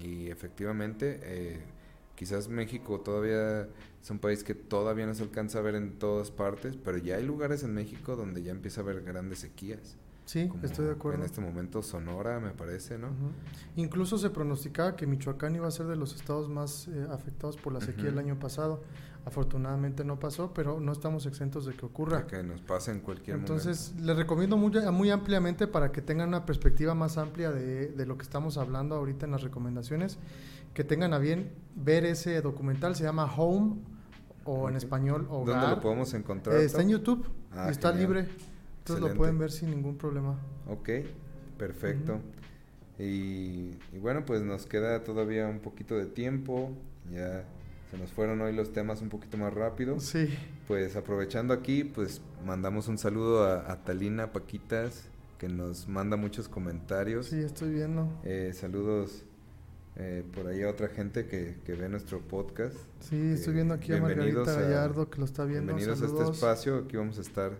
y 0.00 0.28
efectivamente 0.30 1.18
eh, 1.22 1.60
quizás 2.14 2.48
México 2.48 3.00
todavía 3.00 3.68
es 4.06 4.10
un 4.12 4.20
país 4.20 4.44
que 4.44 4.54
todavía 4.54 5.04
no 5.04 5.14
se 5.14 5.24
alcanza 5.24 5.58
a 5.58 5.62
ver 5.62 5.74
en 5.74 5.98
todas 5.98 6.30
partes 6.30 6.76
pero 6.76 6.96
ya 6.96 7.16
hay 7.16 7.24
lugares 7.26 7.64
en 7.64 7.74
México 7.74 8.14
donde 8.14 8.40
ya 8.40 8.52
empieza 8.52 8.80
a 8.80 8.84
haber 8.84 9.02
grandes 9.02 9.40
sequías 9.40 9.96
Sí, 10.26 10.48
como 10.48 10.64
estoy 10.64 10.86
de 10.86 10.90
acuerdo. 10.92 11.18
en 11.20 11.24
este 11.24 11.40
momento 11.40 11.82
Sonora 11.82 12.38
me 12.40 12.50
parece 12.50 12.98
no 12.98 13.08
Ujú. 13.08 13.30
Incluso 13.76 14.16
se 14.18 14.30
pronosticaba 14.30 14.94
que 14.94 15.06
Michoacán 15.08 15.56
iba 15.56 15.66
a 15.66 15.70
ser 15.72 15.86
de 15.86 15.96
los 15.96 16.14
estados 16.14 16.48
más 16.48 16.86
eh, 16.88 17.06
afectados 17.10 17.56
por 17.56 17.72
la 17.72 17.80
sequía 17.80 18.04
el 18.08 18.10
Ujú. 18.14 18.18
año 18.20 18.38
pasado. 18.38 18.82
Afortunadamente 19.24 20.04
no 20.04 20.18
pasó, 20.20 20.52
pero 20.54 20.78
no 20.80 20.92
estamos 20.92 21.26
exentos 21.26 21.66
de 21.66 21.74
que 21.74 21.84
ocurra. 21.84 22.26
que 22.28 22.42
nos 22.44 22.60
pase 22.60 22.92
en 22.92 23.00
cualquier 23.00 23.36
Entonces, 23.36 23.92
les 24.00 24.16
recomiendo 24.16 24.56
muy, 24.56 24.70
muy 24.92 25.10
ampliamente 25.10 25.66
para 25.66 25.90
que 25.90 26.00
tengan 26.00 26.28
una 26.28 26.46
perspectiva 26.46 26.94
más 26.94 27.18
amplia 27.18 27.50
de, 27.50 27.88
de 27.88 28.06
lo 28.06 28.16
que 28.16 28.22
estamos 28.22 28.56
hablando 28.56 28.94
ahorita 28.94 29.26
en 29.26 29.32
las 29.32 29.42
recomendaciones, 29.42 30.18
que 30.74 30.84
tengan 30.84 31.12
a 31.12 31.18
bien 31.18 31.50
ver 31.74 32.04
ese 32.04 32.40
documental, 32.40 32.94
se 32.94 33.02
llama 33.04 33.24
Home 33.36 33.76
o 34.46 34.68
en 34.68 34.76
español. 34.76 35.26
Hogar. 35.30 35.60
¿dónde 35.60 35.76
lo 35.76 35.82
podemos 35.82 36.14
encontrar? 36.14 36.56
Eh, 36.56 36.64
está 36.64 36.82
en? 36.82 36.88
YouTube 36.90 37.26
Ah, 37.52 37.68
está 37.70 37.90
genial. 37.92 38.08
libre. 38.14 38.28
Entonces 38.78 39.04
lo 39.08 39.14
pueden 39.16 39.38
ver 39.38 39.50
sin 39.50 39.70
ningún 39.70 39.96
problema. 39.98 40.38
Ok, 40.68 40.88
perfecto. 41.58 42.20
y, 42.98 43.72
y 43.92 43.98
bueno, 44.00 44.24
pues 44.24 44.42
nos 44.42 44.66
queda 44.66 45.02
todavía 45.04 45.46
un 45.48 45.58
poquito 45.60 45.96
de 45.96 46.06
tiempo. 46.06 46.70
Ya 47.12 47.44
se 47.90 47.98
nos 47.98 48.10
fueron 48.10 48.40
hoy 48.40 48.54
los 48.54 48.72
temas 48.72 49.02
un 49.02 49.08
poquito 49.08 49.36
más 49.36 49.52
rápido. 49.54 50.00
Sí, 50.00 50.28
Pues 50.66 50.96
aprovechando 50.96 51.52
aquí, 51.54 51.84
pues 51.84 52.20
mandamos 52.44 52.88
un 52.88 52.98
saludo 52.98 53.44
a, 53.44 53.70
a 53.70 53.84
Talina 53.84 54.32
Paquitas, 54.32 55.08
que 55.38 55.48
nos 55.48 55.86
manda 55.88 56.16
muchos 56.16 56.48
comentarios. 56.48 57.26
sí, 57.26 57.38
estoy 57.38 57.72
viendo. 57.74 58.08
Eh, 58.24 58.52
saludos 58.54 59.24
eh, 59.96 60.24
por 60.34 60.46
ahí 60.46 60.62
a 60.62 60.68
otra 60.70 60.88
gente 60.88 61.26
que, 61.26 61.56
que 61.64 61.74
ve 61.74 61.88
nuestro 61.88 62.20
podcast. 62.20 62.76
Sí, 63.00 63.16
estoy 63.32 63.54
viendo 63.54 63.74
aquí 63.74 63.92
a 63.92 64.00
Margarita 64.00 64.42
a- 64.42 64.60
Gallardo 64.62 65.08
que 65.10 65.18
lo 65.18 65.24
está 65.24 65.44
viendo. 65.44 65.74
Bienvenidos 65.74 66.02
a 66.02 66.06
este 66.06 66.30
espacio. 66.32 66.76
Aquí 66.86 66.96
vamos 66.96 67.18
a 67.18 67.22
estar 67.22 67.52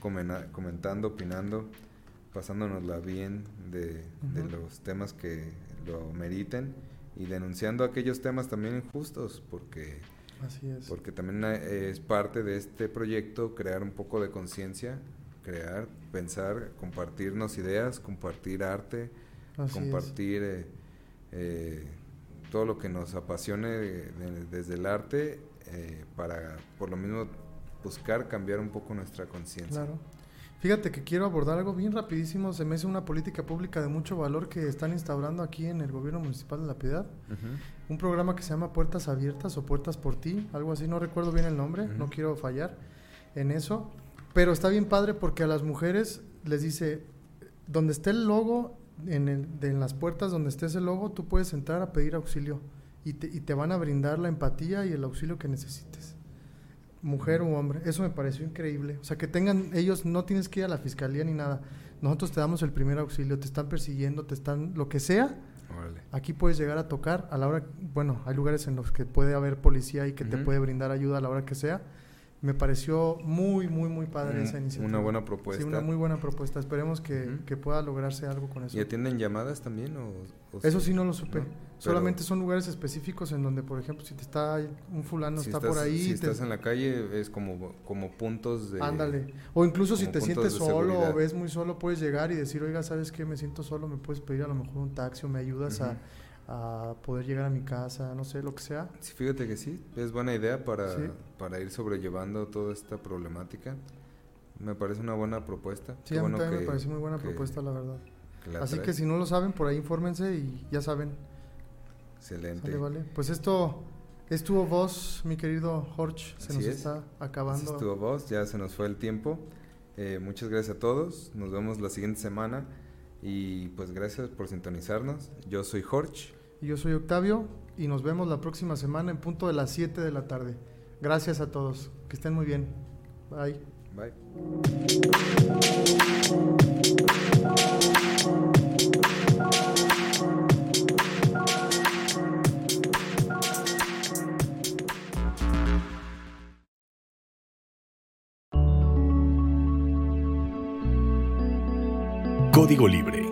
comena- 0.00 0.46
comentando, 0.52 1.08
opinando, 1.08 1.68
pasándonosla 2.32 2.98
bien 3.00 3.44
de, 3.70 4.02
los 4.50 4.80
temas 4.80 5.12
que 5.12 5.44
lo 5.86 6.12
meriten 6.12 6.74
y 7.16 7.26
denunciando 7.26 7.84
aquellos 7.84 8.20
temas 8.22 8.48
también 8.48 8.76
injustos, 8.76 9.42
porque, 9.50 9.98
Así 10.46 10.70
es. 10.70 10.86
porque 10.88 11.12
también 11.12 11.42
eh, 11.44 11.90
es 11.90 12.00
parte 12.00 12.42
de 12.42 12.56
este 12.56 12.88
proyecto 12.88 13.54
crear 13.54 13.82
un 13.82 13.90
poco 13.90 14.20
de 14.22 14.30
conciencia, 14.30 14.98
crear, 15.42 15.88
pensar, 16.12 16.70
compartirnos 16.80 17.58
ideas, 17.58 18.00
compartir 18.00 18.62
arte, 18.62 19.10
Así 19.56 19.72
compartir 19.74 20.42
eh, 20.44 20.66
eh, 21.32 21.86
todo 22.50 22.64
lo 22.64 22.78
que 22.78 22.88
nos 22.88 23.14
apasione 23.14 23.68
de- 23.68 24.12
de- 24.12 24.44
desde 24.50 24.74
el 24.74 24.86
arte 24.86 25.40
eh, 25.66 26.04
para 26.16 26.56
por 26.78 26.88
lo 26.90 26.96
mismo 26.96 27.26
buscar 27.84 28.26
cambiar 28.28 28.58
un 28.60 28.70
poco 28.70 28.94
nuestra 28.94 29.26
conciencia. 29.26 29.82
Claro. 29.84 29.98
Fíjate 30.60 30.90
que 30.90 31.04
quiero 31.04 31.24
abordar 31.24 31.56
algo 31.58 31.72
bien 31.72 31.92
rapidísimo. 31.92 32.52
Se 32.52 32.64
me 32.64 32.74
hace 32.74 32.86
una 32.88 33.04
política 33.04 33.44
pública 33.46 33.80
de 33.80 33.86
mucho 33.86 34.16
valor 34.16 34.48
que 34.48 34.66
están 34.66 34.92
instaurando 34.92 35.44
aquí 35.44 35.66
en 35.66 35.80
el 35.82 35.92
gobierno 35.92 36.18
municipal 36.18 36.60
de 36.60 36.66
La 36.66 36.74
Piedad. 36.74 37.06
Un 37.88 37.96
programa 37.98 38.34
que 38.34 38.42
se 38.42 38.50
llama 38.50 38.72
Puertas 38.72 39.06
Abiertas 39.06 39.56
o 39.56 39.64
Puertas 39.64 39.96
por 39.96 40.16
Ti, 40.16 40.48
algo 40.52 40.72
así, 40.72 40.88
no 40.88 40.98
recuerdo 40.98 41.30
bien 41.30 41.46
el 41.46 41.56
nombre, 41.56 41.86
no 41.86 42.08
quiero 42.08 42.34
fallar 42.34 42.76
en 43.36 43.52
eso. 43.52 43.88
Pero 44.34 44.50
está 44.50 44.68
bien 44.68 44.86
padre 44.86 45.14
porque 45.14 45.44
a 45.44 45.46
las 45.46 45.62
mujeres 45.62 46.22
les 46.44 46.62
dice, 46.62 47.04
donde 47.68 47.92
esté 47.92 48.10
el 48.10 48.26
logo, 48.26 48.76
en, 49.06 49.28
el- 49.28 49.60
de- 49.60 49.68
en 49.70 49.80
las 49.80 49.94
puertas 49.94 50.30
donde 50.30 50.48
esté 50.48 50.66
ese 50.66 50.80
logo, 50.80 51.10
tú 51.12 51.26
puedes 51.28 51.52
entrar 51.52 51.82
a 51.82 51.92
pedir 51.92 52.14
auxilio 52.14 52.60
y 53.04 53.14
te, 53.14 53.26
y 53.28 53.40
te 53.40 53.54
van 53.54 53.72
a 53.72 53.76
brindar 53.76 54.18
la 54.18 54.28
empatía 54.28 54.84
y 54.86 54.92
el 54.92 55.04
auxilio 55.04 55.38
que 55.38 55.48
necesites. 55.48 56.14
mujer 57.00 57.42
u 57.42 57.54
hombre. 57.54 57.80
Eso 57.84 58.02
me 58.02 58.10
pareció 58.10 58.44
increíble. 58.44 58.98
O 59.00 59.04
sea, 59.04 59.16
que 59.16 59.28
tengan, 59.28 59.70
ellos 59.72 60.04
no 60.04 60.24
tienes 60.24 60.48
que 60.48 60.60
ir 60.60 60.64
a 60.66 60.68
la 60.68 60.78
fiscalía 60.78 61.22
ni 61.24 61.32
nada. 61.32 61.60
Nosotros 62.02 62.32
te 62.32 62.40
damos 62.40 62.62
el 62.62 62.72
primer 62.72 62.98
auxilio, 62.98 63.38
te 63.38 63.46
están 63.46 63.68
persiguiendo, 63.68 64.24
te 64.26 64.34
están, 64.34 64.72
lo 64.74 64.88
que 64.88 64.98
sea. 65.00 65.36
Órale. 65.76 66.00
Aquí 66.12 66.32
puedes 66.32 66.58
llegar 66.58 66.76
a 66.78 66.88
tocar 66.88 67.28
a 67.30 67.38
la 67.38 67.46
hora, 67.46 67.64
bueno, 67.94 68.20
hay 68.26 68.34
lugares 68.34 68.66
en 68.66 68.74
los 68.76 68.90
que 68.90 69.04
puede 69.04 69.34
haber 69.34 69.58
policía 69.60 70.06
y 70.08 70.12
que 70.12 70.24
te 70.24 70.38
puede 70.38 70.58
brindar 70.58 70.90
ayuda 70.90 71.18
a 71.18 71.20
la 71.20 71.28
hora 71.28 71.44
que 71.44 71.54
sea. 71.54 71.82
Me 72.40 72.54
pareció 72.54 73.16
muy, 73.24 73.66
muy, 73.66 73.88
muy 73.88 74.06
padre 74.06 74.44
esa 74.44 74.58
iniciativa. 74.58 74.88
una 74.88 74.98
buena 75.00 75.24
propuesta. 75.24 75.60
Sí, 75.62 75.68
una 75.68 75.80
muy 75.80 75.96
buena 75.96 76.18
propuesta. 76.18 76.60
Esperemos 76.60 77.00
que, 77.00 77.38
que 77.46 77.56
pueda 77.56 77.82
lograrse 77.82 78.26
algo 78.26 78.48
con 78.48 78.62
eso. 78.62 78.76
¿Y 78.78 78.80
atienden 78.80 79.18
llamadas 79.18 79.60
también? 79.60 79.96
O, 79.96 80.10
o 80.56 80.60
Eso 80.62 80.78
sí 80.78 80.94
no 80.94 81.04
lo 81.04 81.12
supe. 81.12 81.40
¿No? 81.40 81.46
Solamente 81.78 82.22
son 82.22 82.38
lugares 82.40 82.68
específicos 82.68 83.32
en 83.32 83.42
donde, 83.42 83.62
por 83.64 83.80
ejemplo, 83.80 84.04
si 84.04 84.14
te 84.14 84.22
está 84.22 84.60
un 84.92 85.02
fulano 85.04 85.38
si 85.40 85.48
está 85.50 85.58
estás, 85.58 85.68
por 85.74 85.78
ahí, 85.82 85.98
Si 85.98 86.08
te- 86.10 86.14
estás 86.14 86.40
en 86.40 86.48
la 86.48 86.60
calle 86.60 87.20
es 87.20 87.28
como, 87.28 87.72
como 87.84 88.10
puntos 88.12 88.70
de... 88.72 88.80
ándale. 88.82 89.34
O 89.54 89.64
incluso 89.64 89.96
si 89.96 90.06
te 90.06 90.20
sientes 90.20 90.52
solo 90.52 90.88
seguridad. 90.92 91.10
o 91.10 91.14
ves 91.14 91.34
muy 91.34 91.48
solo, 91.48 91.78
puedes 91.78 91.98
llegar 92.00 92.30
y 92.30 92.34
decir, 92.36 92.62
oiga, 92.62 92.82
¿sabes 92.84 93.10
qué? 93.12 93.24
Me 93.24 93.36
siento 93.36 93.62
solo, 93.64 93.86
me 93.88 93.96
puedes 93.96 94.20
pedir 94.20 94.42
a 94.42 94.48
lo 94.48 94.54
mejor 94.54 94.76
un 94.76 94.94
taxi 94.94 95.26
o 95.26 95.28
me 95.28 95.38
ayudas 95.40 95.80
a, 95.80 95.96
poder 97.02 97.26
llegar 97.26 97.44
a 97.44 97.50
mi 97.50 97.60
casa, 97.60 98.14
no 98.14 98.24
sé, 98.24 98.42
lo 98.42 98.54
que 98.54 98.62
sea. 98.62 98.88
Sí, 99.00 99.12
fíjate 99.12 99.46
que 99.46 99.56
sí, 99.56 99.84
es 99.96 100.12
buena 100.12 100.34
idea 100.34 100.64
para, 100.64 100.94
Sí. 100.96 101.02
para 101.38 101.60
ir 101.60 101.70
sobrellevando 101.70 102.46
toda 102.48 102.72
esta 102.72 102.96
problemática. 102.96 103.76
Me 104.58 104.74
parece 104.74 105.00
una 105.02 105.14
buena 105.14 105.44
propuesta. 105.44 105.94
Sí, 106.04 106.14
Qué 106.14 106.18
a 106.18 106.22
mí 106.22 106.30
bueno 106.30 106.38
también 106.38 106.58
que- 106.60 106.64
me 106.64 106.66
pareció 106.66 106.90
muy 106.90 107.00
buena 107.00 107.18
que- 107.18 107.24
propuesta, 107.24 107.60
la 107.62 107.70
verdad. 107.72 107.98
la 108.52 108.60
Así 108.62 108.78
que 108.78 108.92
si 108.94 109.04
no 109.04 109.18
lo 109.18 109.26
saben, 109.26 109.52
por 109.52 109.66
ahí 109.66 109.76
infórmense 109.76 110.34
y 110.34 110.66
ya 110.72 110.80
saben. 110.80 111.10
Excelente. 112.16 112.62
Sale, 112.62 112.76
vale. 112.78 113.04
Pues 113.14 113.28
esto 113.30 113.82
estuvo 114.30 114.64
vos, 114.66 115.20
mi 115.24 115.36
querido 115.36 115.82
Jorge. 115.96 116.34
Se 116.38 116.48
Así 116.48 116.54
nos 116.58 116.64
es. 116.66 116.76
está 116.76 117.04
acabando. 117.20 117.70
estuvo 117.72 117.94
vos, 117.96 118.28
ya 118.30 118.44
se 118.46 118.56
nos 118.58 118.74
fue 118.74 118.86
el 118.86 118.96
tiempo. 118.96 119.38
Eh, 119.96 120.18
muchas 120.20 120.48
gracias 120.48 120.76
a 120.76 120.78
todos. 120.80 121.30
Nos 121.34 121.50
vemos 121.50 121.80
la 121.80 121.90
siguiente 121.90 122.20
semana. 122.20 122.64
Y 123.20 123.68
pues 123.70 123.90
gracias 123.92 124.28
por 124.28 124.48
sintonizarnos. 124.48 125.30
Yo 125.48 125.62
soy 125.64 125.82
Jorge. 125.82 126.32
Y 126.60 126.66
yo 126.66 126.76
soy 126.76 126.92
Octavio 126.92 127.46
y 127.76 127.86
nos 127.86 128.02
vemos 128.02 128.26
la 128.28 128.40
próxima 128.40 128.76
semana 128.76 129.10
en 129.10 129.18
punto 129.18 129.46
de 129.46 129.52
las 129.52 129.70
7 129.70 130.00
de 130.00 130.10
la 130.10 130.26
tarde. 130.26 130.56
Gracias 131.00 131.40
a 131.40 131.50
todos. 131.50 131.90
Que 132.08 132.16
estén 132.16 132.34
muy 132.34 132.46
bien. 132.46 132.66
Bye. 133.30 133.60
Bye. 133.94 134.12
Código 152.52 152.88
Libre 152.88 153.27